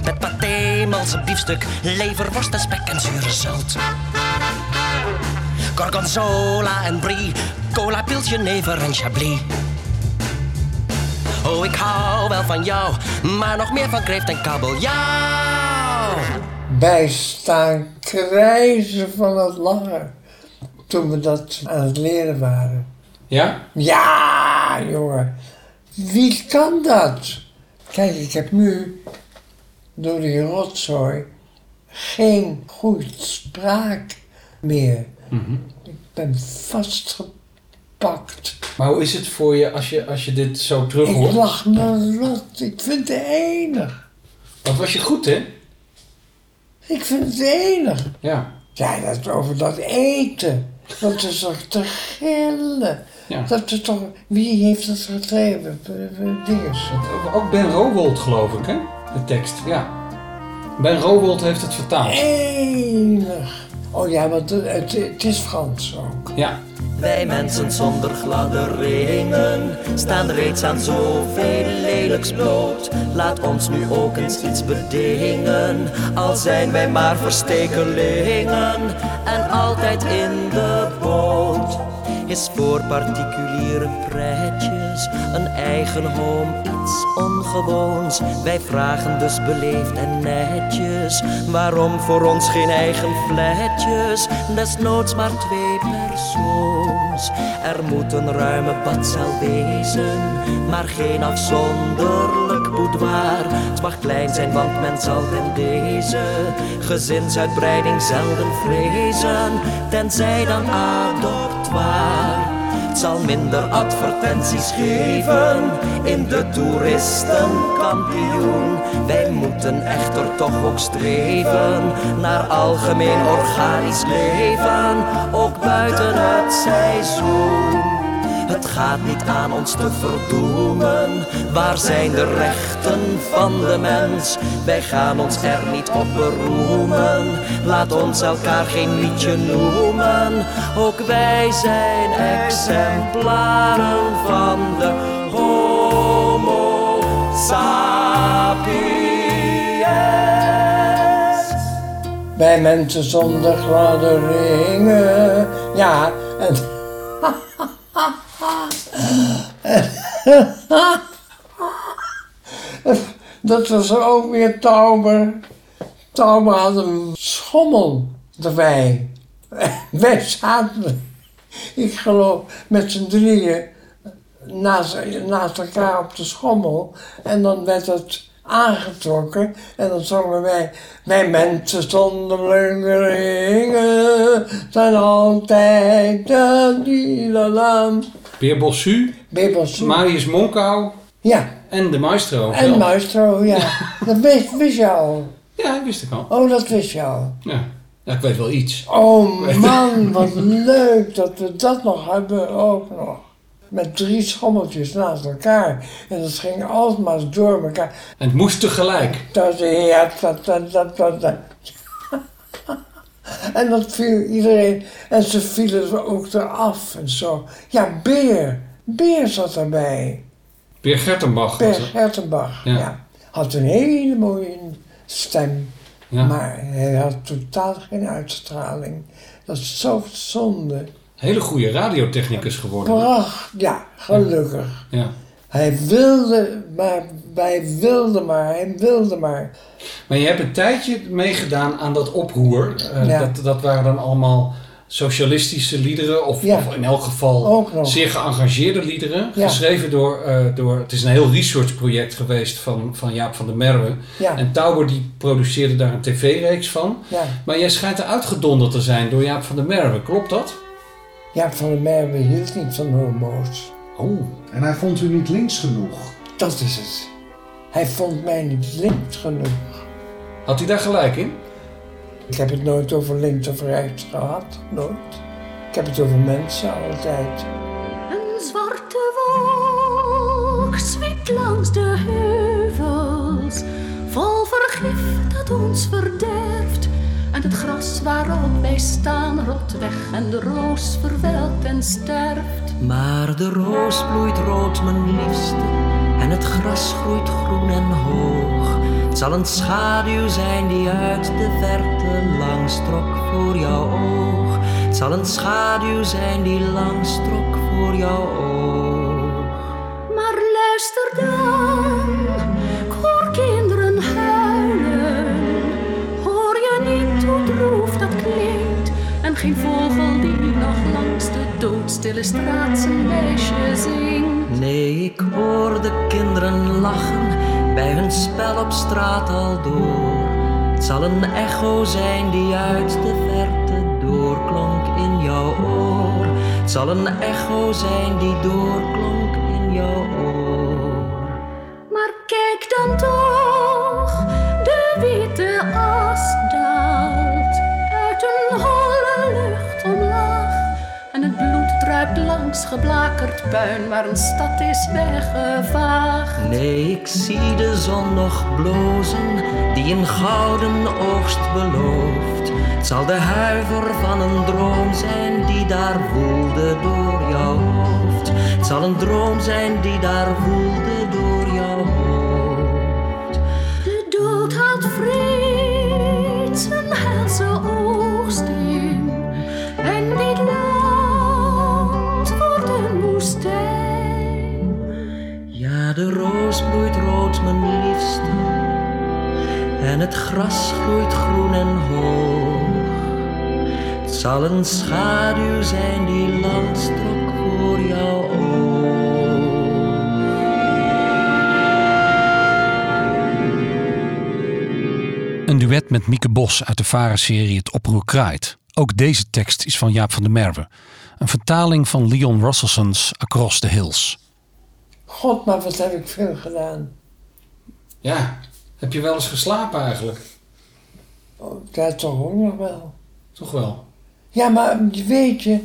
Met 0.04 0.20
paté, 0.20 0.86
malse 0.88 1.22
biefstuk, 1.26 1.66
leverworst 1.82 2.54
en 2.54 2.60
spek 2.60 2.88
en 2.88 3.00
zure 3.02 3.32
zult. 3.32 3.76
Gorgonzola 5.76 6.86
en 6.86 7.00
brie, 7.00 7.32
cola, 7.74 8.04
pilsje, 8.04 8.38
never 8.38 8.82
en 8.82 8.94
chablis. 8.94 9.40
Oh, 11.46 11.66
ik 11.66 11.76
hou 11.76 12.30
wel 12.30 12.44
van 12.44 12.64
jou, 12.64 12.94
maar 13.38 13.58
nog 13.58 13.72
meer 13.72 13.90
van 13.90 14.04
kreeft 14.04 14.30
en 14.30 14.42
kabeljauw. 14.42 16.14
Wij 16.80 17.08
staan 17.08 17.88
krijzen 18.00 19.12
van 19.18 19.38
het 19.38 19.58
lachen 19.58 20.14
toen 20.88 21.10
we 21.10 21.20
dat 21.20 21.62
aan 21.66 21.82
het 21.82 21.98
leren 21.98 22.40
waren. 22.40 22.98
Ja? 23.30 23.58
Ja, 23.74 24.29
jongen. 24.88 25.36
Wie 25.94 26.46
kan 26.48 26.84
dat? 26.84 27.38
Kijk, 27.92 28.16
ik 28.16 28.32
heb 28.32 28.52
nu 28.52 29.02
door 29.94 30.20
die 30.20 30.42
rotzooi 30.42 31.24
geen 31.88 32.64
goede 32.66 33.06
spraak 33.18 34.16
meer. 34.60 35.06
Ik 35.84 35.94
ben 36.14 36.40
vastgepakt. 36.68 38.58
Maar 38.78 38.88
hoe 38.88 39.02
is 39.02 39.14
het 39.14 39.28
voor 39.28 39.56
je 39.56 39.72
als 39.72 39.90
je, 39.90 40.06
als 40.06 40.26
je 40.26 40.34
dit 40.34 40.60
zo 40.60 40.84
Ik 40.84 40.90
terughoort? 40.90 41.34
lach 41.34 41.66
me 41.66 42.18
rot. 42.18 42.62
Ik 42.62 42.82
vind 42.82 43.08
het 43.08 43.18
enig. 43.28 44.10
Wat 44.64 44.76
was 44.76 44.94
je 44.94 45.00
goed, 45.00 45.26
hè? 45.26 45.46
Ik 46.86 47.06
vind 47.06 47.24
het 47.34 47.40
enig. 47.40 48.06
Ja. 48.20 48.54
Ja, 48.74 49.00
dat 49.00 49.28
over 49.28 49.58
dat 49.58 49.78
eten. 49.78 50.74
Dat 51.00 51.24
is 51.24 51.40
toch 51.40 51.62
te 51.62 51.82
gillen. 51.84 53.06
Ja. 53.30 53.44
Dat 53.48 53.72
is 53.72 53.82
toch... 53.82 54.00
Wie 54.28 54.66
heeft 54.66 54.88
dat 54.88 54.98
geschreven? 54.98 55.82
Dinges. 56.46 56.92
Ook 57.34 57.52
Ben 57.52 57.72
Rowold, 57.72 58.20
geloof 58.20 58.54
ik, 58.54 58.66
hè? 58.66 58.78
De 59.14 59.24
tekst, 59.26 59.54
ja. 59.66 59.88
Ben 60.82 61.00
Rowold 61.00 61.42
heeft 61.42 61.62
het 61.62 61.74
vertaald. 61.74 62.14
Enig. 62.14 63.68
Oh 63.92 64.10
ja, 64.10 64.30
want 64.30 64.50
het, 64.50 64.72
het, 64.72 64.92
het 64.92 65.24
is 65.24 65.38
Frans 65.38 65.98
ook. 65.98 66.32
Ja. 66.36 66.60
Wij 67.00 67.26
mensen 67.26 67.72
zonder 67.72 68.10
gladde 68.10 68.76
ringen 68.76 69.78
staan 69.96 70.30
reeds 70.30 70.64
aan 70.64 70.80
zoveel 70.80 71.66
lelijks 71.82 72.32
bloot. 72.32 72.90
Laat 73.14 73.40
ons 73.40 73.70
nu 73.70 73.90
ook 73.90 74.18
eens 74.18 74.44
iets 74.44 74.66
bedingen, 74.66 75.92
al 76.16 76.36
zijn 76.36 76.72
wij 76.72 76.90
maar 76.90 77.18
verstekelingen 77.18 78.76
en 79.26 79.50
altijd 79.50 80.04
in 80.04 80.50
de 80.50 80.88
boot. 81.02 81.78
Is 82.30 82.50
voor 82.56 82.82
particuliere 82.88 83.90
pretjes 84.10 85.08
een 85.34 85.48
eigen 85.48 86.12
home 86.12 86.62
iets 86.62 87.06
ongewoons. 87.16 88.20
Wij 88.44 88.60
vragen 88.60 89.20
dus 89.20 89.44
beleefd 89.46 89.94
en 89.94 90.20
netjes, 90.20 91.24
waarom 91.48 92.00
voor 92.00 92.22
ons 92.22 92.50
geen 92.50 92.70
eigen 92.70 93.10
flatjes, 93.28 94.28
desnoods 94.56 95.16
maar 95.16 95.38
twee 95.38 95.80
persoons. 95.80 97.32
Er 97.64 97.84
moet 97.84 98.14
een 98.14 98.32
ruime 98.32 98.76
badzaal 98.84 99.40
wezen, 99.40 100.18
maar 100.70 100.88
geen 100.88 101.24
afzonderlijk 101.24 102.59
boudoir. 102.80 103.44
Het 103.50 103.82
mag 103.82 104.00
klein 104.00 104.34
zijn, 104.34 104.54
want 104.54 104.82
men 104.82 105.02
zal 105.02 105.24
ten 105.30 105.54
deze 105.56 106.22
gezinsuitbreiding 106.80 108.02
zelden 108.02 108.54
vrezen, 108.66 109.52
tenzij 109.90 110.46
dan 110.46 110.70
adoptwaar. 110.70 112.58
Het 112.72 112.98
zal 112.98 113.20
minder 113.20 113.64
advertenties 113.64 114.72
geven 114.72 115.72
in 116.04 116.28
de 116.28 116.50
toeristenkampioen. 116.50 118.78
Wij 119.08 119.30
moeten 119.30 119.86
echter 119.86 120.36
toch 120.38 120.64
ook 120.66 120.80
streven 120.80 121.94
naar 122.22 122.44
algemeen 122.44 123.28
organisch 123.28 124.04
leven, 124.06 125.06
ook 125.32 125.60
buiten 125.60 126.14
het 126.16 126.54
seizoen. 126.54 127.99
Het 128.50 128.66
gaat 128.66 129.00
niet 129.06 129.24
aan 129.28 129.54
ons 129.54 129.72
te 129.72 129.92
verdoemen. 129.92 131.26
Waar 131.54 131.78
zijn 131.78 132.12
de 132.12 132.34
rechten 132.34 133.00
van 133.32 133.60
de 133.60 133.78
mens? 133.78 134.38
Wij 134.66 134.82
gaan 134.82 135.20
ons 135.20 135.44
er 135.44 135.60
niet 135.72 135.90
op 135.90 136.06
beroemen. 136.16 137.28
Laat 137.66 137.92
ons 137.92 138.22
elkaar 138.22 138.66
geen 138.66 139.00
liedje 139.00 139.38
noemen. 139.38 140.46
Ook 140.78 141.00
wij 141.00 141.52
zijn 141.52 142.12
exemplaren 142.12 144.16
van 144.28 144.60
de 144.80 144.92
Homo 145.32 147.00
sapiens. 147.48 148.68
Bij 152.38 152.62
mensen 152.62 153.04
zonder 153.04 153.58
gladde 153.58 154.20
ringen. 154.28 155.48
Ja, 155.76 156.12
en... 156.40 156.69
Dat 163.42 163.68
was 163.68 163.96
ook 163.96 164.32
weer 164.32 164.60
Tauber. 164.60 165.34
Tauber 166.12 166.54
had 166.54 166.76
een 166.76 167.12
schommel 167.18 168.08
erbij. 168.44 169.10
Wij 169.92 170.20
zaten, 170.20 171.14
ik 171.76 171.94
geloof, 171.94 172.42
met 172.68 172.92
z'n 172.92 173.08
drieën 173.08 173.64
naast, 174.46 175.58
elkaar 175.58 176.00
op 176.00 176.16
de 176.16 176.24
schommel. 176.24 176.94
En 177.24 177.42
dan 177.42 177.66
werd 177.66 177.86
het 177.86 178.28
aangetrokken. 178.44 179.56
En 179.76 179.90
dan 179.90 180.02
zongen 180.02 180.42
wij... 180.42 180.72
Wij 181.04 181.30
mensen 181.30 181.90
zonder 181.90 182.50
ringen 183.04 184.48
zijn 184.70 184.96
altijd... 184.96 186.28
Da, 186.28 186.72
di, 186.72 187.32
la, 187.32 187.48
la. 187.48 187.92
Beer 188.40 188.58
Bossu, 188.58 189.14
Beer 189.30 189.52
Bossu. 189.54 189.86
Marius 189.86 190.26
Monkau 190.26 190.92
Ja, 191.22 191.50
en 191.70 191.92
de 191.92 192.00
maestro. 192.00 192.52
en. 192.52 192.78
Maestro, 192.78 193.44
ja. 193.44 193.58
Dat 194.06 194.18
wist, 194.18 194.58
wist 194.58 194.78
je 194.78 194.90
al. 194.90 195.28
Ja, 195.56 195.74
dat 195.74 195.84
wist 195.84 196.04
ik 196.04 196.12
al. 196.12 196.26
Oh, 196.30 196.50
dat 196.50 196.68
wist 196.68 196.92
je 196.92 197.04
al. 197.04 197.34
Ja. 197.42 197.64
ja, 198.04 198.14
ik 198.14 198.20
weet 198.20 198.38
wel 198.38 198.50
iets. 198.50 198.86
Oh 198.88 199.58
man, 199.58 200.12
wat 200.12 200.34
leuk 200.74 201.16
dat 201.16 201.40
we 201.40 201.56
dat 201.56 201.84
nog 201.84 202.12
hebben 202.12 202.50
ook 202.50 202.90
nog. 202.90 203.18
Met 203.68 203.96
drie 203.96 204.22
schommeltjes 204.22 204.94
naast 204.94 205.26
elkaar. 205.26 205.86
En 206.10 206.22
dat 206.22 206.34
ging 206.34 206.64
alsmaar 206.70 207.20
door 207.30 207.64
elkaar. 207.64 207.94
En 208.18 208.28
het 208.28 208.36
moest 208.38 208.60
tegelijk. 208.60 209.16
Dat, 209.32 209.60
ja, 209.60 210.10
dat, 210.22 210.46
dat, 210.46 210.72
dat, 210.72 210.98
dat. 211.22 211.36
En 213.54 213.70
dat 213.70 213.92
viel 213.92 214.22
iedereen. 214.22 214.84
En 215.10 215.24
ze 215.24 215.42
vielen 215.42 216.06
ook 216.06 216.34
eraf 216.34 216.96
en 216.96 217.10
zo. 217.10 217.46
Ja, 217.70 218.00
Beer. 218.04 218.62
Beer 218.84 219.28
zat 219.28 219.56
erbij. 219.56 220.24
Beer 220.82 220.98
Gertenbach. 220.98 221.58
Het. 221.58 221.76
Gertenbach. 221.76 222.64
Ja. 222.64 222.78
Ja. 222.78 223.06
Had 223.32 223.54
een 223.54 223.64
hele 223.64 224.16
mooie 224.16 224.58
stem. 225.06 225.70
Ja. 226.08 226.26
Maar 226.26 226.60
hij 226.62 226.96
had 226.96 227.16
totaal 227.26 227.76
geen 227.90 228.08
uitstraling. 228.08 229.04
Dat 229.46 229.58
is 229.58 229.80
zo 229.80 230.04
zonde. 230.12 230.86
Hele 231.16 231.40
goede 231.40 231.72
radiotechnicus 231.72 232.58
geworden. 232.58 232.94
Pracht, 232.94 233.52
ja, 233.58 233.86
gelukkig. 233.98 234.86
Ja. 234.90 235.10
Hij 235.48 235.78
wilde, 235.88 236.64
maar 236.76 237.04
hij 237.36 237.64
wilde 237.80 238.22
maar, 238.22 238.46
hij 238.46 238.74
wilde 238.78 239.16
maar. 239.16 239.52
Maar 240.08 240.18
je 240.18 240.28
hebt 240.28 240.40
een 240.40 240.52
tijdje 240.52 241.00
meegedaan 241.10 241.80
aan 241.80 241.94
dat 241.94 242.12
oproer. 242.12 242.76
Eh, 242.94 243.08
Ja. 243.08 243.20
dat, 243.20 243.44
dat 243.44 243.62
waren 243.62 243.84
dan 243.84 243.98
allemaal 244.00 244.54
socialistische 244.88 245.80
liederen. 245.80 246.26
Of, 246.26 246.44
Ja. 246.44 246.56
of 246.56 246.76
in 246.76 246.84
elk 246.84 247.02
geval 247.04 247.70
zeer 247.84 248.10
geëngageerde 248.10 248.84
liederen. 248.86 249.32
Ja. 249.36 249.48
Geschreven 249.48 249.90
door, 249.90 250.22
eh, 250.22 250.46
door... 250.56 250.80
Het 250.80 250.92
is 250.92 251.04
een 251.04 251.12
heel 251.12 251.32
researchproject 251.32 252.14
geweest 252.14 252.58
van, 252.58 252.90
van 252.96 253.14
Jaap 253.14 253.36
van 253.36 253.46
der 253.46 253.56
Merwe. 253.56 253.94
Ja. 254.18 254.38
En 254.38 254.52
Tauber 254.52 254.88
die 254.88 255.12
produceerde 255.18 255.76
daar 255.76 255.94
een 255.94 256.02
tv-reeks 256.02 256.70
van. 256.70 256.98
Ja, 257.08 257.24
Maar 257.46 257.60
jij 257.60 257.70
schijnt 257.70 258.00
er 258.00 258.06
uitgedonderd 258.06 258.72
te 258.72 258.82
zijn 258.82 259.10
door 259.10 259.24
Jaap 259.24 259.44
van 259.44 259.56
der 259.56 259.66
Merwe. 259.66 260.02
Klopt 260.02 260.30
dat? 260.30 260.54
ja 261.34 261.52
van 261.52 261.70
der 261.70 261.78
Merwe 261.80 262.18
hield 262.18 262.56
niet 262.56 262.76
van 262.76 262.94
homo's. 262.94 263.72
Oh. 263.98 264.20
En 264.54 264.64
hij 264.64 264.74
vond 264.74 265.02
u 265.02 265.08
niet 265.08 265.30
links 265.30 265.60
genoeg. 265.60 265.98
Dat 266.38 266.52
is 266.66 266.76
het. 266.76 267.08
Hij 267.72 267.86
vond 267.86 268.24
mij 268.24 268.44
niet 268.44 268.74
links 268.80 269.18
genoeg. 269.18 269.86
Had 270.46 270.60
hij 270.60 270.68
daar 270.68 270.80
gelijk 270.80 271.16
in? 271.16 271.34
Ik 272.28 272.36
heb 272.36 272.50
het 272.50 272.64
nooit 272.64 272.94
over 272.94 273.16
links 273.16 273.48
of 273.48 273.62
rechts 273.62 274.08
gehad. 274.10 274.60
Nooit. 274.70 275.22
Ik 275.70 275.76
heb 275.76 275.86
het 275.86 276.00
over 276.00 276.18
mensen 276.18 276.74
altijd. 276.74 277.46
Een 278.10 278.42
zwarte 278.42 279.14
wolk 279.16 280.78
zweept 280.78 281.30
langs 281.30 281.72
de 281.72 281.96
heuvels, 281.98 283.62
vol 284.10 284.46
vergif 284.46 285.28
dat 285.34 285.52
ons 285.60 285.88
verderft. 285.88 286.90
En 287.32 287.42
het 287.42 287.54
gras 287.54 288.02
waarop 288.02 288.62
wij 288.62 288.78
staan 288.78 289.46
rolt 289.46 289.78
weg 289.78 290.12
en 290.14 290.30
de 290.30 290.40
roos 290.40 290.98
verwelkt 291.02 291.66
en 291.66 291.84
sterft. 291.84 292.69
Maar 292.80 293.36
de 293.36 293.50
roos 293.50 294.06
bloeit 294.12 294.38
rood, 294.38 294.84
mijn 294.84 295.16
liefste, 295.16 295.56
en 296.20 296.30
het 296.30 296.44
gras 296.44 296.94
groeit 296.94 297.30
groen 297.30 297.70
en 297.70 297.84
hoog. 297.84 298.78
Het 299.10 299.18
zal 299.18 299.34
een 299.34 299.46
schaduw 299.46 300.28
zijn 300.28 300.68
die 300.68 300.90
uit 300.90 301.26
de 301.26 301.58
verte 301.60 302.38
langs 302.38 302.76
trok 302.76 303.16
voor 303.32 303.58
jouw 303.58 303.84
oog. 303.84 304.58
Het 304.62 304.98
zal 304.98 305.12
een 305.12 305.26
schaduw 305.26 306.04
zijn 306.04 306.44
die 306.44 306.60
langs 306.60 307.16
trok 307.16 307.58
voor 307.70 307.96
jouw 307.96 308.28
oog. 308.38 309.46
Maar 310.16 310.36
luister 310.54 311.12
dan, 311.16 312.28
ik 312.86 313.32
kinderen 313.32 314.04
huilen. 314.04 315.26
Hoor 316.24 316.56
je 316.56 316.80
niet 316.86 317.24
hoe 317.24 317.44
droef 317.44 317.98
dat 317.98 318.16
klinkt? 318.16 318.92
En 319.22 319.36
geen 319.36 319.56
langs 319.56 319.99
de 321.90 321.96
doodstille 321.96 322.24
straat 322.24 322.78
zijn 322.78 323.08
meisje 323.08 323.76
zingt. 323.76 324.60
Nee, 324.60 325.04
ik 325.04 325.24
hoor 325.34 325.82
de 325.82 326.06
kinderen 326.08 326.80
lachen 326.80 327.28
bij 327.76 327.92
hun 327.92 328.12
spel 328.12 328.62
op 328.62 328.72
straat 328.72 329.30
al 329.30 329.62
door. 329.62 330.28
Het 330.74 330.84
zal 330.84 331.04
een 331.04 331.24
echo 331.24 331.84
zijn 331.84 332.32
die 332.32 332.54
uit 332.54 332.92
de 332.92 333.28
verte 333.30 334.06
doorklonk 334.06 334.98
in 334.98 335.22
jouw 335.24 335.56
oor. 335.66 336.26
Het 336.62 336.72
zal 336.72 336.90
een 336.90 337.08
echo 337.08 337.72
zijn 337.72 338.18
die 338.18 338.40
doorklonk 338.42 339.19
langs 352.50 352.66
geblakerd 352.66 353.50
puin 353.50 353.88
waar 353.88 354.10
een 354.10 354.18
stad 354.18 354.60
is 354.60 354.88
weggevaagd. 354.92 356.50
Nee, 356.50 356.92
ik 356.92 357.08
zie 357.08 357.56
de 357.56 357.78
zon 357.78 358.14
nog 358.14 358.56
blozen, 358.56 359.44
die 359.74 359.94
een 359.94 360.08
gouden 360.08 360.88
oogst 360.88 361.54
belooft. 361.54 362.52
Het 362.54 362.88
zal 362.88 363.06
de 363.06 363.14
huiver 363.14 363.94
van 363.94 364.22
een 364.22 364.46
droom 364.46 364.94
zijn 364.94 365.46
die 365.46 365.66
daar 365.66 366.00
woelde 366.14 366.78
door 366.82 367.30
jouw 367.30 367.58
hoofd. 367.58 368.32
Het 368.34 368.66
zal 368.66 368.84
een 368.84 368.98
droom 368.98 369.40
zijn 369.40 369.82
die 369.82 370.00
daar 370.00 370.36
woelde 370.46 371.08
door 371.12 371.54
jouw 371.54 371.86
hoofd. 371.86 373.34
De 373.84 374.06
dood 374.10 374.54
haalt 374.54 374.86
vreed 374.86 375.39
het 389.98 390.14
gras 390.14 390.72
groeit 390.72 391.14
groen 391.14 391.54
en 391.54 391.68
hoog. 391.68 392.68
Het 394.02 394.16
zal 394.16 394.44
een 394.46 394.66
schaduw 394.66 395.62
zijn 395.62 396.06
die 396.06 396.40
langs 396.40 396.86
trok 396.86 397.32
voor 397.38 397.80
jouw 397.80 398.24
oog. 398.24 398.50
Een 405.46 405.58
duet 405.58 405.90
met 405.90 406.08
Mieke 406.08 406.30
Bos 406.30 406.64
uit 406.64 406.78
de 406.78 406.84
Vara-serie 406.84 407.58
Het 407.58 407.72
Oproer 407.72 408.06
Kraait. 408.06 408.58
Ook 408.74 408.98
deze 408.98 409.30
tekst 409.30 409.66
is 409.66 409.78
van 409.78 409.92
Jaap 409.92 410.12
van 410.14 410.24
der 410.24 410.32
Merwe. 410.32 410.68
Een 411.18 411.28
vertaling 411.28 411.88
van 411.88 412.08
Leon 412.08 412.42
Russelson's 412.42 413.12
Across 413.18 413.60
the 413.60 413.68
Hills. 413.68 414.20
God, 415.06 415.46
maar 415.46 415.62
wat 415.62 415.78
heb 415.78 415.94
ik 415.94 416.08
veel 416.08 416.36
gedaan. 416.36 416.92
Ja, 418.00 418.40
heb 418.80 418.94
je 418.94 419.02
wel 419.02 419.14
eens 419.14 419.28
geslapen 419.28 419.82
eigenlijk? 419.82 420.20
Oh, 421.38 421.66
ja, 421.72 421.94
toch 421.94 422.24
ook 422.24 422.34
nog 422.34 422.56
wel. 422.58 422.94
Toch 423.34 423.52
wel? 423.52 423.84
Ja, 424.30 424.50
maar 424.50 424.80
weet 425.08 425.42
je, 425.44 425.60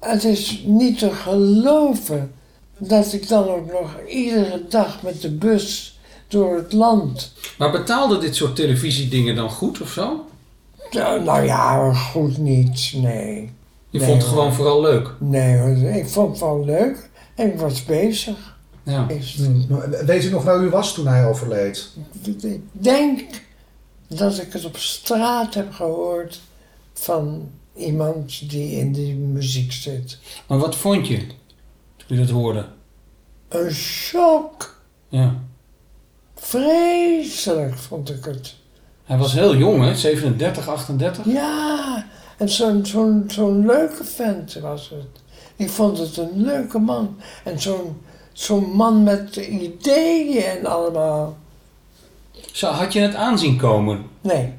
het 0.00 0.24
is 0.24 0.62
niet 0.66 0.98
te 0.98 1.10
geloven 1.10 2.32
dat 2.78 3.12
ik 3.12 3.28
dan 3.28 3.48
ook 3.48 3.72
nog 3.72 4.00
iedere 4.08 4.62
dag 4.68 5.02
met 5.02 5.20
de 5.20 5.30
bus 5.30 5.98
door 6.28 6.56
het 6.56 6.72
land. 6.72 7.32
Maar 7.58 7.70
betaalde 7.70 8.18
dit 8.18 8.36
soort 8.36 8.56
televisiedingen 8.56 9.34
dan 9.34 9.50
goed 9.50 9.80
of 9.80 9.90
zo? 9.90 10.24
Nou, 10.90 11.22
nou 11.22 11.44
ja, 11.44 11.92
goed 11.94 12.38
niet, 12.38 12.92
nee. 12.94 13.52
Je 13.90 13.98
Nee, 13.98 14.08
vond 14.08 14.22
het 14.22 14.30
hoor. 14.30 14.38
gewoon 14.38 14.54
vooral 14.54 14.80
leuk? 14.80 15.10
Nee 15.18 15.58
hoor, 15.58 15.76
ik 15.76 16.08
vond 16.08 16.30
het 16.30 16.40
wel 16.40 16.64
leuk 16.64 17.10
en 17.34 17.52
ik 17.52 17.58
was 17.58 17.84
bezig. 17.84 18.55
Ja. 18.86 19.06
Weet 20.04 20.24
u 20.24 20.30
nog 20.30 20.44
waar 20.44 20.62
u 20.62 20.68
was 20.68 20.94
toen 20.94 21.06
hij 21.06 21.26
overleed? 21.26 21.88
Ik 22.22 22.60
denk 22.72 23.20
dat 24.08 24.38
ik 24.38 24.52
het 24.52 24.64
op 24.64 24.76
straat 24.76 25.54
heb 25.54 25.72
gehoord 25.72 26.40
van 26.92 27.48
iemand 27.74 28.50
die 28.50 28.70
in 28.70 28.92
die 28.92 29.14
muziek 29.14 29.72
zit. 29.72 30.18
Maar 30.46 30.58
wat 30.58 30.76
vond 30.76 31.08
je 31.08 31.26
toen 31.96 32.16
je 32.18 32.24
dat 32.24 32.30
hoorde? 32.30 32.66
Een 33.48 33.70
shock. 33.70 34.80
Ja. 35.08 35.34
Vreselijk 36.34 37.76
vond 37.78 38.10
ik 38.10 38.24
het. 38.24 38.54
Hij 39.04 39.18
was 39.18 39.32
heel 39.32 39.56
jong, 39.56 39.84
hè? 39.84 39.94
37, 39.94 40.68
38? 40.68 41.24
Ja, 41.24 42.06
en 42.36 42.48
zo'n 42.48 42.86
zo'n 42.86 43.24
zo'n 43.28 43.66
leuke 43.66 44.04
vent 44.04 44.54
was 44.54 44.88
het. 44.88 45.22
Ik 45.56 45.70
vond 45.70 45.98
het 45.98 46.16
een 46.16 46.42
leuke 46.42 46.78
man. 46.78 47.16
En 47.44 47.60
zo'n 47.60 47.96
zo'n 48.36 48.70
man 48.70 49.02
met 49.02 49.36
ideeën 49.36 50.42
en 50.42 50.66
allemaal. 50.66 51.36
Zo, 52.52 52.70
had 52.70 52.92
je 52.92 53.00
het 53.00 53.14
aanzien 53.14 53.56
komen? 53.56 54.04
Nee. 54.20 54.52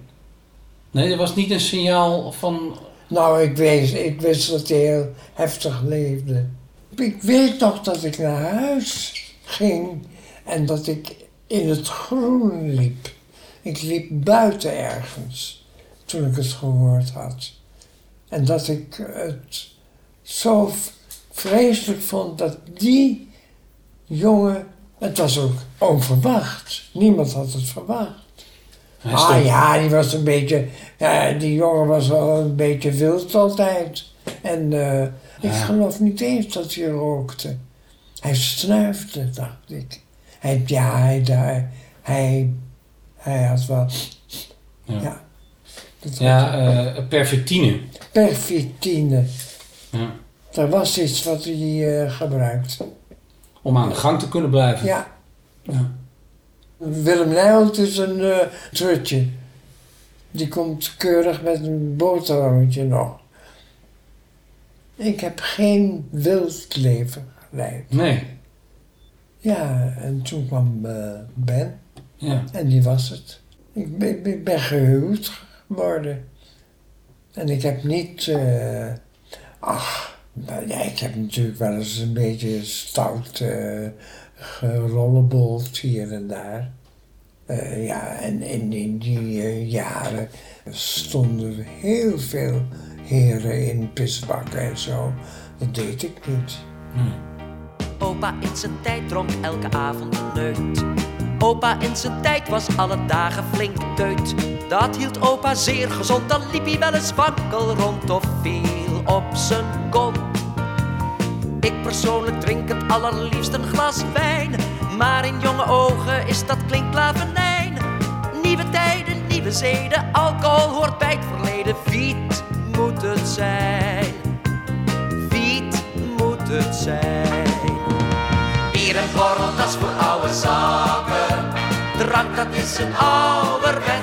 Nee, 0.91 1.11
er 1.11 1.17
was 1.17 1.35
niet 1.35 1.51
een 1.51 1.59
signaal 1.59 2.31
van... 2.31 2.77
Nou, 3.07 3.41
ik 3.41 3.57
wist, 3.57 3.93
ik 3.93 4.21
wist 4.21 4.49
dat 4.49 4.67
hij 4.67 4.77
heel 4.77 5.13
heftig 5.33 5.81
leefde. 5.81 6.45
Ik 6.95 7.21
weet 7.21 7.59
nog 7.59 7.81
dat 7.81 8.03
ik 8.03 8.17
naar 8.17 8.41
huis 8.41 9.23
ging 9.43 10.07
en 10.43 10.65
dat 10.65 10.87
ik 10.87 11.15
in 11.47 11.69
het 11.69 11.87
groen 11.87 12.73
liep. 12.73 13.11
Ik 13.61 13.81
liep 13.81 14.07
buiten 14.11 14.77
ergens 14.77 15.65
toen 16.05 16.29
ik 16.29 16.35
het 16.35 16.45
gehoord 16.51 17.09
had. 17.09 17.51
En 18.29 18.45
dat 18.45 18.67
ik 18.67 18.95
het 19.01 19.67
zo 20.21 20.71
vreselijk 21.31 22.01
vond 22.01 22.37
dat 22.37 22.57
die 22.77 23.26
jongen. 24.07 24.67
Het 24.99 25.17
was 25.17 25.39
ook 25.39 25.53
onverwacht. 25.77 26.81
Niemand 26.93 27.33
had 27.33 27.53
het 27.53 27.63
verwacht. 27.69 28.25
Ah 29.03 29.45
ja, 29.45 29.79
die 29.79 29.89
was 29.89 30.13
een 30.13 30.23
beetje. 30.23 30.67
Ja, 30.97 31.31
die 31.31 31.53
jongen 31.53 31.87
was 31.87 32.07
wel 32.07 32.37
een 32.39 32.55
beetje 32.55 32.91
wild 32.91 33.35
altijd. 33.35 34.05
En 34.41 34.73
eh, 34.73 35.03
ik 35.03 35.09
Ja. 35.41 35.51
geloof 35.51 35.99
niet 35.99 36.21
eens 36.21 36.53
dat 36.53 36.73
hij 36.73 36.85
rookte. 36.87 37.55
Hij 38.19 38.35
snuifde, 38.35 39.29
dacht 39.29 39.57
ik. 39.71 40.01
Hij, 40.39 40.63
ja, 40.65 40.97
hij, 40.97 41.21
hij, 41.25 41.67
hij, 42.01 42.49
hij 43.17 43.43
had 43.43 43.65
wel. 43.65 43.87
Ja. 44.83 45.01
Ja. 45.01 45.21
Dat 45.99 46.17
Ja, 46.17 46.49
hij. 46.51 46.93
eh 46.95 47.07
perfectine. 47.07 47.79
Perfectine. 48.11 49.23
Ja. 49.89 50.11
Er 50.53 50.69
was 50.69 50.97
iets 50.99 51.23
wat 51.23 51.43
hij 51.43 52.01
eh, 52.03 52.11
gebruikte. 52.11 52.85
Om 53.67 53.77
aan 53.77 53.89
de 53.89 53.95
gang 53.95 54.19
te 54.19 54.29
kunnen 54.29 54.49
blijven. 54.49 54.85
Ja. 54.85 55.07
Ja. 55.61 55.91
Willem 56.77 57.29
Nijholt 57.29 57.77
is 57.77 57.97
een 57.97 58.21
eh 58.21 58.47
trutje. 58.71 59.27
Die 60.31 60.47
komt 60.47 60.95
keurig 60.97 61.41
met 61.41 61.65
een 61.65 61.95
boterhammetje 61.95 62.83
nog. 62.83 63.19
Ik 64.95 65.19
heb 65.19 65.39
geen 65.39 66.07
wild 66.11 66.75
leven 66.75 67.27
geleid. 67.49 67.89
Nee. 67.89 68.23
Ja, 69.37 69.93
en 69.97 70.21
toen 70.21 70.47
kwam 70.47 70.85
eh, 70.85 71.11
Ben. 71.33 71.79
Ja. 72.15 72.43
En 72.51 72.67
die 72.67 72.83
was 72.83 73.09
het. 73.09 73.41
Ik 73.73 73.97
ben, 73.97 74.25
ik 74.25 74.43
ben 74.43 74.59
gehuwd 74.59 75.31
geworden. 75.67 76.27
En 77.33 77.49
ik 77.49 77.61
heb 77.61 77.83
niet... 77.83 78.27
eh, 78.27 78.93
ach, 79.59 80.16
nou 80.45 80.67
ja, 80.67 80.81
ik 80.81 80.99
heb 80.99 81.15
natuurlijk 81.15 81.57
wel 81.57 81.73
eens 81.73 81.97
een 81.97 82.13
beetje 82.13 82.63
stout 82.63 83.39
eh 83.39 83.87
gerollebold 84.39 85.77
hier 85.77 86.13
en 86.13 86.27
daar. 86.27 86.71
Eh, 87.45 87.85
ja, 87.85 88.19
en 88.19 88.41
in, 88.41 88.97
die 88.97 89.41
eh, 89.41 89.71
jaren 89.71 90.29
stonden 90.69 91.55
heel 91.63 92.19
veel 92.19 92.61
heren 93.01 93.67
in 93.67 93.93
pisbakken 93.93 94.59
en 94.59 94.77
zo. 94.77 95.13
Dat 95.57 95.75
deed 95.75 96.03
ik 96.03 96.27
niet. 96.27 96.57
Opa 97.99 98.35
in 98.39 98.55
zijn 98.55 98.81
tijd 98.81 99.07
dronk 99.07 99.29
elke 99.41 99.71
avond 99.71 100.17
een 100.17 100.33
neut. 100.33 100.83
Opa 101.39 101.79
in 101.79 101.95
zijn 101.95 102.21
tijd 102.21 102.49
was 102.49 102.77
alle 102.77 103.05
dagen 103.05 103.43
flink 103.53 103.77
teut. 103.95 104.33
Dat 104.69 104.97
hield 104.97 105.21
opa 105.21 105.55
zeer 105.55 105.91
gezond, 105.91 106.29
dan 106.29 106.41
liep 106.51 106.65
hij 106.65 106.79
wel 106.79 106.93
eens 106.93 107.13
wakkel 107.13 107.75
rond 107.75 108.09
of 108.09 108.23
viel 108.41 108.76
op 109.07 109.23
zijn 109.33 109.89
kont. 109.89 110.19
Ik 111.59 111.83
persoonlijk 111.83 112.41
drink 112.41 112.69
het 112.69 112.83
allerliefst 112.87 113.53
een 113.53 113.67
glas 113.67 114.03
wijn. 114.13 114.55
Maar 114.97 115.25
in 115.25 115.39
jonge 115.39 115.65
ogen 115.65 116.27
is 116.27 116.45
dat 116.45 116.57
klinkklavenijn. 116.67 117.77
Nieuwe 118.43 118.69
tijden, 118.69 119.27
nieuwe 119.27 119.51
zeden, 119.51 120.09
alcohol 120.11 120.73
hoort 120.73 120.97
bij 120.97 121.15
het 121.15 121.25
verleden. 121.35 121.75
Viet 121.85 122.43
moet 122.77 123.01
het 123.01 123.27
zijn. 123.27 124.13
Viet 125.29 125.83
moet 126.17 126.47
het 126.49 126.75
zijn. 126.75 127.47
Bier 128.71 128.95
en 128.95 129.09
borrel, 129.15 129.55
dat 129.57 129.67
is 129.67 129.75
voor 129.75 130.07
oude 130.07 130.33
zaken. 130.33 131.45
Drank, 131.97 132.35
dat 132.35 132.47
is 132.51 132.79
een 132.79 132.95
ouderwets 132.97 133.96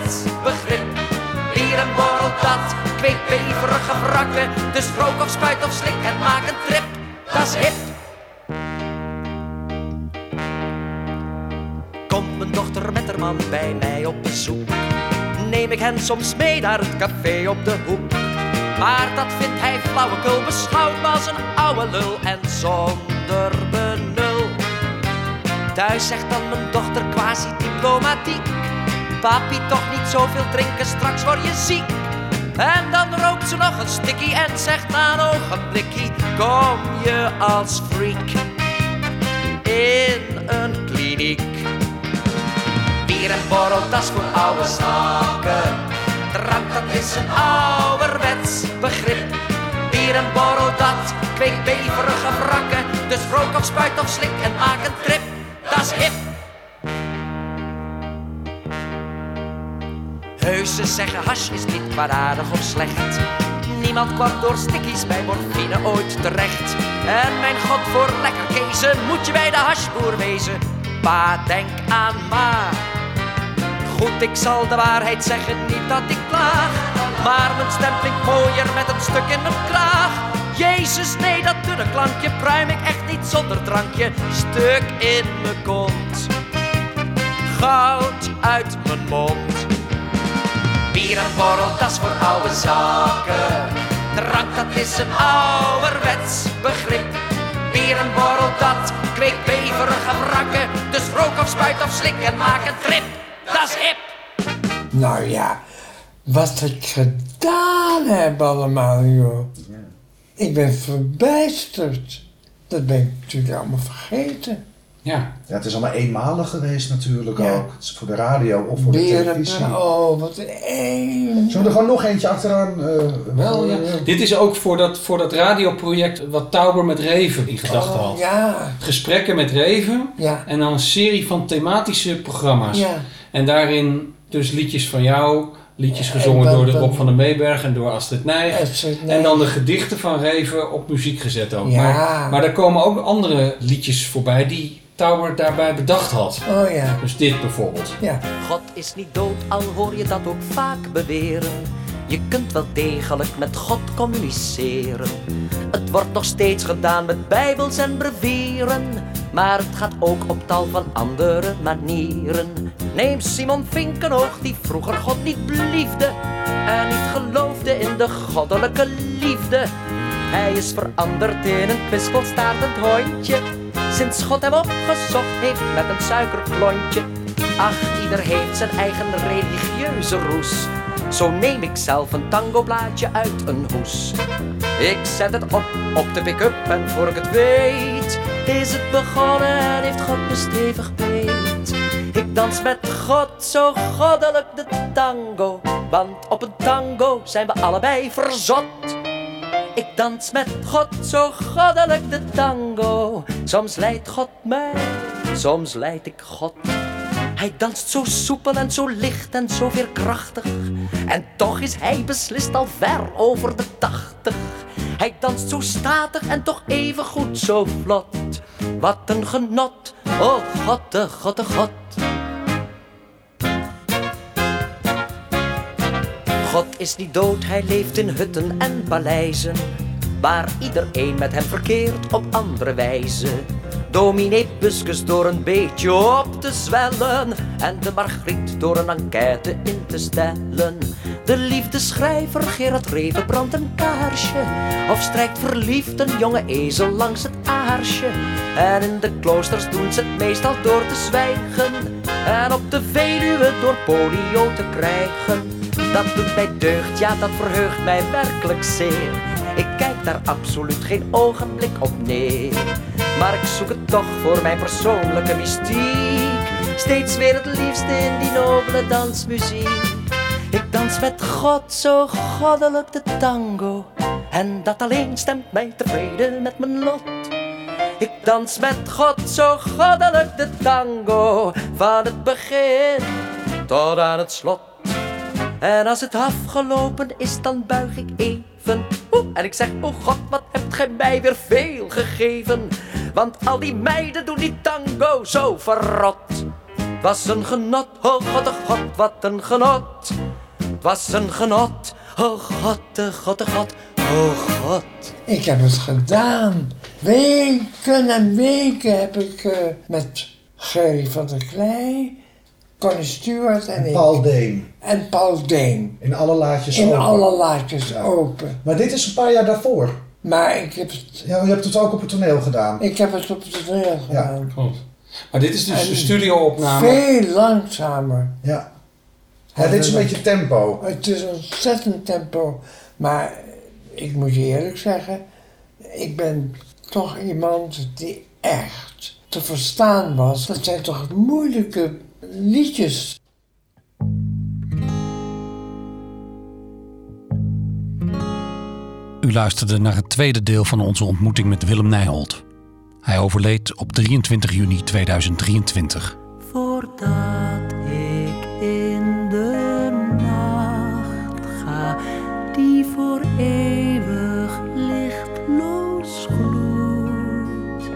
kweekt 3.04 3.28
beverige 3.28 4.00
wrakken. 4.02 4.50
Dus 4.72 4.86
rook 4.98 5.22
of 5.22 5.30
spuit 5.30 5.64
of 5.64 5.72
slik 5.72 6.04
en 6.04 6.18
maak 6.18 6.48
een 6.48 6.54
trip. 6.66 6.84
Dat 7.32 7.42
is 7.42 7.54
hip. 7.54 7.72
Komt 12.08 12.38
mijn 12.38 12.52
dochter 12.52 12.92
met 12.92 13.06
haar 13.06 13.18
man 13.18 13.36
bij 13.50 13.74
mij 13.80 14.06
op 14.06 14.22
bezoek. 14.22 14.68
Neem 15.50 15.70
ik 15.70 15.78
hen 15.78 15.98
soms 15.98 16.36
mee 16.36 16.60
naar 16.60 16.78
het 16.78 16.96
café 16.96 17.48
op 17.48 17.64
de 17.64 17.76
hoek. 17.86 18.12
Maar 18.78 19.08
dat 19.14 19.32
vindt 19.38 19.60
hij 19.60 19.78
flauwekul, 19.80 20.44
beschouwt 20.44 21.00
me 21.00 21.06
als 21.06 21.26
een 21.26 21.56
oude 21.56 21.90
lul 21.90 22.18
en 22.24 22.38
zonder 22.48 23.50
benul. 23.70 24.46
Thuis 25.74 26.08
zegt 26.08 26.30
dan 26.30 26.48
mijn 26.48 26.70
dochter 26.70 27.02
quasi 27.14 27.48
diplomatiek. 27.58 28.42
Papi, 29.20 29.58
toch 29.68 29.90
niet 29.90 30.08
zoveel 30.08 30.44
drinken, 30.52 30.86
straks 30.86 31.24
word 31.24 31.44
je 31.44 31.54
ziek. 31.54 32.03
En 32.56 32.90
dan 32.90 33.20
rookt 33.20 33.48
ze 33.48 33.56
nog 33.56 33.78
een 33.78 33.88
stikkie 33.88 34.34
en 34.34 34.58
zegt 34.58 34.88
na 34.88 35.12
een 35.12 35.20
ogenblikkie: 35.20 36.10
Kom 36.38 36.78
je 37.04 37.30
als 37.38 37.82
freak 37.90 38.30
in 39.62 40.38
een 40.46 40.84
kliniek? 40.92 41.42
Bier 43.06 43.30
en 43.30 43.48
borrel, 43.48 43.90
dat 43.90 44.02
is 44.02 44.10
voor 44.10 44.40
oude 44.42 44.68
zaken. 44.68 45.76
Drank, 46.32 46.72
dat 46.72 47.02
is 47.02 47.16
een 47.16 47.30
ouderwets 47.30 48.62
begrip. 48.80 49.34
Bier 49.90 50.14
en 50.14 50.32
borrel, 50.32 50.70
dat 50.78 51.14
kweekt 51.34 51.64
beverige 51.64 52.28
wrakken. 52.38 53.08
Dus 53.08 53.20
rook 53.32 53.56
of 53.56 53.64
spuit 53.64 54.00
of 54.00 54.08
slik 54.08 54.30
en 54.42 54.52
maak 54.58 54.86
een 54.86 54.94
trip. 55.02 55.20
Dat 55.70 55.80
is 55.80 55.92
hip. 55.92 56.33
Heusen 60.44 60.86
zeggen 60.86 61.24
hash 61.24 61.50
is 61.50 61.64
niet 61.64 61.88
kwaadaardig 61.90 62.50
of 62.52 62.62
slecht. 62.62 63.18
Niemand 63.82 64.14
kwam 64.14 64.40
door 64.40 64.56
stickies 64.56 65.06
bij 65.06 65.22
morfine 65.22 65.78
ooit 65.84 66.22
terecht. 66.22 66.76
En 67.06 67.40
mijn 67.40 67.56
god, 67.68 67.80
voor 67.92 68.10
lekker 68.22 68.46
kezen 68.54 69.06
moet 69.06 69.26
je 69.26 69.32
bij 69.32 69.50
de 69.50 69.56
hashboer 69.56 70.16
wezen. 70.16 70.58
Pa, 71.02 71.44
denk 71.46 71.68
aan 71.88 72.14
ma. 72.30 72.68
Goed, 73.98 74.22
ik 74.22 74.36
zal 74.36 74.68
de 74.68 74.74
waarheid 74.74 75.24
zeggen, 75.24 75.56
niet 75.66 75.88
dat 75.88 76.02
ik 76.08 76.18
klaag. 76.28 76.72
Maar 77.24 77.50
mijn 77.56 77.70
stem 77.70 77.92
klinkt 78.00 78.24
mooier 78.24 78.68
met 78.74 78.88
een 78.88 79.00
stuk 79.00 79.28
in 79.28 79.42
mijn 79.42 79.54
kraag. 79.70 80.10
Jezus, 80.56 81.16
nee, 81.16 81.42
dat 81.42 81.56
dunne 81.66 81.90
klankje 81.90 82.30
pruim 82.42 82.68
ik 82.68 82.80
echt 82.86 83.06
niet 83.10 83.26
zonder 83.26 83.62
drankje. 83.62 84.10
Stuk 84.32 84.84
in 84.98 85.24
mijn 85.42 85.62
kont, 85.62 86.26
goud 87.58 88.30
uit 88.40 88.76
mijn 88.84 89.04
mond. 89.08 89.53
Bier 91.06 91.18
en 91.18 91.36
borrel, 91.36 91.78
dat 91.78 91.90
is 91.90 91.98
voor 91.98 92.16
oude 92.28 92.54
zaken. 92.54 93.68
Drank, 94.14 94.56
dat 94.56 94.82
is 94.84 94.98
een 94.98 95.12
ouderwets 95.12 96.44
begrip. 96.62 97.10
Bier 97.72 97.96
en 97.96 98.12
borrel, 98.14 98.50
dat 98.58 98.92
kweekt 99.14 99.44
beverige 99.44 100.16
wrakken. 100.20 100.68
Dus 100.90 101.08
rook 101.08 101.40
of 101.40 101.48
spuit 101.48 101.82
of 101.82 101.92
slik 101.92 102.14
en 102.22 102.36
maak 102.36 102.66
een 102.68 102.74
trip. 102.82 103.02
Dat 103.44 103.68
is 103.68 103.74
hip. 103.74 103.98
Nou 104.90 105.24
ja, 105.24 105.62
wat 106.22 106.62
ik 106.64 106.84
gedaan 106.84 108.06
heb 108.06 108.42
allemaal, 108.42 109.04
joh. 109.04 109.46
Ik 110.34 110.54
ben 110.54 110.74
verbijsterd. 110.74 112.22
Dat 112.68 112.86
ben 112.86 113.00
ik 113.00 113.12
natuurlijk 113.20 113.54
allemaal 113.54 113.78
vergeten. 113.78 114.66
Ja. 115.04 115.32
Ja, 115.46 115.54
het 115.54 115.64
is 115.64 115.72
allemaal 115.72 115.92
eenmalig 115.92 116.48
geweest 116.50 116.90
natuurlijk 116.90 117.38
Ja. 117.38 117.54
ook. 117.54 117.72
Het 117.74 117.82
is 117.82 117.90
voor 117.98 118.06
de 118.06 118.14
radio 118.14 118.66
of 118.68 118.80
voor 118.82 118.92
de 118.92 118.98
televisie. 118.98 119.64
oh, 119.64 120.20
wat 120.20 120.38
een... 120.66 121.46
Zullen 121.48 121.62
we 121.62 121.68
er 121.68 121.70
gewoon 121.70 121.86
nog 121.86 122.04
eentje 122.04 122.28
achteraan? 122.28 122.88
eh, 122.88 122.96
Wel, 123.34 123.64
ja. 123.66 123.76
Dit 124.04 124.20
is 124.20 124.36
ook 124.36 124.56
voor 124.56 124.76
dat, 124.76 124.98
voor 124.98 125.18
dat 125.18 125.32
radioproject 125.32 126.28
wat 126.28 126.50
Tauber 126.50 126.84
met 126.84 126.98
Reven 126.98 127.48
in 127.48 127.58
gedachten 127.58 128.00
Oh, 128.00 128.06
had. 128.08 128.18
ja. 128.18 128.72
Gesprekken 128.78 129.36
met 129.36 129.50
Reven 129.50 130.08
Ja. 130.16 130.44
en 130.46 130.58
dan 130.58 130.72
een 130.72 130.78
serie 130.78 131.26
van 131.26 131.46
thematische 131.46 132.14
programma's. 132.16 132.78
Ja. 132.78 133.00
En 133.30 133.46
daarin 133.46 134.14
dus 134.28 134.50
liedjes 134.50 134.88
van 134.88 135.02
jou, 135.02 135.44
liedjes 135.76 136.08
gezongen 136.10 136.44
dan- 136.44 136.54
door 136.54 136.66
de 136.66 136.78
Rob 136.78 136.94
van 136.94 137.06
den 137.06 137.14
Meeberg 137.16 137.64
en 137.64 137.74
door 137.74 137.90
Astrid 137.90 138.24
Nijg. 138.24 138.60
Astrid 138.60 139.04
Nijg. 139.04 139.16
En 139.18 139.22
dan 139.22 139.38
de 139.38 139.46
gedichten 139.46 139.98
van 139.98 140.18
Reven 140.20 140.72
op 140.72 140.88
muziek 140.88 141.20
gezet 141.20 141.54
ook. 141.54 141.70
Ja. 141.70 141.82
Maar, 141.82 142.30
maar 142.30 142.44
er 142.44 142.52
komen 142.52 142.84
ook 142.84 142.98
andere 142.98 143.54
liedjes 143.58 144.06
voorbij 144.06 144.46
die 144.46 144.80
Tauber 144.94 145.36
daarbij 145.36 145.74
bedacht 145.74 146.10
had. 146.10 146.40
Oh 146.48 146.70
ja. 146.70 146.96
Dus 147.00 147.16
dit 147.16 147.40
bijvoorbeeld. 147.40 147.94
Ja. 148.00 148.20
God 148.48 148.60
is 148.72 148.94
niet 148.94 149.14
dood, 149.14 149.36
al 149.48 149.62
hoor 149.62 149.96
je 149.96 150.04
dat 150.04 150.26
ook 150.26 150.42
vaak 150.50 150.92
beweren. 150.92 151.62
Je 152.06 152.20
kunt 152.28 152.52
wel 152.52 152.66
degelijk 152.72 153.38
met 153.38 153.56
God 153.56 153.80
communiceren. 153.94 155.08
Het 155.70 155.90
wordt 155.90 156.12
nog 156.12 156.24
steeds 156.24 156.64
gedaan 156.64 157.04
met 157.04 157.28
bijbels 157.28 157.78
en 157.78 157.96
brevieren. 157.96 158.82
Maar 159.32 159.58
het 159.58 159.76
gaat 159.76 159.94
ook 159.98 160.22
op 160.26 160.46
tal 160.46 160.66
van 160.66 160.84
andere 160.92 161.54
manieren. 161.62 162.72
Neem 162.94 163.20
Simon 163.20 163.66
Vinkenoog, 163.68 164.38
die 164.42 164.56
vroeger 164.60 164.94
God 164.94 165.24
niet 165.24 165.46
beliefde. 165.46 166.12
En 166.66 166.88
niet 166.88 167.08
geloofde 167.12 167.78
in 167.78 167.96
de 167.96 168.08
goddelijke 168.08 168.86
liefde. 169.20 169.64
Hij 170.30 170.52
is 170.52 170.72
veranderd 170.72 171.46
in 171.46 171.68
een 171.70 171.86
kwispelstaartend 171.88 172.76
hondje. 172.76 173.63
Sinds 173.94 174.22
God 174.22 174.42
hem 174.42 174.52
opgezocht 174.52 175.38
heeft 175.40 175.60
met 175.74 175.84
een 175.88 176.02
suikerklontje. 176.02 177.02
Ach, 177.58 178.02
ieder 178.02 178.18
heeft 178.18 178.56
zijn 178.56 178.70
eigen 178.70 179.06
religieuze 179.28 180.18
roes. 180.18 180.66
Zo 181.08 181.30
neem 181.30 181.62
ik 181.62 181.76
zelf 181.76 182.12
een 182.12 182.28
tangoblaadje 182.28 183.08
uit 183.12 183.46
een 183.46 183.66
hoes. 183.74 184.12
Ik 184.78 184.98
zet 185.02 185.32
het 185.32 185.42
op 185.42 185.64
op 185.94 186.14
de 186.14 186.22
pick-up 186.22 186.54
en 186.68 186.90
voor 186.90 187.08
ik 187.08 187.14
het 187.14 187.30
weet 187.30 188.20
is 188.46 188.72
het 188.72 188.90
begonnen 188.90 189.58
en 189.58 189.82
heeft 189.82 190.00
God 190.00 190.18
me 190.28 190.34
stevig 190.34 190.94
beet. 190.94 191.74
Ik 192.12 192.34
dans 192.34 192.62
met 192.62 192.78
God 193.06 193.44
zo 193.44 193.72
goddelijk 193.72 194.46
de 194.54 194.64
tango, 194.92 195.60
want 195.90 196.28
op 196.28 196.42
een 196.42 196.56
tango 196.56 197.20
zijn 197.24 197.46
we 197.46 197.52
allebei 197.52 198.10
verzot. 198.10 198.64
Ik 199.74 199.86
dans 199.96 200.32
met 200.32 200.48
God 200.66 200.88
zo 201.06 201.30
goddelijk 201.30 202.10
de 202.10 202.24
tango. 202.24 203.24
Soms 203.44 203.76
leidt 203.76 204.08
God 204.08 204.28
mij, 204.42 204.72
soms 205.34 205.72
leid 205.72 206.06
ik 206.06 206.20
God. 206.20 206.54
Hij 207.34 207.54
danst 207.56 207.88
zo 207.88 208.04
soepel 208.04 208.52
en 208.52 208.70
zo 208.70 208.86
licht 208.86 209.34
en 209.34 209.48
zo 209.48 209.68
veerkrachtig. 209.68 210.44
En 211.06 211.24
toch 211.36 211.60
is 211.60 211.74
hij 211.74 212.04
beslist 212.04 212.54
al 212.54 212.66
ver 212.66 213.14
over 213.16 213.56
de 213.56 213.78
tachtig. 213.78 214.34
Hij 214.96 215.14
danst 215.20 215.48
zo 215.48 215.60
statig 215.60 216.26
en 216.26 216.42
toch 216.42 216.62
even 216.66 217.04
goed 217.04 217.38
zo 217.38 217.66
vlot. 217.82 218.06
Wat 218.80 218.98
een 219.06 219.26
genot, 219.26 219.94
oh 220.20 220.36
God, 220.66 220.80
de 220.88 221.08
God, 221.08 221.40
God. 221.40 221.70
God 226.54 226.66
is 226.76 226.96
niet 226.96 227.14
dood, 227.14 227.44
hij 227.44 227.62
leeft 227.62 227.98
in 227.98 228.08
hutten 228.08 228.58
en 228.58 228.84
paleizen. 228.88 229.54
Waar 230.20 230.48
iedereen 230.60 231.14
met 231.18 231.32
hem 231.32 231.42
verkeert 231.42 232.12
op 232.12 232.24
andere 232.30 232.74
wijze. 232.74 233.28
Dominee 233.90 234.48
Buskus 234.60 235.04
door 235.04 235.26
een 235.26 235.42
beetje 235.42 235.94
op 235.94 236.40
te 236.40 236.52
zwellen. 236.52 237.32
En 237.58 237.80
de 237.80 237.92
Margriet 237.94 238.60
door 238.60 238.76
een 238.76 238.88
enquête 238.88 239.56
in 239.64 239.86
te 239.86 239.98
stellen. 239.98 240.78
De 241.24 241.36
liefdeschrijver 241.36 242.42
Gerard 242.42 242.86
Reven 242.86 243.26
brandt 243.26 243.54
een 243.54 243.72
kaarsje. 243.74 244.42
Of 244.90 245.02
strijkt 245.02 245.38
verliefd 245.38 246.00
een 246.00 246.18
jonge 246.18 246.42
ezel 246.46 246.90
langs 246.90 247.22
het 247.22 247.36
aarsje. 247.44 248.08
En 248.56 248.82
in 248.82 249.00
de 249.00 249.18
kloosters 249.20 249.70
doen 249.70 249.92
ze 249.92 250.00
het 250.00 250.18
meestal 250.18 250.54
door 250.62 250.86
te 250.86 250.94
zwijgen. 250.94 252.02
En 252.26 252.52
op 252.52 252.70
de 252.70 252.82
Veluwe 252.82 253.52
door 253.60 253.76
polio 253.86 254.54
te 254.54 254.64
krijgen. 254.76 255.53
Dat 255.94 256.14
doet 256.14 256.34
mij 256.34 256.58
deugd, 256.58 256.98
ja 256.98 257.14
dat 257.14 257.30
verheugt 257.30 257.84
mij 257.84 258.10
werkelijk 258.10 258.64
zeer. 258.64 259.12
Ik 259.56 259.66
kijk 259.76 260.04
daar 260.04 260.20
absoluut 260.24 260.84
geen 260.84 261.08
ogenblik 261.10 261.70
op 261.78 262.06
neer. 262.06 262.52
Maar 263.18 263.34
ik 263.34 263.44
zoek 263.44 263.68
het 263.68 263.88
toch 263.88 264.04
voor 264.22 264.42
mijn 264.42 264.58
persoonlijke 264.58 265.34
mystiek. 265.34 266.48
Steeds 266.76 267.16
weer 267.16 267.34
het 267.34 267.58
liefste 267.58 267.98
in 267.98 268.18
die 268.18 268.30
nobele 268.30 268.86
dansmuziek. 268.86 269.68
Ik 270.50 270.72
dans 270.72 271.00
met 271.00 271.24
God 271.24 271.72
zo 271.72 272.06
goddelijk 272.06 272.92
de 272.92 273.02
tango. 273.18 273.86
En 274.30 274.62
dat 274.62 274.82
alleen 274.82 275.16
stemt 275.16 275.52
mij 275.52 275.72
tevreden 275.76 276.42
met 276.42 276.58
mijn 276.58 276.78
lot. 276.78 277.02
Ik 277.98 278.10
dans 278.24 278.58
met 278.58 278.90
God 278.90 279.30
zo 279.30 279.56
goddelijk 279.56 280.36
de 280.36 280.48
tango. 280.62 281.52
Van 281.76 282.04
het 282.04 282.24
begin 282.24 283.04
tot 283.66 283.98
aan 283.98 284.18
het 284.18 284.32
slot. 284.32 284.73
En 285.64 285.86
als 285.86 286.00
het 286.00 286.14
afgelopen 286.14 287.08
is, 287.16 287.40
dan 287.40 287.64
buig 287.66 287.96
ik 287.96 288.08
even. 288.16 288.84
Oeh, 289.12 289.26
en 289.34 289.44
ik 289.44 289.54
zeg, 289.54 289.68
oh 289.80 289.94
God, 290.02 290.18
wat 290.30 290.42
hebt 290.52 290.74
gij 290.74 290.88
mij 290.88 291.22
weer 291.22 291.36
veel 291.36 291.88
gegeven. 291.88 292.68
Want 293.14 293.36
al 293.44 293.58
die 293.58 293.74
meiden 293.74 294.26
doen 294.26 294.38
die 294.38 294.60
tango 294.60 295.24
zo 295.24 295.58
verrot. 295.58 296.44
Het 296.76 297.02
was 297.02 297.26
een 297.26 297.44
genot, 297.44 297.88
oh 298.02 298.20
God, 298.20 298.48
oh 298.48 298.54
God, 298.66 298.96
wat 298.96 299.12
een 299.20 299.42
genot. 299.42 300.08
Het 300.56 300.82
was 300.82 301.12
een 301.12 301.32
genot, 301.32 301.94
oh 302.18 302.38
God, 302.40 302.80
de 302.92 303.12
God, 303.12 303.38
de 303.38 303.46
God, 303.46 303.74
oh 303.98 304.38
God. 304.38 304.84
Ik 305.24 305.44
heb 305.44 305.60
het 305.60 305.78
gedaan. 305.78 306.70
Weken 306.98 308.08
en 308.08 308.36
weken 308.36 309.00
heb 309.00 309.16
ik 309.16 309.44
eh, 309.44 309.74
met 309.86 310.28
Gerry 310.56 311.06
van 311.06 311.26
der 311.26 311.44
Klei, 311.44 312.23
Connie 312.88 313.04
Stewart 313.04 313.68
en, 313.68 313.76
En 313.76 313.86
ik. 313.86 313.92
Paul 313.92 314.20
Deen. 314.22 314.66
En 314.78 315.08
Paul 315.08 315.46
Deen. 315.46 315.96
In 316.00 316.14
alle 316.14 316.34
laadjes 316.34 316.78
In 316.78 316.86
open. 316.86 316.98
alle 316.98 317.36
laadjes 317.36 317.96
open. 317.96 318.60
Maar 318.62 318.76
dit 318.76 318.92
is 318.92 319.06
een 319.06 319.14
paar 319.14 319.32
jaar 319.32 319.44
daarvoor. 319.44 319.94
Maar 320.20 320.62
ik 320.62 320.72
heb 320.74 320.90
het, 320.90 321.22
Ja, 321.26 321.42
je 321.42 321.48
hebt 321.48 321.64
het 321.64 321.76
ook 321.76 321.92
op 321.92 322.00
het 322.00 322.08
toneel 322.08 322.40
gedaan. 322.40 322.82
ik 322.82 322.98
heb 322.98 323.12
het 323.12 323.30
op 323.30 323.42
het 323.42 323.66
toneel 323.66 323.98
gedaan. 324.06 324.50
Klopt. 324.54 324.76
Maar 325.32 325.40
dit 325.40 325.54
is 325.54 325.64
dus 325.64 325.82
En 325.82 325.88
de 325.88 325.94
studioopname. 325.94 326.86
Veel 326.88 327.34
langzamer. 327.34 328.30
Ja. 328.42 328.72
Ja, 329.54 329.66
dit 329.68 329.80
is 329.84 329.88
een 329.92 330.02
beetje 330.02 330.22
tempo. 330.22 330.80
Het 330.84 331.06
is 331.06 331.24
ontzettend 331.24 332.06
tempo. 332.06 332.60
Maar 332.96 333.32
ik 333.94 334.14
moet 334.14 334.34
je 334.34 334.40
eerlijk 334.40 334.76
zeggen, 334.78 335.20
ik 335.92 336.16
ben 336.16 336.54
toch 336.90 337.18
iemand 337.18 337.88
die 337.94 338.26
echt 338.40 339.16
te 339.28 339.40
verstaan 339.40 340.16
was. 340.16 340.46
Dat 340.46 340.64
zijn 340.64 340.82
toch 340.82 341.06
moeilijke 341.14 341.92
liedjes. 342.30 343.20
U 349.20 349.32
luisterde 349.32 349.78
naar 349.78 349.94
het 349.94 350.08
tweede 350.08 350.42
deel 350.42 350.64
van 350.64 350.80
onze 350.80 351.04
ontmoeting 351.04 351.48
met 351.48 351.64
Willem 351.64 351.88
Nijholt. 351.88 352.44
Hij 353.00 353.18
overleed 353.18 353.76
op 353.76 353.92
23 353.92 354.52
juni 354.52 354.82
2023. 354.82 356.16
Voordat 356.50 357.72
ik 357.86 358.44
in 358.60 359.28
de 359.28 359.90
nacht 360.16 361.46
ga, 361.64 361.98
die 362.52 362.84
voor 362.84 363.20
eeuwig 363.38 364.60
lichtloos 364.74 366.26
gloeit, 366.26 367.90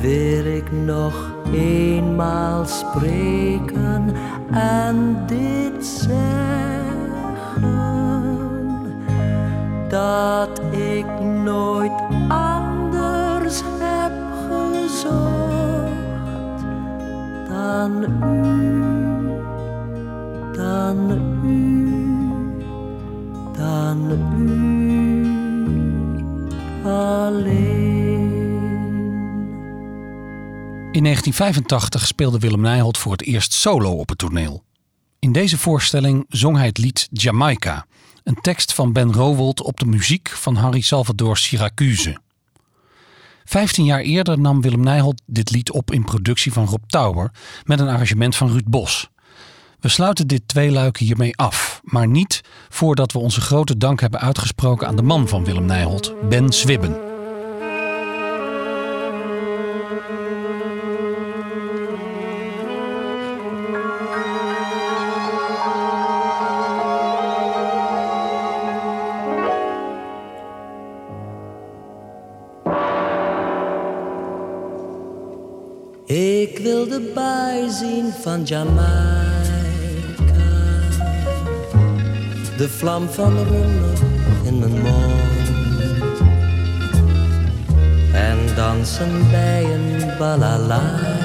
wil 0.00 0.44
ik 0.44 0.72
nog 0.72 1.35
eenmaal 1.56 2.64
spreken 2.64 4.14
en 4.50 5.16
dit 5.26 5.86
zeggen 5.86 6.96
dat 9.88 10.60
ik 10.70 11.20
nooit 11.44 11.92
1985 31.06 32.06
speelde 32.06 32.38
Willem 32.38 32.60
Nijholt 32.60 32.98
voor 32.98 33.12
het 33.12 33.22
eerst 33.22 33.52
solo 33.52 33.90
op 33.90 34.08
het 34.08 34.18
toneel. 34.18 34.62
In 35.18 35.32
deze 35.32 35.58
voorstelling 35.58 36.24
zong 36.28 36.56
hij 36.56 36.66
het 36.66 36.78
lied 36.78 37.08
Jamaica, 37.10 37.86
een 38.22 38.38
tekst 38.40 38.72
van 38.72 38.92
Ben 38.92 39.12
Rowold 39.12 39.62
op 39.62 39.80
de 39.80 39.86
muziek 39.86 40.28
van 40.28 40.56
Harry 40.56 40.80
Salvador 40.80 41.36
Syracuse. 41.36 42.18
Vijftien 43.44 43.84
jaar 43.84 44.00
eerder 44.00 44.38
nam 44.38 44.60
Willem 44.60 44.80
Nijholt 44.80 45.22
dit 45.26 45.50
lied 45.50 45.70
op 45.70 45.92
in 45.92 46.04
productie 46.04 46.52
van 46.52 46.66
Rob 46.66 46.82
Tauber 46.86 47.30
met 47.64 47.80
een 47.80 47.88
arrangement 47.88 48.36
van 48.36 48.48
Ruud 48.48 48.66
Bos. 48.68 49.08
We 49.80 49.88
sluiten 49.88 50.26
dit 50.26 50.42
tweeluik 50.46 50.96
hiermee 50.98 51.36
af, 51.36 51.80
maar 51.84 52.08
niet 52.08 52.40
voordat 52.68 53.12
we 53.12 53.18
onze 53.18 53.40
grote 53.40 53.76
dank 53.76 54.00
hebben 54.00 54.20
uitgesproken 54.20 54.86
aan 54.86 54.96
de 54.96 55.02
man 55.02 55.28
van 55.28 55.44
Willem 55.44 55.64
Nijholt, 55.64 56.28
Ben 56.28 56.52
Swibben. 56.52 57.05
De 76.88 77.12
baai 77.14 77.68
van 78.22 78.42
Jamaica. 78.42 78.84
De 82.56 82.68
vlam 82.68 83.08
van 83.08 83.36
rum 83.36 83.94
in 84.44 84.58
mijn 84.58 84.80
mond. 84.82 85.48
En 88.12 88.38
dansen 88.54 89.30
bij 89.30 89.64
een 89.64 90.18
balalaika. 90.18 91.16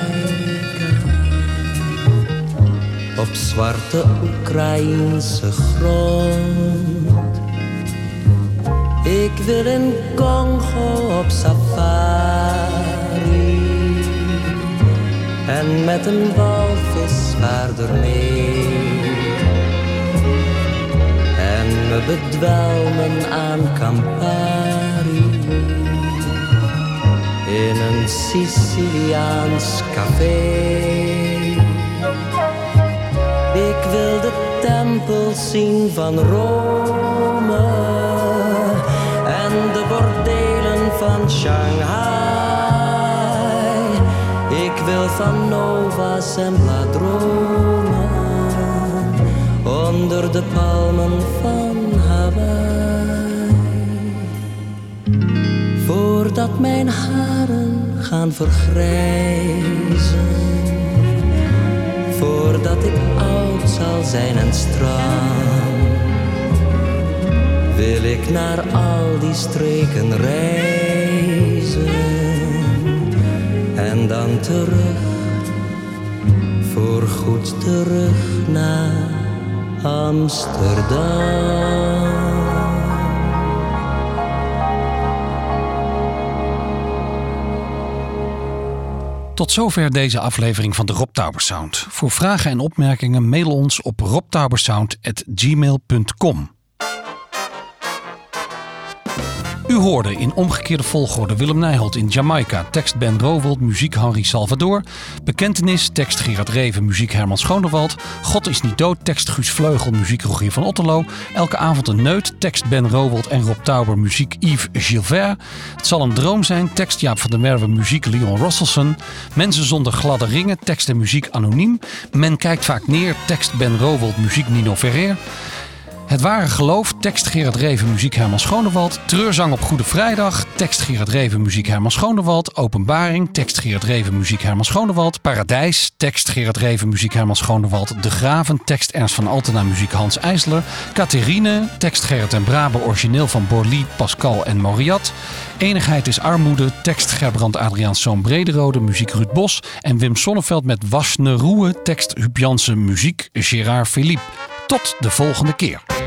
Op 3.18 3.34
zwarte 3.34 4.03
Oekraïense 4.24 5.51
grond. 5.51 7.09
Ik 9.03 9.43
wil 9.45 9.66
in 9.66 9.93
Congo 10.16 11.20
op 11.20 11.30
safari. 11.30 12.32
En 15.58 15.86
met 15.86 16.06
een 16.06 16.36
walvis 16.36 17.34
vaarder 17.39 17.89
mee. 17.99 18.66
En 21.38 21.68
me 21.89 21.99
bedwelmen 22.08 23.32
aan 23.32 23.60
Campari. 23.80 25.39
In 27.47 27.76
een 27.82 28.10
Siciliaans 28.10 29.82
café. 29.93 30.39
Ik 33.54 33.84
wil 33.91 34.22
de 34.22 34.32
tempels 34.62 35.52
zien 35.52 35.91
van 35.93 36.20
Rome. 36.20 37.58
En 39.26 39.52
de 39.74 39.84
bordelen 39.89 40.91
van 40.99 41.30
Shanghai. 41.30 42.41
Ik 44.52 44.78
wil 44.86 45.08
van 45.08 45.49
Nova's 45.49 46.38
en 46.38 46.54
Ladromen 46.66 48.10
onder 49.64 50.32
de 50.32 50.43
palmen 50.54 51.22
van 51.41 51.99
Hawaii. 52.08 53.56
Voordat 55.86 56.60
mijn 56.60 56.88
haren 56.88 57.84
gaan 57.99 58.32
vergrijzen, 58.32 59.39
voordat 62.20 62.84
ik 62.84 62.93
oud 63.18 63.70
zal 63.70 64.04
zijn 64.04 64.38
en 64.38 64.54
stram, 64.54 65.80
wil 67.76 68.04
ik 68.04 68.30
naar 68.30 68.60
al 68.72 69.20
die 69.20 69.34
streken 69.34 70.18
reizen 70.18 72.11
en 73.92 74.08
dan 74.08 74.39
terug, 74.39 75.00
voorgoed 76.74 77.60
terug 77.60 78.48
naar 78.48 78.94
Amsterdam. 79.84 81.60
Tot 89.36 89.52
zover 89.52 89.92
deze 89.92 90.20
aflevering 90.20 90.76
van 90.76 90.86
de 90.86 90.94
Rob 90.94 91.10
Tauber. 91.12 91.70
Voor 91.89 92.12
vragen 92.12 92.52
en 92.52 92.60
opmerkingen 92.60 93.30
mail 93.30 93.50
ons 93.50 93.82
op 93.82 94.00
robtaubersound.gmail.com. 94.00 96.61
U 99.72 99.76
hoorde 99.76 100.13
in 100.13 100.34
omgekeerde 100.34 100.84
volgorde 100.84 101.36
Willem 101.36 101.59
Nijholt 101.59 101.95
in 101.95 102.07
Jamaica, 102.07 102.65
tekst 102.72 102.97
Ben 102.97 103.19
Rowold, 103.19 103.59
muziek 103.59 103.95
Henri 103.95 104.24
Salvador, 104.24 104.84
Bekentenis, 105.24 105.89
tekst 105.93 106.19
Gerard 106.19 106.49
Reven, 106.49 106.86
muziek 106.86 107.11
Herman 107.11 107.38
Schonewald, 107.38 107.95
God 108.24 108.47
is 108.47 108.61
niet 108.61 108.78
dood, 108.78 108.97
tekst 109.03 109.30
Guus 109.30 109.51
Vleugel, 109.51 109.91
muziek 109.91 110.22
Rogier 110.22 110.51
van 110.51 110.63
Otterlo, 110.63 111.03
Elke 111.34 111.57
avond 111.57 111.88
een 111.88 112.01
neut, 112.01 112.34
tekst 112.39 112.69
Ben 112.69 112.89
Rowold 112.89 113.28
en 113.28 113.41
Rob 113.41 113.63
Tauber, 113.63 113.97
muziek 113.97 114.36
Yves 114.39 114.67
Gilvert, 114.74 115.41
Het 115.76 115.88
zal 115.88 116.01
een 116.01 116.13
droom 116.13 116.43
zijn, 116.43 116.74
tekst 116.74 116.99
Jaap 116.99 117.19
van 117.19 117.30
der 117.30 117.39
Merwe, 117.39 117.67
muziek 117.67 118.05
Leon 118.05 118.38
Rosselson, 118.38 118.95
Mensen 119.34 119.63
zonder 119.63 119.93
gladde 119.93 120.26
ringen, 120.26 120.59
tekst 120.63 120.89
en 120.89 120.97
muziek 120.97 121.28
anoniem, 121.32 121.80
Men 122.11 122.38
kijkt 122.38 122.65
vaak 122.65 122.88
neer, 122.88 123.15
tekst 123.28 123.53
Ben 123.53 123.78
Rowold, 123.78 124.17
muziek 124.17 124.49
Nino 124.49 124.76
Ferrer, 124.76 125.17
het 126.12 126.22
ware 126.22 126.47
geloof, 126.47 126.93
tekst 126.99 127.28
Gerard 127.28 127.55
Reven, 127.55 127.89
muziek 127.91 128.16
Herman 128.16 128.39
Schonewald. 128.39 128.99
Treurzang 129.05 129.53
op 129.53 129.62
Goede 129.62 129.84
Vrijdag, 129.84 130.45
tekst 130.55 130.82
Gerard 130.82 131.09
Reven, 131.09 131.41
muziek 131.41 131.68
Herman 131.68 131.91
Schonewald. 131.91 132.55
Openbaring, 132.55 133.34
tekst 133.34 133.59
Gerard 133.59 133.84
Reven, 133.84 134.18
muziek 134.18 134.41
Herman 134.41 134.66
Schonewald. 134.66 135.22
Paradijs, 135.22 135.91
tekst 135.97 136.30
Gerard 136.30 136.57
Reven, 136.57 136.89
muziek 136.89 137.14
Herman 137.14 137.36
Schonewald. 137.36 138.03
De 138.03 138.12
Graven, 138.12 138.62
tekst 138.66 138.91
Ernst 138.91 139.16
van 139.16 139.28
Altena, 139.28 139.64
muziek 139.64 139.91
Hans 139.91 140.18
IJsler. 140.18 140.64
Catherine, 140.93 141.70
tekst 141.78 142.03
Gerrit 142.03 142.34
en 142.34 142.43
Brabe, 142.43 142.82
origineel 142.84 143.28
van 143.28 143.47
Borly, 143.47 143.86
Pascal 143.95 144.45
en 144.45 144.62
Mauriat. 144.62 145.14
Enigheid 145.57 146.07
is 146.07 146.20
armoede, 146.20 146.72
tekst 146.84 147.12
Gerbrand 147.12 147.57
Adriaanszoon 147.57 148.22
Brederode, 148.22 148.80
muziek 148.80 149.12
Ruud 149.12 149.34
Bos. 149.34 149.64
En 149.80 149.97
Wim 149.97 150.16
Sonneveld 150.16 150.66
met 150.66 150.89
Wasne 150.89 151.34
Roe, 151.34 151.82
tekst 151.84 152.14
Huub 152.18 152.38
Jansen, 152.38 152.86
muziek 152.86 153.30
Gerard 153.34 153.88
Philippe. 153.88 154.24
Tot 154.68 154.95
de 154.99 155.09
volgende 155.09 155.53
keer. 155.53 156.01